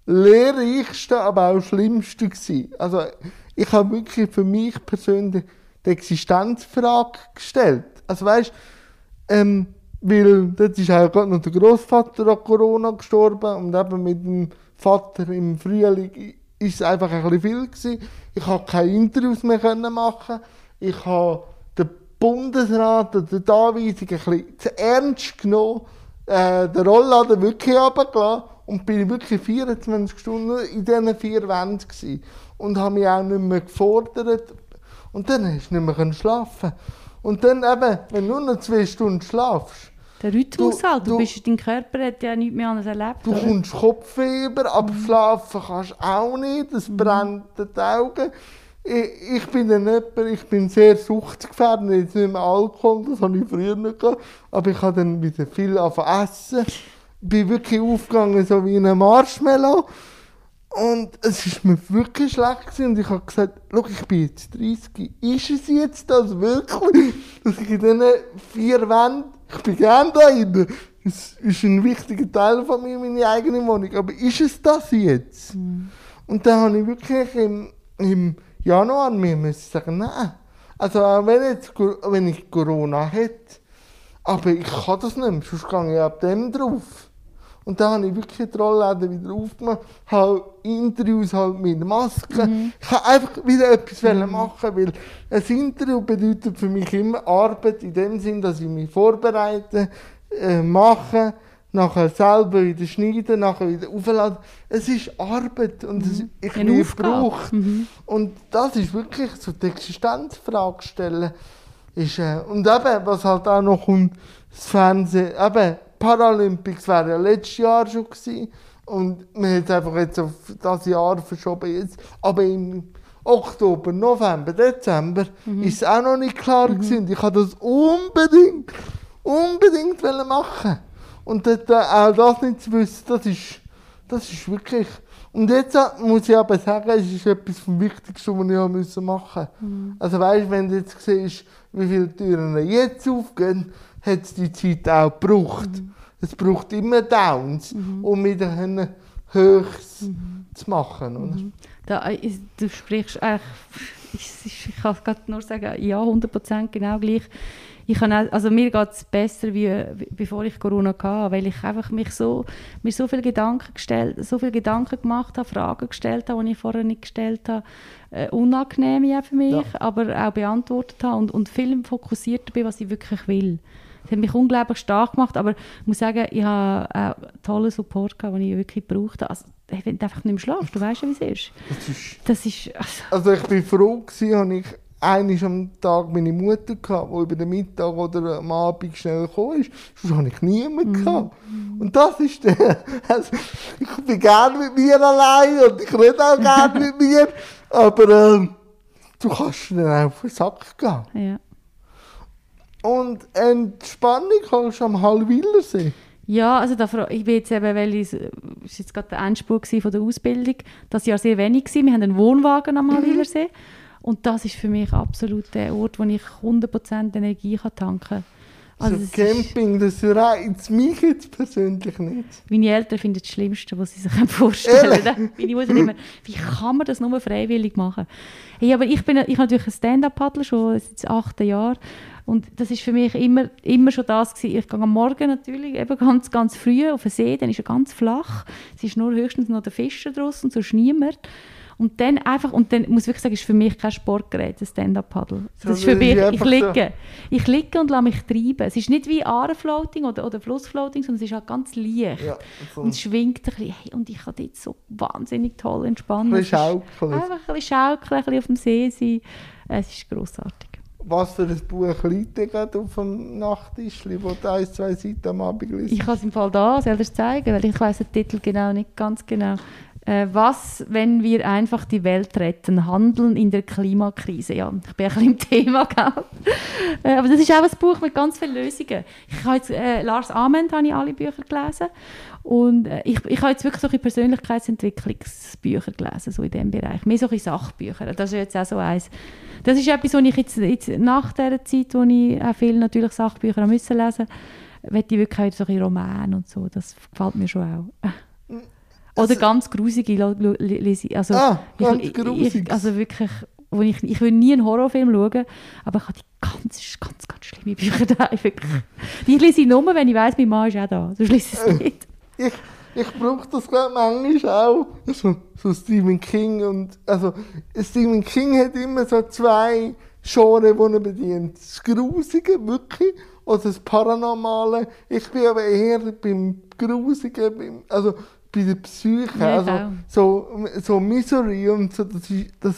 lehrreichsten, 0.06 1.16
aber 1.18 1.48
auch 1.50 1.60
schlimmsten 1.60 2.28
gewesen. 2.28 2.72
Also, 2.78 3.02
ich 3.54 3.70
habe 3.72 3.92
wirklich 3.92 4.30
für 4.30 4.44
mich 4.44 4.74
persönlich 4.84 5.44
die 5.86 5.90
Existenzfrage 5.90 7.18
gestellt. 7.34 7.84
Also 8.06 8.24
weißt, 8.24 8.52
ähm, 9.28 9.66
weil 10.06 10.48
dort 10.48 10.78
ist 10.78 10.90
auch 10.90 11.10
gerade 11.10 11.30
noch 11.30 11.40
der 11.40 11.50
Großvater 11.50 12.26
an 12.26 12.44
Corona 12.44 12.90
gestorben 12.90 13.56
und 13.56 13.74
eben 13.74 14.02
mit 14.02 14.22
dem 14.22 14.50
Vater 14.76 15.26
im 15.30 15.58
Frühling 15.58 16.34
ist 16.58 16.74
es 16.74 16.82
einfach 16.82 17.10
ein 17.10 17.22
bisschen 17.22 17.40
viel 17.40 17.66
gewesen. 17.66 18.08
Ich 18.34 18.44
konnte 18.44 18.70
keine 18.70 18.92
Interviews 18.92 19.42
mehr 19.42 19.74
machen. 19.74 20.40
Ich 20.78 21.06
habe 21.06 21.44
den 21.78 21.88
Bundesrat 22.18 23.16
oder 23.16 23.40
die 23.40 23.50
Anweisung 23.50 23.78
ein 23.80 23.96
bisschen 23.96 24.58
zu 24.58 24.78
ernst 24.78 25.38
genommen, 25.38 25.80
äh, 26.26 26.68
den 26.68 26.86
Rollladen 26.86 27.40
wirklich 27.40 27.74
runtergelassen 27.74 28.42
und 28.66 28.84
bin 28.84 29.08
wirklich 29.08 29.40
24 29.40 30.18
Stunden 30.18 30.66
in 30.66 30.84
diesen 30.84 31.16
vier 31.16 31.48
Wänden 31.48 31.78
gewesen. 31.78 32.22
und 32.58 32.76
habe 32.76 32.96
mich 32.96 33.08
auch 33.08 33.22
nicht 33.22 33.40
mehr 33.40 33.62
gefordert. 33.62 34.52
Und 35.12 35.30
dann 35.30 35.46
hast 35.46 35.70
du 35.70 35.80
nicht 35.80 35.96
mehr 35.96 36.12
schlafen 36.12 36.72
Und 37.22 37.42
dann 37.42 37.64
eben, 37.64 37.98
wenn 38.10 38.28
du 38.28 38.34
nur 38.34 38.40
noch 38.42 38.60
zwei 38.60 38.84
Stunden 38.84 39.22
schlafst, 39.22 39.93
der 40.24 40.34
Rhythmus 40.34 40.78
Du- 40.78 40.88
halt, 40.88 41.06
du, 41.06 41.10
du- 41.12 41.18
bist, 41.18 41.46
dein 41.46 41.56
Körper 41.56 42.04
hat 42.06 42.22
ja 42.22 42.34
nichts 42.34 42.56
mehr 42.56 42.68
anderes 42.70 42.86
erlebt. 42.86 43.20
Du 43.24 43.30
oder? 43.30 43.40
kommst 43.40 43.72
Kopffieber, 43.72 44.72
aber 44.74 44.92
schlafen 45.04 45.60
kannst 45.66 45.90
du 45.92 45.94
auch 46.04 46.36
nicht. 46.38 46.72
Es 46.72 46.88
brennt 46.88 47.44
dir 47.58 47.66
die 47.66 47.80
Augen. 47.80 48.32
Ich, 48.82 49.36
ich 49.36 49.46
bin 49.46 49.68
dann 49.68 49.86
jemand, 49.86 50.18
ich 50.32 50.44
bin 50.46 50.68
sehr 50.68 50.96
suchtgefährdet. 50.96 51.90
Jetzt 51.90 52.14
nicht 52.16 52.32
mehr 52.32 52.40
Alkohol, 52.42 53.04
das 53.10 53.20
habe 53.20 53.38
ich 53.38 53.44
früher 53.48 53.76
nicht 53.76 53.98
gehabt. 53.98 54.22
Aber 54.50 54.70
ich 54.70 54.80
habe 54.82 54.96
dann 54.96 55.22
wieder 55.22 55.46
viel 55.46 55.78
angefangen 55.78 56.24
essen. 56.24 56.64
Bin 57.20 57.48
wirklich 57.48 57.80
aufgegangen, 57.80 58.44
so 58.44 58.64
wie 58.64 58.76
ein 58.76 58.98
Marshmallow. 58.98 59.86
Und 60.68 61.10
es 61.22 61.46
ist 61.46 61.64
mir 61.64 61.78
wirklich 61.88 62.32
schlecht 62.32 62.66
gewesen. 62.66 62.86
Und 62.86 62.98
ich 62.98 63.08
habe 63.08 63.22
gesagt, 63.24 63.60
schau, 63.72 63.86
ich 63.88 64.06
bin 64.06 64.22
jetzt 64.22 64.52
30. 64.54 65.10
Ist 65.20 65.50
es 65.50 65.68
jetzt 65.68 66.10
das 66.10 66.38
wirklich? 66.38 67.14
Dass 67.44 67.58
ich 67.60 67.70
in 67.70 67.78
diesen 67.78 68.02
vier 68.52 68.80
Wänden, 68.88 69.24
ich 69.56 69.62
bin 69.62 69.76
gerne 69.76 70.12
da 70.12 70.30
drin. 70.30 70.66
Es 71.04 71.34
ist 71.40 71.62
ein 71.64 71.84
wichtiger 71.84 72.30
Teil 72.30 72.64
von 72.64 72.82
mir, 72.82 72.98
meine 72.98 73.28
eigene 73.28 73.58
Wohnung. 73.66 73.94
Aber 73.94 74.12
ist 74.12 74.40
es 74.40 74.60
das 74.60 74.90
jetzt? 74.90 75.54
Und 76.26 76.46
dann 76.46 76.60
habe 76.60 76.78
ich 76.78 76.86
wirklich 76.86 77.34
im, 77.34 77.72
im 77.98 78.36
Januar 78.62 79.10
mir 79.10 79.36
müssen 79.36 79.70
sagen, 79.70 79.98
nein. 79.98 80.32
Also 80.78 81.04
auch 81.04 81.26
wenn, 81.26 81.42
jetzt, 81.42 81.72
wenn 81.78 82.28
ich 82.28 82.50
Corona 82.50 83.04
hätte, 83.04 83.56
aber 84.24 84.50
ich 84.50 84.64
kann 84.64 85.00
das 85.00 85.16
nicht 85.16 85.30
mehr, 85.30 85.42
sonst 85.42 85.68
gehe 85.68 85.94
ich 85.94 86.00
ab 86.00 86.20
dem 86.20 86.50
drauf. 86.50 87.03
Und 87.64 87.80
dann 87.80 87.92
habe 87.92 88.06
ich 88.08 88.14
wirklich 88.14 88.50
die 88.50 88.58
Rollläden 88.58 89.10
wieder 89.10 89.32
aufgemacht, 89.32 89.80
habe 90.06 90.44
Interviews 90.62 91.32
halt 91.32 91.58
mit 91.58 91.82
Maske. 91.82 92.70
Ich 92.80 92.90
habe 92.90 93.06
einfach 93.06 93.46
wieder 93.46 93.72
etwas 93.72 94.02
wollen 94.02 94.30
machen, 94.30 94.76
weil 94.76 94.92
ein 95.30 95.42
Interview 95.48 96.00
bedeutet 96.02 96.58
für 96.58 96.68
mich 96.68 96.92
immer 96.92 97.26
Arbeit 97.26 97.82
in 97.82 97.94
dem 97.94 98.20
Sinn, 98.20 98.42
dass 98.42 98.60
ich 98.60 98.68
mich 98.68 98.90
vorbereite, 98.90 99.88
äh, 100.30 100.60
mache, 100.60 101.32
nachher 101.72 102.08
selber 102.10 102.62
wieder 102.62 102.86
schneiden, 102.86 103.40
nachher 103.40 103.68
wieder 103.68 103.88
aufladen. 103.88 104.38
Es 104.68 104.88
ist 104.88 105.18
Arbeit 105.18 105.84
und 105.84 106.04
es, 106.04 106.22
ich 106.40 106.52
bin 106.52 106.66
gebraucht. 106.66 107.52
Und 108.04 108.32
das 108.50 108.76
ist 108.76 108.92
wirklich 108.92 109.30
so 109.40 109.52
die 109.52 109.68
Existenzfrage 109.68 110.82
stellen. 110.82 111.32
Ist, 111.94 112.18
äh, 112.18 112.40
und 112.48 112.66
eben, 112.66 113.06
was 113.06 113.24
halt 113.24 113.46
auch 113.48 113.62
noch 113.62 113.86
kommt, 113.86 114.12
das 114.50 114.66
Fernsehen, 114.66 115.32
eben, 115.38 115.76
Paralympics 115.98 116.88
wäre 116.88 117.10
ja 117.10 117.16
letztes 117.16 117.58
Jahr 117.58 117.86
schon 117.86 118.04
gewesen. 118.04 118.52
Und 118.86 119.26
wir 119.34 119.48
haben 119.48 119.64
es 119.64 119.70
einfach 119.70 119.96
jetzt 119.96 120.18
auf 120.18 120.32
das 120.60 120.86
Jahr 120.86 121.16
verschoben 121.18 121.72
jetzt. 121.72 121.98
Aber 122.20 122.42
im 122.42 122.92
Oktober, 123.24 123.92
November, 123.92 124.52
Dezember 124.52 125.26
ist 125.62 125.82
es 125.82 125.84
auch 125.84 126.02
noch 126.02 126.16
nicht 126.16 126.36
klar 126.36 126.68
gewesen. 126.68 126.98
Und 126.98 127.10
ich 127.10 127.22
habe 127.22 127.40
das 127.40 127.54
unbedingt, 127.54 128.72
unbedingt 129.22 130.02
machen. 130.28 130.78
Und 131.24 131.46
dort, 131.46 131.70
äh, 131.70 131.74
auch 131.74 132.12
das 132.12 132.42
nicht 132.42 132.60
zu 132.60 132.72
wissen, 132.72 133.04
das 133.08 133.24
ist, 133.24 133.60
das 134.06 134.30
ist 134.30 134.50
wirklich. 134.50 134.86
Und 135.32 135.50
jetzt 135.50 135.74
äh, 135.74 135.80
muss 136.00 136.28
ich 136.28 136.36
aber 136.36 136.58
sagen, 136.58 136.90
es 136.90 137.10
ist 137.10 137.26
etwas 137.26 137.58
vom 137.58 137.80
Wichtigsten, 137.80 138.38
was 138.38 138.86
ich 138.88 138.96
machen 139.02 139.48
musste. 139.60 139.96
Also 139.98 140.20
weißt, 140.20 140.50
wenn 140.50 140.68
du 140.68 140.76
jetzt 140.76 141.00
siehst, 141.00 141.44
wie 141.72 141.88
viele 141.88 142.14
Türen 142.14 142.56
jetzt 142.68 143.08
aufgehen, 143.08 143.72
hat 144.04 144.22
es 144.22 144.34
die 144.34 144.52
Zeit 144.52 144.88
auch 144.88 145.18
gebraucht. 145.20 145.70
Es 146.20 146.34
braucht 146.34 146.72
immer 146.72 147.02
Downs, 147.02 147.72
um 148.02 148.24
wieder 148.24 148.54
können 148.54 148.88
Höchst 149.30 150.10
zu 150.54 150.70
machen. 150.70 151.16
Oder? 151.16 151.36
Da, 151.86 152.10
äh, 152.10 152.30
du 152.56 152.68
sprichst 152.68 153.22
eigentlich, 153.22 153.42
ist, 154.14 154.46
ich 154.46 154.76
kann 154.80 154.96
gerade 155.04 155.20
nur 155.26 155.42
sagen, 155.42 155.82
ja, 155.82 156.00
100% 156.00 156.68
genau 156.70 156.98
gleich. 156.98 157.22
Ich 157.86 157.98
kann 157.98 158.12
auch, 158.14 158.32
also 158.32 158.50
mir 158.50 158.70
geht 158.70 158.90
es 158.92 159.04
besser, 159.04 159.52
wie, 159.52 159.68
wie 159.96 160.06
bevor 160.10 160.44
ich 160.44 160.58
Corona 160.58 160.90
hatte, 160.98 161.30
weil 161.32 161.46
ich 161.46 161.62
einfach 161.62 161.90
mich 161.90 162.10
so, 162.12 162.46
mir 162.82 162.92
so 162.92 163.06
viele 163.06 163.20
Gedanken 163.20 163.74
gestellt, 163.74 164.24
so 164.24 164.38
viele 164.38 164.52
Gedanken 164.52 165.02
gemacht 165.02 165.36
habe, 165.36 165.46
Fragen 165.46 165.88
gestellt 165.88 166.30
habe, 166.30 166.42
die 166.44 166.52
ich 166.52 166.58
vorher 166.58 166.84
nicht 166.84 167.02
gestellt 167.02 167.46
habe, 167.46 167.62
äh, 168.10 168.30
unangenehme 168.30 169.18
auch 169.18 169.24
für 169.24 169.34
mich, 169.34 169.52
Ja. 169.52 169.64
aber 169.80 170.26
auch 170.26 170.32
beantwortet 170.32 171.02
habe 171.04 171.16
und, 171.16 171.30
und 171.32 171.48
viel 171.50 171.82
fokussierter 171.84 172.52
bin, 172.54 172.64
was 172.64 172.80
ich 172.80 172.88
wirklich 172.88 173.28
will. 173.28 173.58
Das 174.04 174.12
hat 174.12 174.18
mich 174.18 174.34
unglaublich 174.34 174.78
stark 174.78 175.12
gemacht, 175.12 175.36
aber 175.36 175.50
ich 175.50 175.86
muss 175.86 175.98
sagen, 175.98 176.26
ich 176.30 176.44
habe 176.44 176.88
auch 176.94 177.14
tollen 177.42 177.70
Support 177.70 178.18
gehabt, 178.18 178.36
den 178.36 178.42
ich 178.42 178.56
wirklich 178.56 178.86
gebraucht 178.86 179.22
habe. 179.22 179.30
Also, 179.30 179.46
wenn 179.68 179.98
du 179.98 180.04
einfach 180.04 180.24
nicht 180.24 180.32
mehr 180.34 180.38
schlafst, 180.38 180.74
du 180.74 180.80
weißt 180.80 181.02
ja, 181.02 181.08
wie 181.08 181.12
es 181.12 181.20
ist. 181.20 181.52
Das 181.70 181.88
ist 181.88 182.18
Das 182.28 182.46
ist, 182.46 182.76
also, 182.76 183.02
Also 183.10 183.32
ich 183.32 183.42
bin 183.48 183.64
froh 183.64 184.00
gewesen, 184.00 184.34
habe 184.36 184.54
ich 184.58 184.66
einmal 185.00 185.44
am 185.44 185.70
Tag 185.80 186.12
meine 186.12 186.32
Mutter 186.32 186.76
gehabt, 186.76 187.10
die 187.12 187.16
über 187.22 187.36
den 187.36 187.48
Mittag 187.48 187.94
oder 187.94 188.38
am 188.38 188.52
Abend 188.52 188.96
schnell 188.96 189.26
gekommen 189.26 189.60
ist. 189.60 189.70
Sonst 189.96 190.16
habe 190.16 190.28
ich 190.28 190.42
niemanden 190.42 191.04
gehabt. 191.04 191.34
Und 191.78 191.94
das 191.94 192.20
ist 192.20 192.44
der. 192.44 192.84
Also, 193.08 193.30
ich 193.80 194.04
bin 194.04 194.18
gerne 194.20 194.58
mit 194.58 194.76
mir 194.76 195.00
allein 195.00 195.70
und 195.70 195.80
ich 195.80 195.92
rede 195.92 196.18
auch 196.22 196.38
gerne 196.38 196.80
mit 196.80 197.00
mir. 197.00 197.28
Aber 197.70 198.34
ähm, 198.34 198.54
du 199.18 199.28
kannst 199.28 199.70
dann 199.70 199.86
auch 199.86 200.06
auf 200.06 200.20
den 200.20 200.30
Sack 200.30 200.78
gehen. 200.78 201.02
ja. 201.14 201.38
Und 202.84 203.26
Entspannung 203.32 204.28
kannst 204.46 204.80
du 204.80 204.84
am 204.84 205.00
Hallwillersee. 205.00 205.90
Ja, 206.26 206.58
also 206.58 206.74
da, 206.74 206.84
ich 207.08 207.24
bin 207.24 207.36
jetzt 207.36 207.50
eben, 207.50 207.74
weil 207.74 207.94
ich, 207.94 208.12
war 208.12 208.20
jetzt 208.62 208.92
gerade 208.92 209.08
der 209.08 209.20
Endspurt 209.20 209.66
von 209.66 209.90
der 209.90 210.02
Ausbildung, 210.02 210.56
das 210.90 211.06
Jahr 211.06 211.16
sehr 211.16 211.38
wenig 211.38 211.64
gewesen. 211.64 211.86
Wir 211.86 211.94
haben 211.94 212.02
einen 212.02 212.16
Wohnwagen 212.16 212.76
am 212.76 212.94
Halwilersee 212.94 213.48
und 214.02 214.26
das 214.26 214.44
ist 214.44 214.56
für 214.56 214.68
mich 214.68 214.92
absolut 214.92 215.54
der 215.54 215.74
Ort, 215.74 215.98
wo 215.98 216.02
ich 216.02 216.20
100% 216.42 217.16
Energie 217.16 217.56
kann 217.56 217.74
tanken 217.74 218.08
kann. 218.08 218.24
Also 218.78 218.96
ist, 218.96 219.14
Camping, 219.14 219.78
das 219.78 220.04
reizt 220.04 220.70
mich 220.70 221.00
jetzt 221.00 221.30
persönlich 221.30 221.98
nicht. 221.98 222.28
meine 222.50 222.68
Eltern 222.68 222.98
finden 222.98 223.20
das 223.20 223.28
Schlimmste, 223.28 223.78
was 223.78 223.94
sie 223.94 224.00
sich 224.00 224.12
vorstellen 224.26 225.02
können. 225.02 225.30
Meine 225.38 225.54
Mutter 225.54 225.70
immer, 225.70 225.94
wie 226.24 226.32
kann 226.32 226.76
man 226.76 226.84
das 226.84 227.00
nur 227.00 227.18
freiwillig 227.20 227.76
machen? 227.76 228.06
Hey, 228.58 228.74
aber 228.74 228.84
ich 228.84 229.02
bin 229.04 229.16
ich 229.16 229.38
habe 229.38 229.42
natürlich 229.42 229.68
ein 229.68 229.72
Stand-Up-Paddler 229.72 230.44
schon 230.44 230.78
seit 230.78 231.08
achten 231.08 231.46
Jahren 231.46 231.78
und 232.26 232.46
das 232.56 232.70
ist 232.70 232.80
für 232.82 232.92
mich 232.92 233.14
immer, 233.14 233.50
immer 233.62 233.90
schon 233.90 234.06
das 234.06 234.34
gewesen. 234.34 234.56
Ich 234.58 234.68
gehe 234.68 234.80
am 234.80 234.90
Morgen 234.90 235.28
natürlich 235.28 235.74
eben 235.74 235.96
ganz, 235.98 236.30
ganz 236.30 236.56
früh 236.56 236.90
auf 236.90 237.02
den 237.02 237.10
See, 237.10 237.36
dann 237.36 237.50
ist 237.50 237.58
er 237.58 237.64
ganz 237.64 237.92
flach. 237.92 238.44
Es 238.76 238.82
ist 238.82 238.96
nur 238.96 239.12
höchstens 239.12 239.48
noch 239.48 239.62
der 239.62 239.72
Fischer 239.72 240.10
draussen, 240.12 240.50
sonst 240.50 240.72
niemand. 240.72 241.18
Und 241.76 242.00
dann 242.00 242.18
einfach, 242.18 242.52
und 242.52 242.72
dann 242.72 242.82
muss 242.88 243.02
ich 243.02 243.08
wirklich 243.08 243.22
sagen, 243.22 243.34
ist 243.34 243.42
für 243.42 243.52
mich 243.52 243.76
kein 243.76 243.90
Sportgerät, 243.90 244.60
ein 244.62 244.64
Stand-Up-Paddle. 244.66 245.46
Das 245.60 245.78
ist 245.78 245.84
für 245.84 245.96
mich, 245.96 246.12
ich 246.14 246.22
einfach 246.22 246.44
so- 246.46 246.50
liege. 246.50 246.92
Ich 247.30 247.46
liege 247.48 247.80
und 247.80 247.90
lasse 247.90 248.02
mich 248.04 248.22
treiben. 248.22 248.60
Es 248.64 248.76
ist 248.76 248.88
nicht 248.90 249.08
wie 249.08 249.24
Arenfloating 249.24 250.04
oder, 250.04 250.24
oder 250.24 250.40
Flussfloating, 250.40 251.02
sondern 251.02 251.16
es 251.16 251.22
ist 251.22 251.32
halt 251.32 251.48
ganz 251.48 251.74
leicht. 251.74 252.22
Ja, 252.24 252.38
so 252.76 252.82
Und 252.82 252.90
es 252.90 253.00
schwingt 253.00 253.38
ein 253.40 253.42
bisschen. 253.42 253.74
Hey, 253.82 253.92
und 253.92 254.08
ich 254.08 254.18
kann 254.18 254.34
dort 254.38 254.54
so 254.54 254.76
wahnsinnig 254.88 255.58
toll 255.58 255.86
entspannen. 255.86 256.32
ein 256.32 256.40
bisschen 256.42 256.58
schaukeln. 256.58 257.12
Einfach 257.12 257.40
ein 257.48 257.54
bisschen 257.54 257.76
schaukeln, 257.76 258.18
ein 258.20 258.24
bisschen 258.24 258.38
auf 258.38 258.46
dem 258.46 258.56
See 258.56 258.90
sein. 258.90 259.20
Es 259.66 259.92
ist 259.92 260.08
grossartig. 260.08 260.68
Was 261.06 261.34
für 261.34 261.42
ein 261.42 261.60
Buch 261.68 262.02
liegt 262.04 262.38
denn 262.38 262.48
gerade 262.48 262.78
auf 262.78 262.94
dem 262.94 263.38
Nachttisch, 263.38 264.04
wo 264.20 264.30
du 264.40 264.50
ein, 264.50 264.66
zwei 264.66 264.94
Seiten 264.94 265.28
am 265.28 265.40
Abend 265.42 265.70
liest? 265.70 265.92
Ich 265.92 265.98
kann 265.98 266.14
es 266.14 266.22
im 266.22 266.32
Fall 266.32 266.50
da, 266.50 266.78
es 266.78 267.12
zeigen, 267.12 267.54
weil 267.54 267.64
ich 267.64 267.78
weiß 267.78 267.98
den 267.98 268.12
Titel 268.12 268.40
genau 268.40 268.72
nicht 268.72 268.96
ganz 268.96 269.26
genau. 269.26 269.56
Äh, 270.06 270.28
was, 270.32 270.84
wenn 270.88 271.22
wir 271.22 271.48
einfach 271.48 271.86
die 271.86 272.04
Welt 272.04 272.36
retten? 272.38 272.86
Handeln 272.86 273.36
in 273.36 273.50
der 273.50 273.62
Klimakrise. 273.62 274.52
Ja, 274.52 274.70
ich 274.86 274.94
bin 274.94 275.06
ein 275.06 275.14
bisschen 275.14 275.30
im 275.32 275.38
Thema, 275.38 275.84
gell? 275.86 276.12
äh, 277.02 277.16
aber 277.16 277.28
das 277.28 277.40
ist 277.40 277.50
auch 277.50 277.62
ein 277.62 277.70
Buch 277.78 278.00
mit 278.02 278.14
ganz 278.14 278.38
vielen 278.38 278.54
Lösungen. 278.54 279.04
Ich 279.28 279.44
habe 279.44 279.56
jetzt, 279.56 279.70
äh, 279.70 280.02
Lars 280.02 280.30
Ament 280.30 280.72
habe 280.72 280.86
ich 280.86 280.94
alle 280.94 281.14
Bücher 281.14 281.42
gelesen 281.48 281.86
und 282.44 282.86
äh, 282.86 283.02
ich, 283.04 283.24
ich 283.26 283.40
habe 283.40 283.50
jetzt 283.50 283.64
wirklich 283.64 283.80
solche 283.80 283.98
Persönlichkeitsentwicklungsbücher 283.98 285.92
gelesen, 285.92 286.32
so 286.32 286.42
in 286.42 286.50
diesem 286.50 286.70
Bereich. 286.70 287.04
Mehr 287.06 287.18
solche 287.18 287.38
Sachbücher. 287.38 288.12
Das 288.12 288.32
ist 288.32 288.36
jetzt 288.38 288.56
auch 288.56 288.64
so 288.66 288.76
eins. 288.76 289.10
Das 289.62 289.78
ist 289.78 289.88
etwas, 289.88 290.14
was 290.14 290.22
ich 290.22 290.36
jetzt, 290.36 290.56
jetzt 290.58 290.88
nach 290.88 291.32
dieser 291.32 291.64
Zeit, 291.64 291.94
wo 291.94 292.02
ich 292.02 292.40
auch 292.42 292.54
viele 292.54 292.78
natürlich 292.78 293.12
Sachbücher 293.12 293.62
habe 293.62 293.72
müssen 293.72 293.96
lesen 293.96 294.26
möchte 294.90 295.14
ich 295.14 295.20
wirklich 295.22 295.52
auch 295.54 295.56
so 295.56 295.64
ein 295.66 295.82
Roman 295.82 296.34
und 296.34 296.46
so. 296.46 296.68
Das 296.68 296.94
gefällt 297.10 297.34
mir 297.36 297.48
schon 297.48 297.62
auch. 297.62 298.08
Oder 298.50 298.60
Also- 299.16 299.36
ganz 299.36 299.70
grusige 299.70 300.12
lese 300.58 301.06
ich. 301.08 301.16
Also, 301.16 301.32
Ah, 301.34 301.60
ganz 301.78 302.02
ich, 302.02 302.12
grusig. 302.12 302.64
ich, 302.66 302.70
Also 302.72 302.94
wirklich, 302.94 303.30
wo 303.70 303.80
ich, 303.80 304.02
ich 304.02 304.20
will 304.20 304.32
nie 304.32 304.52
einen 304.52 304.64
Horrorfilm 304.66 305.10
schauen, 305.10 305.46
aber 305.86 305.98
ich 306.00 306.04
habe 306.08 306.12
die 306.18 306.24
ganz, 306.42 306.98
ganz, 307.00 307.26
ganz 307.26 307.44
schlimme 307.46 307.74
Bücher 307.76 308.04
da. 308.18 308.28
Wirklich. 308.32 308.82
Die 309.26 309.38
lese 309.38 309.62
ich 309.62 309.66
nur, 309.66 309.86
wenn 309.94 310.08
ich 310.08 310.14
weiss, 310.14 310.34
mein 310.36 310.48
Mann 310.50 310.68
ist 310.68 310.76
auch 310.76 310.86
da. 310.88 311.14
Sonst 311.16 311.30
lese 311.30 311.48
ich 311.54 311.58
es 311.58 311.66
nicht. 311.78 312.06
Ich, 312.36 312.52
ich 312.94 313.12
brauche 313.18 313.48
das 313.48 313.66
glaube 313.68 313.94
manchmal 313.94 314.66
auch. 314.66 314.86
So, 315.06 315.36
so 315.56 315.74
Stephen 315.74 316.20
King 316.20 316.64
und 316.64 316.98
also 317.06 317.32
Stephen 317.80 318.22
King 318.24 318.58
hat 318.58 318.74
immer 318.74 319.04
so 319.06 319.22
zwei 319.22 319.94
Genres, 320.22 320.76
die 320.76 320.94
er 320.94 321.00
bedient. 321.00 321.58
Das 321.58 321.82
Grusige, 321.82 322.66
wirklich, 322.66 323.14
oder 323.44 323.64
das 323.64 323.78
Paranormale. 323.78 324.88
Ich 325.08 325.28
bin 325.30 325.46
aber 325.46 325.64
eher 325.64 325.98
beim 325.98 326.62
Grusigen, 326.78 327.58
beim, 327.58 327.82
also 327.88 328.14
bei 328.50 328.62
der 328.62 328.76
Psyche. 328.76 329.38
Ja, 329.38 329.56
also 329.56 329.70
auch. 329.70 329.90
so, 330.08 330.66
so 330.82 331.00
Misery 331.00 331.68
und 331.68 331.92
so, 331.92 332.04
das 332.04 332.30
ist, 332.30 332.50
das 332.60 332.76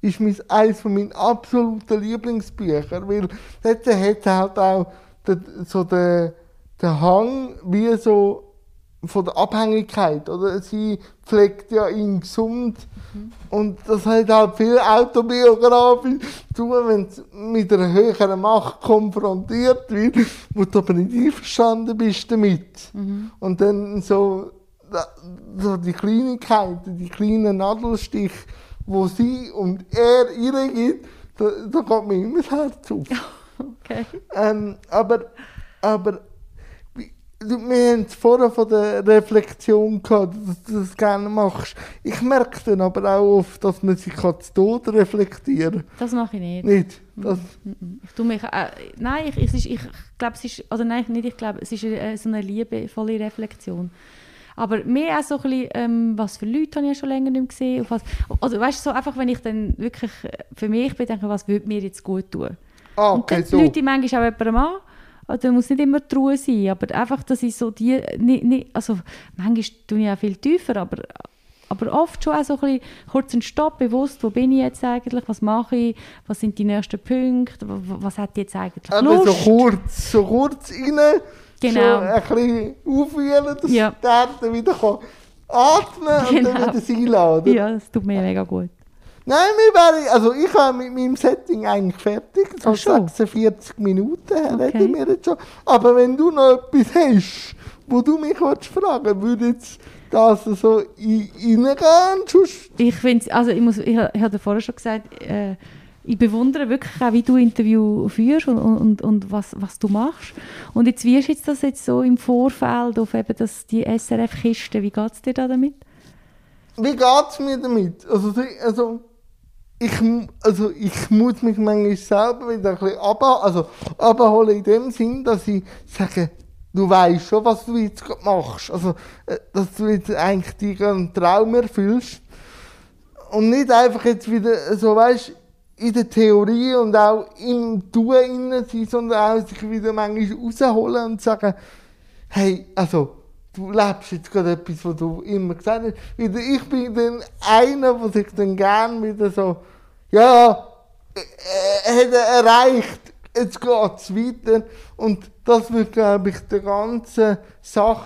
ist 0.00 0.20
mein, 0.20 0.36
eines 0.48 0.80
von 0.80 0.94
meinen 0.94 1.12
absoluten 1.12 2.00
Lieblingsbücher, 2.00 3.06
weil 3.06 3.28
dort 3.62 3.86
hat 3.86 4.26
halt 4.26 4.58
auch 4.58 4.92
den, 5.26 5.64
so 5.64 5.84
den, 5.84 6.32
den 6.80 7.00
Hang 7.00 7.54
wie 7.64 7.96
so 7.96 8.51
von 9.04 9.24
der 9.24 9.36
Abhängigkeit, 9.36 10.28
oder? 10.28 10.60
Sie 10.62 10.98
pflegt 11.24 11.72
ja 11.72 11.88
ihn 11.88 12.20
gesund 12.20 12.76
und 13.50 13.78
das 13.86 14.06
hat 14.06 14.28
halt 14.30 14.56
viel 14.56 14.78
autobiografisch 14.78 16.22
zu 16.54 16.62
tun, 16.62 16.88
wenn 16.88 17.06
es 17.06 17.22
mit 17.32 17.72
einer 17.72 17.92
höheren 17.92 18.40
Macht 18.40 18.80
konfrontiert 18.80 19.90
wird, 19.90 20.16
wo 20.54 20.64
du 20.64 20.78
aber 20.78 20.94
nicht 20.94 21.14
einverstanden 21.14 21.96
bist 21.96 22.30
damit. 22.30 22.90
Und 23.38 23.60
dann 23.60 24.00
so, 24.00 24.52
so 25.58 25.76
die 25.76 25.92
Kleinigkeiten, 25.92 26.96
die 26.96 27.08
kleinen 27.08 27.58
Nadelstiche, 27.58 28.46
wo 28.86 29.06
sie 29.06 29.50
und 29.50 29.84
er 29.90 30.30
ihr 30.32 30.68
gibt, 30.72 31.06
da, 31.36 31.50
da 31.70 31.80
geht 31.80 32.08
mir 32.08 32.24
immer 32.24 32.38
das 32.38 32.50
Herz 32.50 32.90
auf. 32.90 33.06
Okay. 33.84 34.04
Ähm, 34.34 34.76
aber, 34.90 35.26
aber 35.82 36.20
wir 37.48 37.92
haben 37.92 38.02
es 38.02 38.14
vorher 38.14 38.50
von 38.50 38.68
der 38.68 39.06
Reflexion 39.06 40.02
gehabt, 40.02 40.34
dass 40.46 40.62
du 40.64 40.80
das 40.80 40.96
gerne 40.96 41.28
machst. 41.28 41.74
Ich 42.02 42.20
merke 42.22 42.60
dann 42.64 42.80
aber 42.80 43.16
auch 43.16 43.38
oft, 43.38 43.62
dass 43.64 43.82
man 43.82 43.96
sich 43.96 44.14
kann 44.14 44.40
zu 44.40 44.52
Tode 44.54 44.92
reflektieren 44.94 45.84
Das 45.98 46.12
mache 46.12 46.36
ich 46.36 46.42
nicht. 46.42 46.64
Nicht. 46.64 47.00
Das, 47.16 47.38
Ich 48.04 48.12
tu 48.12 48.24
mich, 48.24 48.42
äh, 48.42 48.70
nein, 48.98 49.24
ich, 49.28 49.36
es 49.36 49.54
ist, 49.54 49.66
ich 49.66 49.80
glaube, 50.18 50.34
es 50.36 50.44
ist, 50.44 50.64
oder 50.72 50.84
nein, 50.84 51.04
nicht 51.08 51.24
ich 51.26 51.36
glaube, 51.36 51.58
es 51.60 51.72
ist 51.72 51.84
äh, 51.84 52.16
so 52.16 52.28
eine 52.28 52.40
liebevolle 52.40 53.18
Reflexion. 53.20 53.90
Aber 54.56 54.84
mehr 54.84 55.18
auch 55.18 55.22
so 55.22 55.36
ein 55.36 55.42
bisschen, 55.42 55.68
ähm, 55.74 56.12
was 56.16 56.36
für 56.36 56.46
Leute 56.46 56.76
habe 56.78 56.86
ich 56.86 56.94
ja 56.94 57.00
schon 57.00 57.08
länger 57.08 57.30
nicht 57.30 57.40
mehr 57.40 57.48
gesehen. 57.48 57.86
Was, 57.88 58.02
also 58.40 58.60
weißt 58.60 58.84
du, 58.84 58.90
so 58.90 58.94
einfach, 58.94 59.16
wenn 59.16 59.28
ich 59.28 59.38
dann 59.40 59.74
wirklich 59.78 60.10
äh, 60.24 60.30
für 60.54 60.68
mich 60.68 60.94
bedenke, 60.96 61.28
was 61.28 61.48
würde 61.48 61.66
mir 61.66 61.80
jetzt 61.80 62.02
gut 62.02 62.30
tun. 62.30 62.56
ah, 62.96 63.12
Und 63.12 63.20
okay, 63.22 63.36
dann 63.36 63.44
so. 63.44 63.60
Leute 63.60 63.82
manchmal 63.82 64.20
auch 64.20 64.24
jemandem 64.24 64.56
an. 64.56 64.72
Also 65.32 65.50
muss 65.50 65.70
nicht 65.70 65.80
immer 65.80 66.00
die 66.00 66.14
Ruhe 66.14 66.36
sein, 66.36 66.68
aber 66.68 66.94
einfach, 66.94 67.22
dass 67.22 67.42
ich 67.42 67.56
so 67.56 67.70
die, 67.70 68.00
nicht, 68.18 68.44
nicht, 68.44 68.66
also 68.74 68.98
manchmal 69.36 69.64
tue 69.86 70.00
ich 70.00 70.10
auch 70.10 70.18
viel 70.18 70.36
tiefer, 70.36 70.76
aber, 70.76 70.98
aber 71.70 71.92
oft 72.02 72.22
schon 72.22 72.34
auch 72.34 72.44
so 72.44 72.54
ein 72.54 72.60
bisschen 72.60 72.80
kurz 73.10 73.32
einen 73.32 73.40
Stopp, 73.42 73.78
bewusst, 73.78 74.22
wo 74.22 74.28
bin 74.28 74.52
ich 74.52 74.58
jetzt 74.58 74.84
eigentlich, 74.84 75.24
was 75.26 75.40
mache 75.40 75.74
ich, 75.76 75.96
was 76.26 76.40
sind 76.40 76.58
die 76.58 76.64
nächsten 76.64 76.98
Punkte, 76.98 77.66
wa- 77.66 77.80
wa- 77.82 77.96
was 78.00 78.18
hat 78.18 78.36
jetzt 78.36 78.54
eigentlich 78.54 78.92
Aber 78.92 79.18
so 79.18 79.24
Lust. 79.24 79.44
kurz, 79.44 80.12
so 80.12 80.22
kurz 80.24 80.70
rein, 80.70 81.20
Genau. 81.62 81.80
so 81.80 82.06
ein 82.06 82.22
bisschen 82.22 82.74
aufwühlen, 82.86 83.56
dass 83.62 83.72
Ja. 83.72 83.94
der 84.02 84.28
dann 84.40 84.52
wieder 84.52 84.74
kann 84.74 84.98
atmen 85.48 86.26
und 86.28 86.36
Genau. 86.36 86.52
dann 86.52 86.62
wieder 86.74 86.80
sein 86.80 87.06
lassen. 87.06 87.42
oder? 87.42 87.52
Ja, 87.52 87.70
das 87.72 87.90
tut 87.90 88.04
mir 88.04 88.20
mega 88.20 88.42
gut. 88.42 88.68
Nein, 89.24 89.38
wir 89.56 89.74
wären, 89.74 90.08
also 90.12 90.32
ich 90.34 90.52
habe 90.54 90.78
mit 90.78 90.92
meinem 90.92 91.16
Setting 91.16 91.66
eigentlich 91.66 92.00
fertig. 92.00 92.48
So 92.62 92.70
Ach 92.70 92.76
schon. 92.76 93.08
46 93.08 93.78
Minuten 93.78 94.32
Okay. 94.54 94.76
reden 94.78 94.94
wir 94.94 95.06
jetzt 95.08 95.24
schon. 95.24 95.36
Aber 95.64 95.94
wenn 95.96 96.16
du 96.16 96.30
noch 96.30 96.68
etwas 96.72 96.94
hast, 96.94 97.54
wo 97.86 98.00
du 98.00 98.18
mich 98.18 98.40
willst 98.40 98.66
fragen 98.66 99.22
würde 99.22 99.46
jetzt 99.48 99.80
das 100.10 100.44
so 100.44 100.80
in- 100.96 101.64
reingehen. 101.64 102.24
Ich 102.78 102.94
finde, 102.94 103.32
also 103.34 103.50
ich 103.50 103.60
muss, 103.60 103.78
ich, 103.78 103.96
ich 104.12 104.20
habe 104.22 104.38
vorher 104.38 104.60
schon 104.60 104.74
gesagt, 104.74 105.22
äh, 105.22 105.56
ich 106.04 106.18
bewundere 106.18 106.68
wirklich 106.68 107.00
auch, 107.00 107.12
wie 107.12 107.22
du 107.22 107.36
Interview 107.36 108.08
führst 108.08 108.48
und, 108.48 108.58
und, 108.58 109.02
und, 109.02 109.30
was, 109.30 109.54
was 109.58 109.78
du 109.78 109.86
machst. 109.88 110.32
Und 110.74 110.86
jetzt, 110.86 111.04
wie 111.04 111.16
ist 111.16 111.28
jetzt 111.28 111.46
das 111.46 111.62
jetzt 111.62 111.84
so 111.84 112.02
im 112.02 112.16
Vorfeld 112.18 112.98
auf 112.98 113.14
eben 113.14 113.34
das, 113.38 113.66
die 113.66 113.84
SRF-Kiste, 113.84 114.82
wie 114.82 114.90
geht 114.90 115.12
es 115.12 115.22
dir 115.22 115.32
da 115.32 115.46
damit? 115.46 115.74
Wie 116.76 116.90
geht 116.96 117.26
es 117.30 117.38
mir 117.38 117.56
damit? 117.58 118.04
Also, 118.08 118.34
also, 118.64 119.00
ich, 119.84 120.28
also 120.42 120.70
ich 120.70 121.10
muss 121.10 121.42
mich 121.42 121.58
manchmal 121.58 121.96
selber 121.96 122.48
wieder 122.48 122.70
ein 122.70 122.78
bisschen 122.78 122.98
abha- 122.98 123.40
also, 123.42 123.66
abholen 123.98 124.58
in 124.58 124.62
dem 124.62 124.90
Sinn, 124.90 125.24
dass 125.24 125.46
ich 125.48 125.62
sage, 125.86 126.30
du 126.72 126.88
weißt 126.88 127.26
schon, 127.26 127.44
was 127.44 127.66
du 127.66 127.76
jetzt 127.76 128.04
gerade 128.04 128.24
machst. 128.24 128.70
Also, 128.70 128.94
äh, 129.26 129.38
dass 129.52 129.74
du 129.76 129.86
jetzt 129.88 130.10
eigentlich 130.14 130.56
dir 130.56 130.88
einen 130.88 131.12
Traum 131.12 131.54
erfüllst. 131.54 132.20
Und 133.30 133.50
nicht 133.50 133.70
einfach 133.70 134.04
jetzt 134.04 134.30
wieder 134.30 134.76
so, 134.76 134.94
weißt 134.94 135.32
in 135.76 135.92
der 135.92 136.08
Theorie 136.08 136.74
und 136.74 136.94
auch 136.94 137.26
im 137.38 137.90
Tun 137.90 138.14
innen 138.14 138.64
sein, 138.70 138.86
sondern 138.86 139.18
auch 139.18 139.48
sich 139.48 139.68
wieder 139.68 139.92
manchmal 139.92 140.38
rausholen 140.38 141.12
und 141.12 141.22
sagen, 141.22 141.54
hey, 142.28 142.66
also, 142.74 143.16
du 143.54 143.70
lebst 143.70 144.12
jetzt 144.12 144.30
gerade 144.30 144.52
etwas, 144.52 144.84
was 144.84 144.96
du 144.96 145.22
immer 145.22 145.54
gesagt 145.54 145.84
hast. 145.84 145.94
Ich 146.16 146.68
bin 146.68 146.94
dann 146.94 147.22
einer, 147.40 147.94
der 147.94 148.08
sich 148.10 148.26
dann 148.36 148.56
gern 148.56 149.02
wieder 149.02 149.30
so, 149.30 149.56
ja, 150.12 150.66
er 151.84 151.94
hat 151.96 152.12
er 152.12 152.44
erreicht, 152.44 153.00
jetzt 153.36 153.60
geht's 153.60 154.14
weiter. 154.14 154.62
Und 154.96 155.30
das 155.44 155.72
wird, 155.72 155.92
glaube 155.92 156.30
ich, 156.30 156.38
der 156.50 156.60
ganzen 156.60 157.38
Sache 157.60 158.04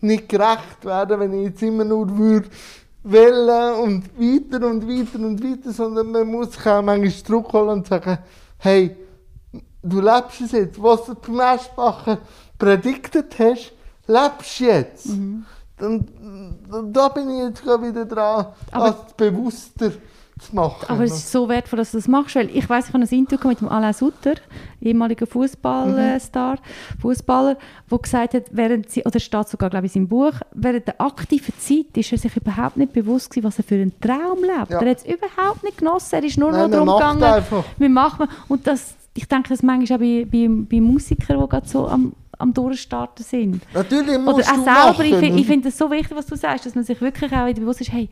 nicht 0.00 0.28
gerecht 0.28 0.84
werden, 0.84 1.20
wenn 1.20 1.32
ich 1.40 1.48
jetzt 1.50 1.62
immer 1.62 1.84
nur 1.84 2.16
würde 2.16 2.48
wählen 3.02 3.74
und 3.76 4.04
weiter 4.18 4.66
und 4.66 4.86
weiter 4.88 5.18
und 5.18 5.42
weiter, 5.42 5.72
sondern 5.72 6.10
man 6.10 6.26
muss 6.26 6.52
sich 6.52 6.66
auch 6.66 6.82
manchmal 6.82 7.24
zurückholen 7.24 7.68
und 7.70 7.86
sagen, 7.86 8.18
hey, 8.58 8.96
du 9.82 10.00
lebst 10.00 10.40
es 10.42 10.52
jetzt. 10.52 10.82
Was 10.82 11.04
du 11.06 11.14
beim 11.14 11.40
Eschbacher 11.40 12.18
prädiktet 12.58 13.34
hast, 13.38 13.72
lebst 14.06 14.60
du 14.60 14.64
jetzt. 14.64 15.06
Und 15.80 16.08
äh, 16.10 16.82
da 16.92 17.08
bin 17.08 17.28
ich 17.30 17.44
jetzt 17.48 17.62
gerade 17.62 17.86
wieder 17.88 18.04
dran, 18.04 18.46
Aber- 18.70 18.90
das 18.90 19.12
bewusster 19.16 19.92
machen. 20.52 20.86
Aber 20.88 21.04
es 21.04 21.12
ist 21.12 21.30
so 21.32 21.48
wertvoll, 21.48 21.78
dass 21.78 21.92
du 21.92 21.98
das 21.98 22.08
machst, 22.08 22.34
weil 22.34 22.50
ich 22.54 22.68
weiß, 22.68 22.88
ich 22.88 22.94
habe 22.94 23.04
ein 23.04 23.08
Interview 23.08 23.48
mit 23.48 23.60
dem 23.60 23.68
Alain 23.68 23.92
Sutter, 23.92 24.34
ehemaliger 24.80 25.26
Fußballstar, 25.26 26.58
Fußballer, 27.00 27.56
der 27.90 27.98
gesagt 27.98 28.34
hat, 28.34 28.44
während 28.50 28.90
sie, 28.90 29.02
oder 29.04 29.20
steht 29.20 29.48
sogar, 29.48 29.70
glaube 29.70 29.86
ich, 29.86 29.94
in 29.96 30.02
seinem 30.02 30.08
Buch, 30.08 30.32
während 30.52 30.86
der 30.88 31.00
aktiven 31.00 31.54
Zeit 31.58 31.96
ist 31.96 32.12
er 32.12 32.18
sich 32.18 32.36
überhaupt 32.36 32.76
nicht 32.76 32.92
bewusst 32.92 33.30
gewesen, 33.30 33.44
was 33.46 33.58
er 33.58 33.64
für 33.64 33.74
einen 33.76 33.98
Traum 34.00 34.38
lebt. 34.42 34.70
Ja. 34.70 34.80
Er 34.80 34.90
hat 34.90 34.98
es 34.98 35.04
überhaupt 35.04 35.62
nicht 35.62 35.78
genossen, 35.78 36.14
er 36.16 36.24
ist 36.24 36.38
nur 36.38 36.50
Nein, 36.50 36.70
noch 36.70 36.70
darum 36.70 36.88
gegangen, 36.88 37.22
einfach. 37.22 37.64
wir 37.78 37.88
machen, 37.88 38.26
und 38.48 38.66
das, 38.66 38.94
ich 39.14 39.28
denke, 39.28 39.48
das 39.50 39.62
manchmal 39.62 39.98
auch 39.98 40.00
bei, 40.02 40.26
bei, 40.30 40.48
bei 40.48 40.80
Musikern, 40.80 41.40
die 41.40 41.48
gerade 41.48 41.68
so 41.68 41.86
am, 41.88 42.12
am 42.38 42.52
Durchstarten 42.52 43.24
sind. 43.24 43.62
Natürlich 43.72 44.08
Oder 44.08 44.18
musst 44.18 44.50
auch 44.50 44.54
du 44.56 44.62
selber, 44.64 45.04
ich, 45.04 45.10
machen. 45.12 45.20
find- 45.20 45.40
ich 45.40 45.46
finde 45.46 45.68
es 45.68 45.78
so 45.78 45.90
wichtig, 45.90 46.16
was 46.16 46.26
du 46.26 46.34
sagst, 46.36 46.66
dass 46.66 46.74
man 46.74 46.82
sich 46.82 47.00
wirklich 47.00 47.32
auch 47.32 47.46
wieder 47.46 47.60
bewusst 47.60 47.80
ist, 47.80 47.92
hey, 47.92 48.08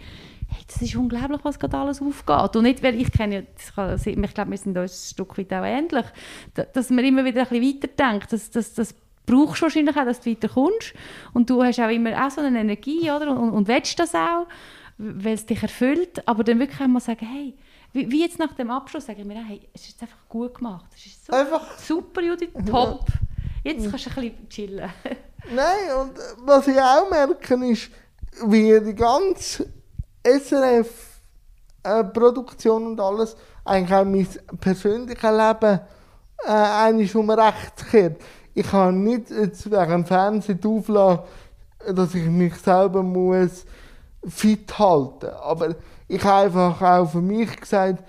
hey, 0.52 0.62
das 0.66 0.82
ist 0.82 0.94
unglaublich, 0.96 1.40
was 1.42 1.58
gerade 1.58 1.76
alles 1.76 2.00
aufgeht. 2.02 2.56
Und 2.56 2.62
nicht, 2.62 2.82
weil 2.82 3.00
ich 3.00 3.10
kenne, 3.12 3.46
ja- 3.76 3.82
also 3.82 4.10
ich 4.10 4.34
glaube, 4.34 4.50
wir 4.50 4.58
sind 4.58 4.76
uns 4.78 4.92
ein 4.92 5.10
Stück 5.14 5.38
weit 5.38 5.52
auch 5.52 5.64
ähnlich, 5.64 6.04
da- 6.54 6.64
dass 6.64 6.90
man 6.90 7.04
immer 7.04 7.24
wieder 7.24 7.42
ein 7.42 7.48
bisschen 7.48 7.82
weiterdenkt, 7.82 8.32
dass, 8.32 8.50
dass, 8.50 8.74
das 8.74 8.94
brauchst 9.26 9.60
du 9.60 9.66
wahrscheinlich 9.66 9.96
auch, 9.96 10.04
dass 10.04 10.20
du 10.20 10.30
weiterkommst. 10.30 10.94
Und 11.32 11.48
du 11.50 11.62
hast 11.62 11.80
auch 11.80 11.88
immer 11.88 12.26
auch 12.26 12.30
so 12.30 12.40
eine 12.40 12.60
Energie, 12.60 13.10
oder? 13.10 13.30
Und, 13.36 13.50
und 13.50 13.68
willst 13.68 13.98
das 13.98 14.14
auch, 14.14 14.46
weil 14.98 15.34
es 15.34 15.46
dich 15.46 15.62
erfüllt, 15.62 16.26
aber 16.28 16.44
dann 16.44 16.58
wirklich 16.58 16.80
einmal 16.80 17.00
sagen, 17.02 17.26
hey, 17.26 17.54
wie, 17.94 18.10
wie 18.10 18.22
jetzt 18.22 18.38
nach 18.38 18.52
dem 18.54 18.70
Abschluss, 18.70 19.06
sage 19.06 19.20
ich 19.20 19.26
mir, 19.26 19.42
hey, 19.44 19.60
es 19.74 19.82
ist 19.82 19.90
jetzt 19.92 20.02
einfach 20.02 20.28
gut 20.28 20.54
gemacht. 20.56 20.86
Es 20.94 21.06
ist 21.06 21.26
so 21.26 21.32
Einfach 21.32 21.78
super, 21.78 22.20
Judith, 22.22 22.50
top. 22.68 23.06
Jetzt 23.64 23.88
kannst 23.90 24.06
du 24.06 24.10
ein 24.10 24.14
bisschen 24.30 24.48
chillen. 24.48 24.90
Nein, 25.54 25.94
und 26.00 26.16
äh, 26.18 26.22
was 26.46 26.66
ich 26.68 26.78
auch 26.80 27.10
merke, 27.10 27.54
ist, 27.66 27.90
wie 28.46 28.80
die 28.80 28.94
ganze 28.94 29.68
SRF-Produktion 30.24 32.86
und 32.86 33.00
alles 33.00 33.36
eigentlich 33.64 33.96
auch 33.96 34.04
mein 34.04 34.28
persönliches 34.60 35.22
Leben 35.22 35.80
äh, 36.44 36.48
eigentlich 36.48 37.14
um 37.14 37.30
rechts 37.30 37.86
kehrt. 37.90 38.20
Ich 38.54 38.70
habe 38.72 38.92
nicht 38.92 39.30
jetzt 39.30 39.70
wegen 39.70 39.90
dem 39.90 40.04
Fernsehen 40.04 40.60
Auflage, 40.64 41.22
dass 41.94 42.14
ich 42.14 42.26
mich 42.26 42.54
selber 42.56 43.02
muss 43.02 43.64
fit 44.28 44.78
halten 44.78 45.30
Aber 45.42 45.74
ich 46.06 46.22
habe 46.22 46.46
einfach 46.46 46.80
auch 46.80 47.10
für 47.10 47.20
mich 47.20 47.58
gesagt, 47.58 48.04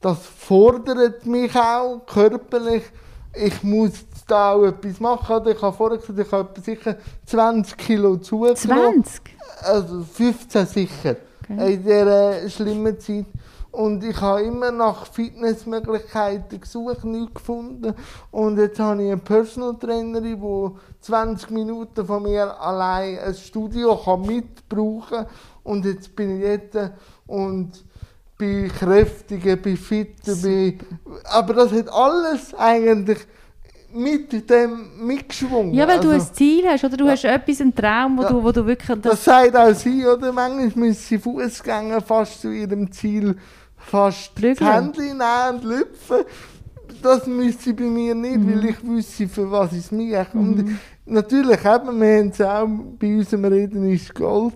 das 0.00 0.24
fordert 0.24 1.26
mich 1.26 1.54
auch 1.54 2.00
körperlich. 2.06 2.84
Ich 3.34 3.62
muss 3.62 3.92
da 4.26 4.52
auch 4.52 4.64
etwas 4.64 4.98
machen. 5.00 5.46
Ich 5.48 5.60
habe 5.60 5.76
vorher 5.76 5.98
gesagt, 5.98 6.18
ich 6.18 6.32
habe 6.32 6.60
sicher 6.60 6.96
20 7.26 7.76
Kilo 7.76 8.16
zugenommen. 8.16 9.04
20? 9.04 9.22
Also 9.62 10.02
15 10.02 10.66
sicher. 10.66 11.16
Okay. 11.50 11.74
In 11.74 11.82
dieser 11.82 12.48
schlimmen 12.48 13.00
Zeit. 13.00 13.26
Und 13.72 14.02
ich 14.02 14.20
habe 14.20 14.42
immer 14.42 14.72
nach 14.72 15.06
Fitnessmöglichkeiten 15.06 16.60
gesucht, 16.60 17.04
nichts 17.04 17.34
gefunden. 17.34 17.94
Und 18.30 18.58
jetzt 18.58 18.80
habe 18.80 19.02
ich 19.02 19.12
eine 19.12 19.20
Personal 19.20 19.76
Trainerin, 19.78 20.40
die 20.40 20.70
20 21.00 21.50
Minuten 21.50 22.04
von 22.04 22.22
mir 22.22 22.60
allein 22.60 23.18
ein 23.18 23.34
Studio 23.34 23.96
kann 23.96 24.22
mitbrauchen 24.22 25.18
kann. 25.18 25.26
Und 25.62 25.84
jetzt 25.84 26.14
bin 26.16 26.42
ich 26.42 26.60
dort 26.72 26.92
und 27.26 27.84
bin 28.36 28.68
kräftiger, 28.68 29.56
bin 29.56 29.76
fitter, 29.76 30.34
bin... 30.34 30.78
Aber 31.24 31.54
das 31.54 31.72
hat 31.72 31.88
alles 31.92 32.54
eigentlich 32.54 33.18
mit 33.92 34.48
dem 34.48 35.06
mitgeschwungen. 35.06 35.74
Ja, 35.74 35.86
weil 35.88 36.00
du 36.00 36.10
Also- 36.10 36.28
ein 36.28 36.34
Ziel 36.34 36.64
hast, 36.66 36.84
oder 36.84 36.96
du 36.96 37.08
hast 37.08 37.24
etwas, 37.24 37.60
einen 37.60 37.74
Traum, 37.74 38.18
wo, 38.18 38.22
Ja. 38.22 38.28
du, 38.28 38.42
wo 38.44 38.52
du 38.52 38.64
wirklich... 38.66 39.00
Das, 39.00 39.12
Das 39.12 39.24
sagt 39.24 39.56
auch 39.56 39.74
sie, 39.74 40.06
oder? 40.06 40.32
Manchmal 40.32 40.70
müssen 40.88 41.20
Fußgänger 41.20 42.00
fast 42.00 42.40
zu 42.42 42.50
ihrem 42.50 42.90
Ziel 42.92 43.36
fast 43.76 44.30
das 44.34 44.34
Prügeln. 44.34 44.70
Handy 44.72 45.00
nehmen 45.00 45.22
und 45.54 45.64
lüpfen. 45.64 46.18
Das 47.02 47.26
müsste 47.26 47.72
bei 47.74 47.84
mir 47.84 48.14
nicht, 48.14 48.36
Mhm. 48.36 48.50
weil 48.54 48.64
ich 48.66 48.86
wüsste, 48.86 49.26
für 49.28 49.50
was 49.50 49.72
es 49.72 49.90
mich 49.90 50.14
Und 50.34 50.78
natürlich 51.06 51.64
haben 51.64 51.98
wir 52.00 52.18
haben 52.18 52.28
es 52.28 52.40
auch 52.40 52.68
bei 52.98 53.16
unserem 53.16 53.44
Reden 53.46 53.90
ist 53.90 54.14
Gold 54.14 54.54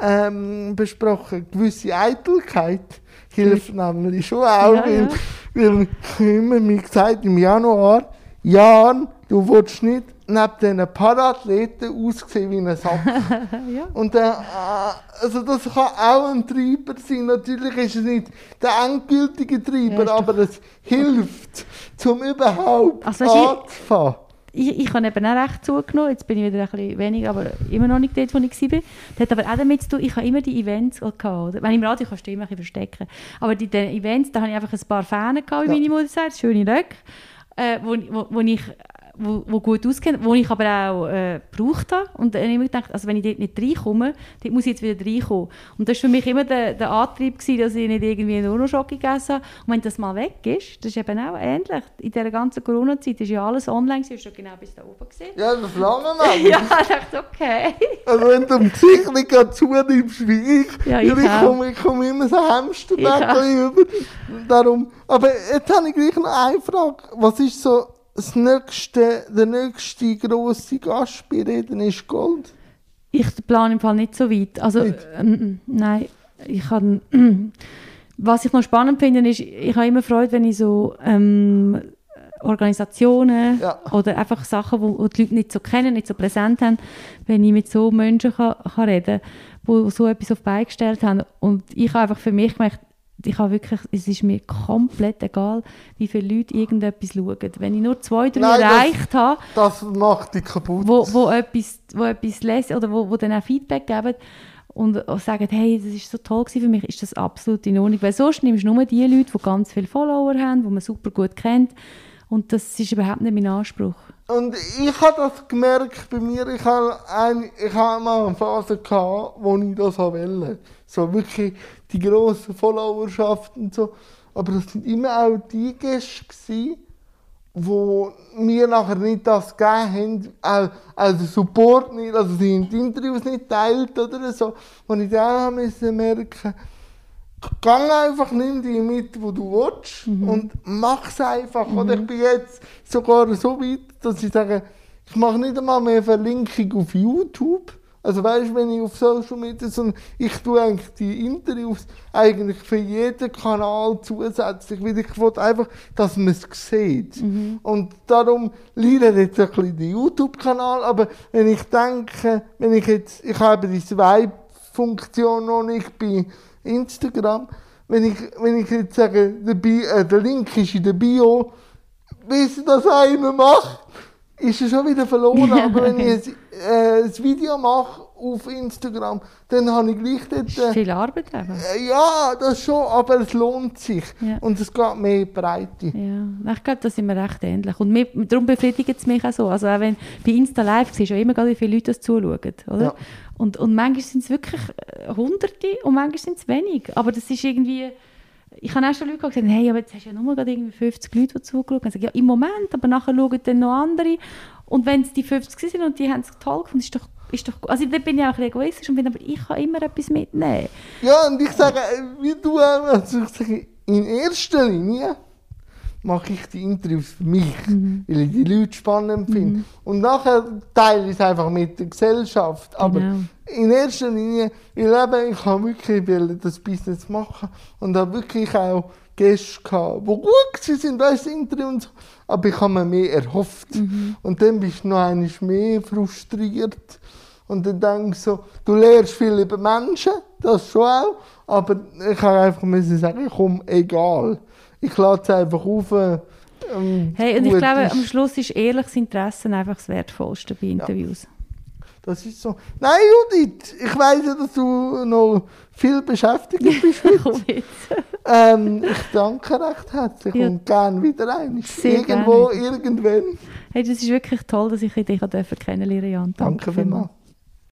ähm, 0.00 0.76
besprochen. 0.76 1.46
Gewisse 1.50 1.96
Eitelkeit 1.96 3.00
hilft 3.34 3.72
nämlich 3.72 4.26
schon 4.26 4.40
auch, 4.44 4.74
Ja, 4.74 4.84
weil, 4.84 5.02
ja. 5.04 5.08
weil 5.54 5.82
ich 6.18 6.20
immer 6.20 6.60
mir 6.60 6.82
gesagt 6.82 7.24
im 7.24 7.38
Januar, 7.38 8.10
Jan, 8.48 9.08
du 9.28 9.48
willst 9.48 9.82
nicht 9.82 10.04
neben 10.28 10.52
diesen 10.60 10.86
Parathleten 10.94 12.06
aussehen 12.06 12.48
wie 12.52 12.58
ein 12.58 12.76
Sack. 12.76 13.00
ja. 13.68 13.88
Und 13.92 14.14
äh, 14.14 14.18
äh, 14.20 14.32
also 15.20 15.42
das 15.42 15.64
kann 15.64 15.88
auch 15.98 16.30
ein 16.30 16.46
Treiber 16.46 16.94
sein. 16.96 17.26
Natürlich 17.26 17.76
ist 17.76 17.96
es 17.96 18.04
nicht 18.04 18.28
der 18.62 18.70
endgültige 18.84 19.60
Treiber, 19.60 20.04
Ja, 20.04 20.14
aber 20.14 20.38
es 20.38 20.60
hilft, 20.82 21.66
zum 21.96 22.22
überhaupt 22.22 23.04
Also, 23.04 23.24
anzufangen. 23.24 24.14
Ich, 24.52 24.78
ich 24.78 24.94
habe 24.94 25.06
eben 25.08 25.26
auch 25.26 25.42
recht 25.42 25.64
zugenommen. 25.64 26.10
Jetzt 26.12 26.28
bin 26.28 26.38
ich 26.38 26.44
wieder 26.52 26.62
ein 26.62 26.68
bisschen 26.70 26.98
weniger, 26.98 27.30
aber 27.30 27.46
immer 27.72 27.88
noch 27.88 27.98
nicht 27.98 28.16
dort, 28.16 28.32
wo 28.32 28.38
ich 28.38 28.62
war. 28.62 28.80
Das 29.18 29.28
hat 29.28 29.32
aber 29.38 29.50
auch 29.50 29.56
damit 29.56 29.82
zu 29.82 29.88
tun, 29.88 30.00
ich 30.00 30.14
habe 30.14 30.24
immer 30.24 30.40
die 30.40 30.60
Events 30.60 31.00
gehabt. 31.00 31.24
Oder? 31.24 31.60
Wenn 31.62 31.72
im 31.72 31.82
Radio 31.82 32.06
kannst 32.08 32.24
du 32.26 32.30
immer 32.30 32.44
ein 32.44 32.48
bisschen 32.56 32.58
verstecken. 32.64 33.08
Aber 33.40 33.56
die, 33.56 33.66
die 33.66 33.76
Events, 33.76 34.30
da 34.30 34.40
habe 34.40 34.50
ich 34.50 34.54
einfach 34.56 34.72
ein 34.72 34.80
paar 34.88 35.02
Fans 35.02 35.44
gehabt, 35.44 35.68
wie 35.68 35.72
Ja. 35.72 35.78
meine 35.80 35.88
Mutter 35.88 36.08
sagt, 36.08 36.38
schöne 36.38 36.60
Röcke, 36.60 36.94
äh, 37.56 37.78
wo, 37.82 37.96
wo, 38.10 38.26
wo 38.30 38.40
ich 38.40 38.60
wo, 39.18 39.44
wo 39.46 39.60
gut 39.60 39.86
auskennen, 39.86 40.24
wo 40.24 40.34
ich 40.34 40.50
aber 40.50 40.64
auch 40.64 41.08
äh, 41.08 41.40
gebraucht 41.50 41.92
habe. 41.92 42.08
Und 42.14 42.34
dann 42.34 42.42
habe 42.42 42.50
ich 42.50 42.56
immer 42.56 42.64
gedacht, 42.64 42.92
also 42.92 43.06
wenn 43.06 43.16
ich 43.16 43.22
dort 43.22 43.38
nicht 43.38 43.58
reinkomme, 43.58 44.14
dort 44.42 44.54
muss 44.54 44.66
ich 44.66 44.72
jetzt 44.72 44.82
wieder 44.82 45.04
reinkommen. 45.04 45.48
Und 45.78 45.88
das 45.88 45.96
war 45.98 46.00
für 46.02 46.08
mich 46.08 46.26
immer 46.26 46.44
der, 46.44 46.74
der 46.74 46.90
Antrieb, 46.90 47.38
gewesen, 47.38 47.58
dass 47.58 47.74
ich 47.74 47.88
nicht 47.88 48.02
irgendwie 48.02 48.40
nur 48.40 48.58
noch 48.58 48.68
Schoki 48.68 48.96
gegessen 48.96 49.36
habe. 49.36 49.44
Und 49.66 49.72
wenn 49.72 49.80
das 49.80 49.98
mal 49.98 50.14
weg 50.14 50.44
ist, 50.44 50.84
das 50.84 50.90
ist 50.90 50.96
eben 50.96 51.18
auch 51.18 51.36
ähnlich. 51.38 51.84
In 51.98 52.10
dieser 52.10 52.30
ganzen 52.30 52.62
Corona-Zeit 52.62 53.20
ist 53.20 53.28
ja 53.28 53.46
alles 53.46 53.68
online, 53.68 54.02
gewesen, 54.02 54.30
du 54.30 54.36
genau 54.36 54.56
bis 54.58 54.74
da 54.74 54.82
oben 54.82 55.08
gesehen. 55.08 55.32
Ja, 55.36 55.54
das 55.54 55.74
lange 55.76 56.04
mal. 56.18 56.36
Ja, 56.46 56.60
ich 56.80 56.88
dachte, 56.88 57.24
okay. 57.32 57.74
Also 58.04 58.28
wenn 58.28 58.46
du 58.46 58.54
im 58.56 58.70
Gesicht 58.70 59.12
nicht 59.12 59.28
gerade 59.28 59.50
zunimmst 59.50 60.26
wie 60.28 60.60
ich, 60.60 60.86
Ja, 60.86 61.00
ich 61.00 61.08
ich 61.08 61.40
komme, 61.40 61.70
ich 61.70 61.76
komme 61.76 62.08
immer 62.08 62.28
so 62.28 62.36
Ich 62.36 62.50
Hamsterbäckchen 62.50 63.66
über. 63.66 63.82
Darum. 64.48 64.90
Aber 65.08 65.28
jetzt 65.28 65.74
habe 65.74 65.88
ich 65.88 65.94
gleich 65.94 66.16
noch 66.16 66.46
eine 66.46 66.60
Frage. 66.60 66.96
Was 67.14 67.40
ist 67.40 67.62
so 67.62 67.86
das 68.16 68.34
nächste, 68.34 69.24
der 69.28 69.46
nächste 69.46 70.16
grosse 70.16 70.78
Gast 70.78 71.28
bei 71.28 71.42
Reden 71.42 71.80
ist 71.80 72.06
Gold? 72.06 72.52
Ich 73.12 73.26
plane 73.46 73.74
im 73.74 73.80
Fall 73.80 73.94
nicht 73.94 74.14
so 74.14 74.30
weit. 74.30 74.60
Also, 74.60 74.84
ähm, 75.16 75.60
nein, 75.66 76.06
ich 76.46 76.68
kann, 76.68 77.00
was 78.16 78.44
ich 78.44 78.52
noch 78.52 78.62
spannend 78.62 78.98
finde, 78.98 79.28
ist, 79.28 79.40
ich 79.40 79.74
habe 79.76 79.86
immer 79.86 80.02
Freude, 80.02 80.32
wenn 80.32 80.44
ich 80.44 80.56
so 80.56 80.94
ähm, 81.04 81.80
Organisationen 82.40 83.60
Ja. 83.60 83.80
oder 83.92 84.16
einfach 84.18 84.44
Sachen, 84.44 84.80
wo, 84.80 84.98
wo 84.98 85.08
die 85.08 85.22
Leute 85.22 85.34
nicht 85.34 85.52
so 85.52 85.60
kennen, 85.60 85.94
nicht 85.94 86.06
so 86.06 86.14
präsent 86.14 86.60
haben, 86.62 86.78
wenn 87.26 87.44
ich 87.44 87.52
mit 87.52 87.68
so 87.68 87.90
Menschen 87.90 88.32
kann, 88.34 88.54
kann 88.74 88.88
reden 88.88 89.20
kann, 89.66 89.84
die 89.84 89.90
so 89.90 90.06
etwas 90.06 90.32
auf 90.32 90.38
die 90.38 90.44
Beine 90.44 90.66
gestellt 90.66 91.02
haben. 91.02 91.22
Und 91.40 91.64
ich 91.74 91.88
habe 91.94 92.00
einfach 92.02 92.18
für 92.18 92.32
mich 92.32 92.54
gemerkt, 92.54 92.80
ich 93.24 93.38
habe 93.38 93.50
wirklich, 93.52 93.80
es 93.92 94.06
ist 94.08 94.22
mir 94.22 94.40
komplett 94.40 95.22
egal, 95.22 95.62
wie 95.96 96.06
viele 96.06 96.36
Leute 96.36 96.54
irgendetwas 96.54 97.14
schauen. 97.14 97.36
Wenn 97.58 97.74
ich 97.74 97.80
nur 97.80 98.00
zwei, 98.00 98.30
drei 98.30 98.40
Nein, 98.40 98.60
das- 98.60 98.72
erreicht 98.72 99.14
habe, 99.14 99.40
Das 99.54 99.82
macht 99.82 100.34
dich 100.34 100.44
kaputt. 100.44 100.86
wo, 100.86 101.06
wo 101.12 101.30
etwas, 101.30 101.78
wo 101.94 102.04
etwas 102.04 102.42
lesen 102.42 102.76
oder 102.76 102.90
wo, 102.90 103.08
wo 103.08 103.16
dann 103.16 103.32
auch 103.32 103.42
Feedback 103.42 103.86
geben 103.86 104.14
und 104.68 105.02
sagen, 105.20 105.48
hey, 105.50 105.80
das 105.82 105.92
ist 105.94 106.10
so 106.10 106.18
toll 106.18 106.44
gewesen 106.44 106.62
für 106.62 106.68
mich, 106.68 106.84
ist 106.84 107.02
das 107.02 107.14
absolut 107.14 107.66
in 107.66 107.78
Ordnung. 107.78 108.02
Weil 108.02 108.12
sonst 108.12 108.42
nimmst 108.42 108.64
du 108.64 108.72
nur 108.72 108.84
die 108.84 109.06
Leute, 109.06 109.32
die 109.32 109.42
ganz 109.42 109.72
viele 109.72 109.86
Follower 109.86 110.34
haben, 110.34 110.62
die 110.62 110.68
man 110.68 110.80
super 110.82 111.10
gut 111.10 111.34
kennt 111.34 111.70
und 112.28 112.52
das 112.52 112.78
ist 112.78 112.92
überhaupt 112.92 113.22
nicht 113.22 113.32
mein 113.32 113.46
Anspruch. 113.46 113.94
Und 114.28 114.56
ich 114.56 115.00
habe 115.00 115.14
das 115.16 115.46
gemerkt 115.46 116.10
bei 116.10 116.18
mir. 116.18 116.46
Ich 116.48 116.64
habe 116.64 116.98
ein, 117.08 117.48
ich 117.64 117.72
habe 117.72 118.02
mal 118.02 118.26
eine 118.26 118.34
Phase 118.34 118.76
gehabt, 118.76 119.36
wo 119.38 119.56
ich 119.56 119.74
das 119.76 119.96
wollte. 119.98 120.58
So 120.84 121.12
wirklich 121.12 121.54
die 121.92 121.98
grossen 121.98 122.54
Followerschaft 122.54 123.56
und 123.56 123.74
so. 123.74 123.92
Aber 124.34 124.52
das 124.52 124.72
sind 124.72 124.86
immer 124.86 125.24
auch 125.24 125.38
die 125.50 125.74
Gäste 125.74 126.76
wo 127.58 128.12
mir 128.36 128.66
nachher 128.66 128.96
nicht 128.96 129.26
das 129.26 129.56
gegeben 129.56 129.92
haben, 129.94 130.28
auch, 130.42 130.68
also 130.94 131.24
Support 131.24 131.94
nicht, 131.94 132.14
also 132.14 132.34
sie 132.36 132.54
haben 132.54 132.68
die 132.68 132.76
Interviews 132.78 133.24
nicht 133.24 133.48
teilt 133.48 133.98
oder 133.98 134.30
so. 134.30 134.52
Und 134.86 135.00
ich 135.00 135.10
dann 135.10 135.48
auch 135.48 135.56
müssen 135.56 135.96
merken, 135.96 136.52
Gang 137.62 137.90
einfach, 137.90 138.30
nimm 138.32 138.60
die 138.60 138.80
mit, 138.80 139.20
wo 139.20 139.30
du 139.30 139.52
willst 139.52 140.06
und 140.06 140.52
mach's 140.64 141.20
einfach. 141.20 141.66
Oder 141.68 141.94
ich 141.94 142.06
bin 142.06 142.20
jetzt 142.20 142.60
sogar 142.84 143.32
so 143.34 143.58
weit, 143.60 143.80
dass 144.02 144.22
ich 144.22 144.32
sage, 144.32 144.62
ich 145.08 145.16
mache 145.16 145.38
nicht 145.38 145.56
einmal 145.56 145.80
mehr 145.80 146.02
Verlinkung 146.02 146.80
auf 146.80 146.94
YouTube. 146.94 147.72
Also 148.06 148.22
weißt 148.22 148.50
du, 148.50 148.54
wenn 148.54 148.70
ich 148.70 148.80
auf 148.80 148.96
Social 148.96 149.36
Media, 149.36 149.68
sondern 149.68 149.96
ich 150.16 150.32
tue 150.38 150.62
eigentlich 150.62 150.94
die 150.94 151.26
Interviews 151.26 151.88
eigentlich 152.12 152.56
für 152.58 152.76
jeden 152.76 153.32
Kanal 153.32 153.98
zusätzlich, 154.00 154.80
weil 154.80 154.96
ich 154.96 155.18
will 155.18 155.32
einfach, 155.36 155.66
dass 155.96 156.16
man 156.16 156.28
es 156.28 156.46
sieht. 156.52 157.20
Und 157.64 157.94
darum 158.06 158.52
leidet 158.76 159.16
jetzt 159.16 159.40
ein 159.40 159.48
bisschen 159.48 159.76
der 159.76 159.88
YouTube-Kanal, 159.88 160.84
aber 160.84 161.08
wenn 161.32 161.48
ich 161.48 161.64
denke, 161.64 162.42
wenn 162.58 162.74
ich 162.74 162.86
jetzt, 162.86 163.24
ich 163.24 163.40
habe 163.40 163.66
die 163.66 163.80
Swipe-Funktion 163.80 165.44
noch 165.44 165.64
nicht 165.64 165.98
bei 165.98 166.26
Instagram, 166.62 167.48
wenn 167.88 168.04
ich, 168.04 168.18
wenn 168.40 168.58
ich 168.58 168.70
jetzt 168.70 168.94
sage, 168.94 169.34
der, 169.40 169.54
Bi 169.54 169.82
äh, 169.82 170.04
der 170.04 170.20
Link 170.20 170.56
ist 170.56 170.76
in 170.76 170.84
der 170.84 170.92
Bio, 170.92 171.52
bis 172.28 172.64
das 172.64 172.86
einer 172.86 173.32
macht, 173.32 173.80
ist 174.38 174.60
er 174.60 174.68
schon 174.68 174.86
wieder 174.86 175.06
verloren. 175.06 175.52
Aber 175.64 175.84
wenn 175.84 175.98
ich 175.98 176.26
ein, 176.26 176.34
äh, 176.52 177.02
ein 177.04 177.24
Video 177.24 177.56
mache 177.56 178.02
auf 178.16 178.46
Instagram, 178.50 179.20
dann 179.48 179.70
habe 179.70 179.90
ich 179.90 179.98
gleich 179.98 180.28
dort... 180.28 180.58
Äh, 180.58 180.72
viel 180.72 180.90
Arbeit 180.90 181.26
eben. 181.32 181.52
äh, 181.52 181.88
ja, 181.88 182.34
das 182.38 182.62
schon, 182.62 182.82
aber 182.86 183.20
es 183.20 183.32
lohnt 183.34 183.78
sich. 183.78 184.04
Ja. 184.20 184.38
Und 184.40 184.58
es 184.58 184.72
geht 184.72 184.96
mehr 184.96 185.20
in 185.20 185.26
die 185.26 185.32
Breite. 185.32 185.86
Ja, 185.86 186.52
ich 186.52 186.64
glaube, 186.64 186.80
da 186.80 186.90
sind 186.90 187.06
wir 187.06 187.16
recht 187.16 187.42
ähnlich. 187.42 187.78
Und 187.78 187.90
mir, 187.90 188.06
darum 188.14 188.46
befriedigt 188.46 188.96
es 188.96 189.06
mich 189.06 189.24
auch 189.24 189.32
so. 189.32 189.48
Also 189.48 189.68
auch 189.68 189.80
wenn 189.80 189.96
bei 190.24 190.32
Insta 190.32 190.62
Live 190.62 190.94
siehst 190.94 191.10
du 191.10 191.20
immer, 191.20 191.34
wie 191.46 191.54
viele 191.54 191.74
Leute 191.74 191.92
das 191.92 192.00
zuschauen. 192.00 192.38
Oder? 192.68 192.82
Ja. 192.82 192.94
Und, 193.36 193.58
und 193.58 193.74
manchmal 193.74 194.02
sind 194.02 194.24
es 194.24 194.30
wirklich 194.30 194.62
äh, 194.76 195.14
Hunderte 195.14 195.68
und 195.84 195.94
manchmal 195.94 196.18
sind 196.18 196.38
es 196.38 196.48
wenig. 196.48 196.96
Aber 196.96 197.12
das 197.12 197.28
ist 197.30 197.44
irgendwie... 197.44 197.92
Ich 198.60 198.74
habe 198.74 198.86
auch 198.86 198.94
schon 198.94 199.08
Leute 199.08 199.28
gesagt, 199.28 199.46
hey, 199.46 199.68
aber 199.68 199.80
jetzt 199.80 199.94
hast 199.94 200.06
du 200.06 200.10
ja 200.10 200.20
nur 200.20 200.34
gerade 200.34 200.50
irgendwie 200.50 200.76
50 200.76 201.14
Leute, 201.14 201.34
die 201.34 201.42
zugeschaut 201.42 201.82
haben. 201.82 201.88
Ich 201.88 201.94
sage, 201.94 202.06
ja, 202.06 202.10
im 202.12 202.24
Moment, 202.24 202.72
aber 202.72 202.88
nachher 202.88 203.14
schauen 203.14 203.40
dann 203.42 203.58
noch 203.58 203.72
andere. 203.72 204.18
Und 204.64 204.86
wenn 204.86 205.02
es 205.02 205.12
die 205.12 205.22
50 205.22 205.70
sind 205.70 205.82
und 205.82 205.98
die 205.98 206.10
haben 206.10 206.20
es 206.20 206.30
toll 206.40 206.62
gefunden, 206.62 206.84
ist 206.84 206.94
doch, 206.94 207.08
ist 207.32 207.48
doch. 207.48 207.54
Also 207.68 207.84
da 207.86 207.98
bin 207.98 208.18
ich 208.18 208.24
auch 208.24 208.36
ein 208.38 208.44
egoistisch 208.44 208.88
und 208.88 208.96
bin, 208.96 209.06
aber 209.06 209.20
ich 209.20 209.46
kann 209.46 209.58
immer 209.58 209.82
etwas 209.82 210.10
mitnehmen. 210.10 210.68
Ja, 211.02 211.26
und 211.26 211.40
ich 211.40 211.52
sage, 211.52 211.78
äh, 211.78 212.22
wie 212.22 212.34
du 212.40 212.58
auch, 212.58 212.84
also 212.84 213.22
ich 213.22 213.28
sage, 213.28 213.66
in 213.86 214.04
erster 214.04 214.68
Linie 214.68 215.16
mache 216.06 216.32
ich 216.32 216.46
die 216.48 216.62
Interviews 216.62 217.08
für 217.18 217.24
mich, 217.24 217.54
weil 218.06 218.20
ich 218.22 218.30
die 218.30 218.44
Leute 218.44 218.72
spannend 218.72 219.30
finde. 219.30 219.64
Und 219.84 220.00
nachher 220.00 220.44
teile 220.72 221.04
ich 221.06 221.12
es 221.12 221.20
einfach 221.20 221.50
mit 221.50 221.78
der 221.78 221.86
Gesellschaft. 221.86 222.78
Aber 222.78 223.00
Genau. 223.00 223.16
in 223.46 223.70
erster 223.70 224.10
Linie, 224.10 224.50
weil 224.74 224.86
eben, 224.86 225.32
ich 225.32 225.44
habe 225.44 225.64
wirklich 225.64 226.40
das 226.40 226.58
Business 226.58 227.08
machen 227.08 227.48
und 227.80 227.96
habe 227.96 228.12
wirklich 228.14 228.54
auch 228.54 228.90
Gäste 229.16 229.62
gehabt, 229.62 230.02
die 230.02 230.06
gut 230.06 230.80
sind, 230.80 231.00
weißt 231.00 231.26
Interview 231.26 231.68
und 231.68 231.82
so. 231.82 231.88
Aber 232.26 232.48
ich 232.48 232.60
habe 232.60 232.72
mir 232.72 232.84
mehr 232.84 233.12
erhofft. 233.14 233.68
Und 234.22 234.42
dann 234.42 234.60
bist 234.60 234.84
du 234.84 234.88
noch 234.88 234.98
einmal 234.98 235.30
mehr 235.40 235.80
frustriert. 235.82 237.00
Und 237.48 237.64
dann 237.64 237.80
denke 237.80 238.10
ich 238.10 238.18
so, 238.20 238.40
du 238.64 238.74
lernst 238.74 239.12
viel 239.12 239.38
über 239.38 239.56
Menschen, 239.56 240.12
das 240.40 240.68
schon 240.68 240.82
auch, 240.82 241.16
aber 241.46 241.76
ich 242.10 242.20
habe 242.20 242.40
einfach 242.40 242.62
müssen 242.62 242.98
sagen, 242.98 243.28
komm, 243.34 243.62
egal. 243.66 244.38
Ich 244.86 244.96
lade 244.96 245.22
es 245.22 245.30
einfach 245.30 245.64
auf. 245.64 245.92
Ähm, 245.92 246.20
Hey, 247.14 247.38
und 247.38 247.44
ich 247.44 247.56
glaube, 247.58 247.82
ist. 247.82 247.92
am 247.92 248.02
Schluss 248.02 248.36
ist 248.38 248.50
ehrliches 248.50 248.96
Interesse 248.96 249.48
einfach 249.50 249.76
das 249.76 249.88
Wertvollste 249.88 250.54
bei 250.54 250.66
Interviews. 250.68 251.26
Das 252.02 252.24
ist 252.24 252.40
so. 252.40 252.56
Nein, 252.80 252.98
Judith, 253.32 253.74
ich 253.78 253.96
weiß 253.98 254.20
ja, 254.26 254.34
dass 254.34 254.52
du 254.52 255.04
noch 255.04 255.42
viel 255.72 256.02
beschäftigt 256.02 256.62
bist 256.82 257.04
heute. 257.24 257.42
Jetzt. 257.52 257.66
ähm, 258.24 258.82
ich 258.84 258.96
danke 259.12 259.54
recht 259.60 259.92
herzlich 259.92 260.34
Ja. 260.34 260.46
und 260.48 260.64
gerne 260.66 261.02
wieder 261.02 261.38
ein. 261.38 261.62
Sehr 261.62 261.98
Irgendwo, 262.00 262.46
gerne. 262.46 262.64
irgendwann. 262.64 263.22
Hey, 263.72 263.82
das 263.82 263.98
ist 264.02 264.08
wirklich 264.08 264.40
toll, 264.46 264.70
dass 264.70 264.82
ich 264.82 264.92
dich 264.94 265.06
kennenlernen 265.06 265.90
durfte, 266.00 266.06
Jan. 266.06 266.34
Danke 266.36 266.72
vielmals. 266.72 267.08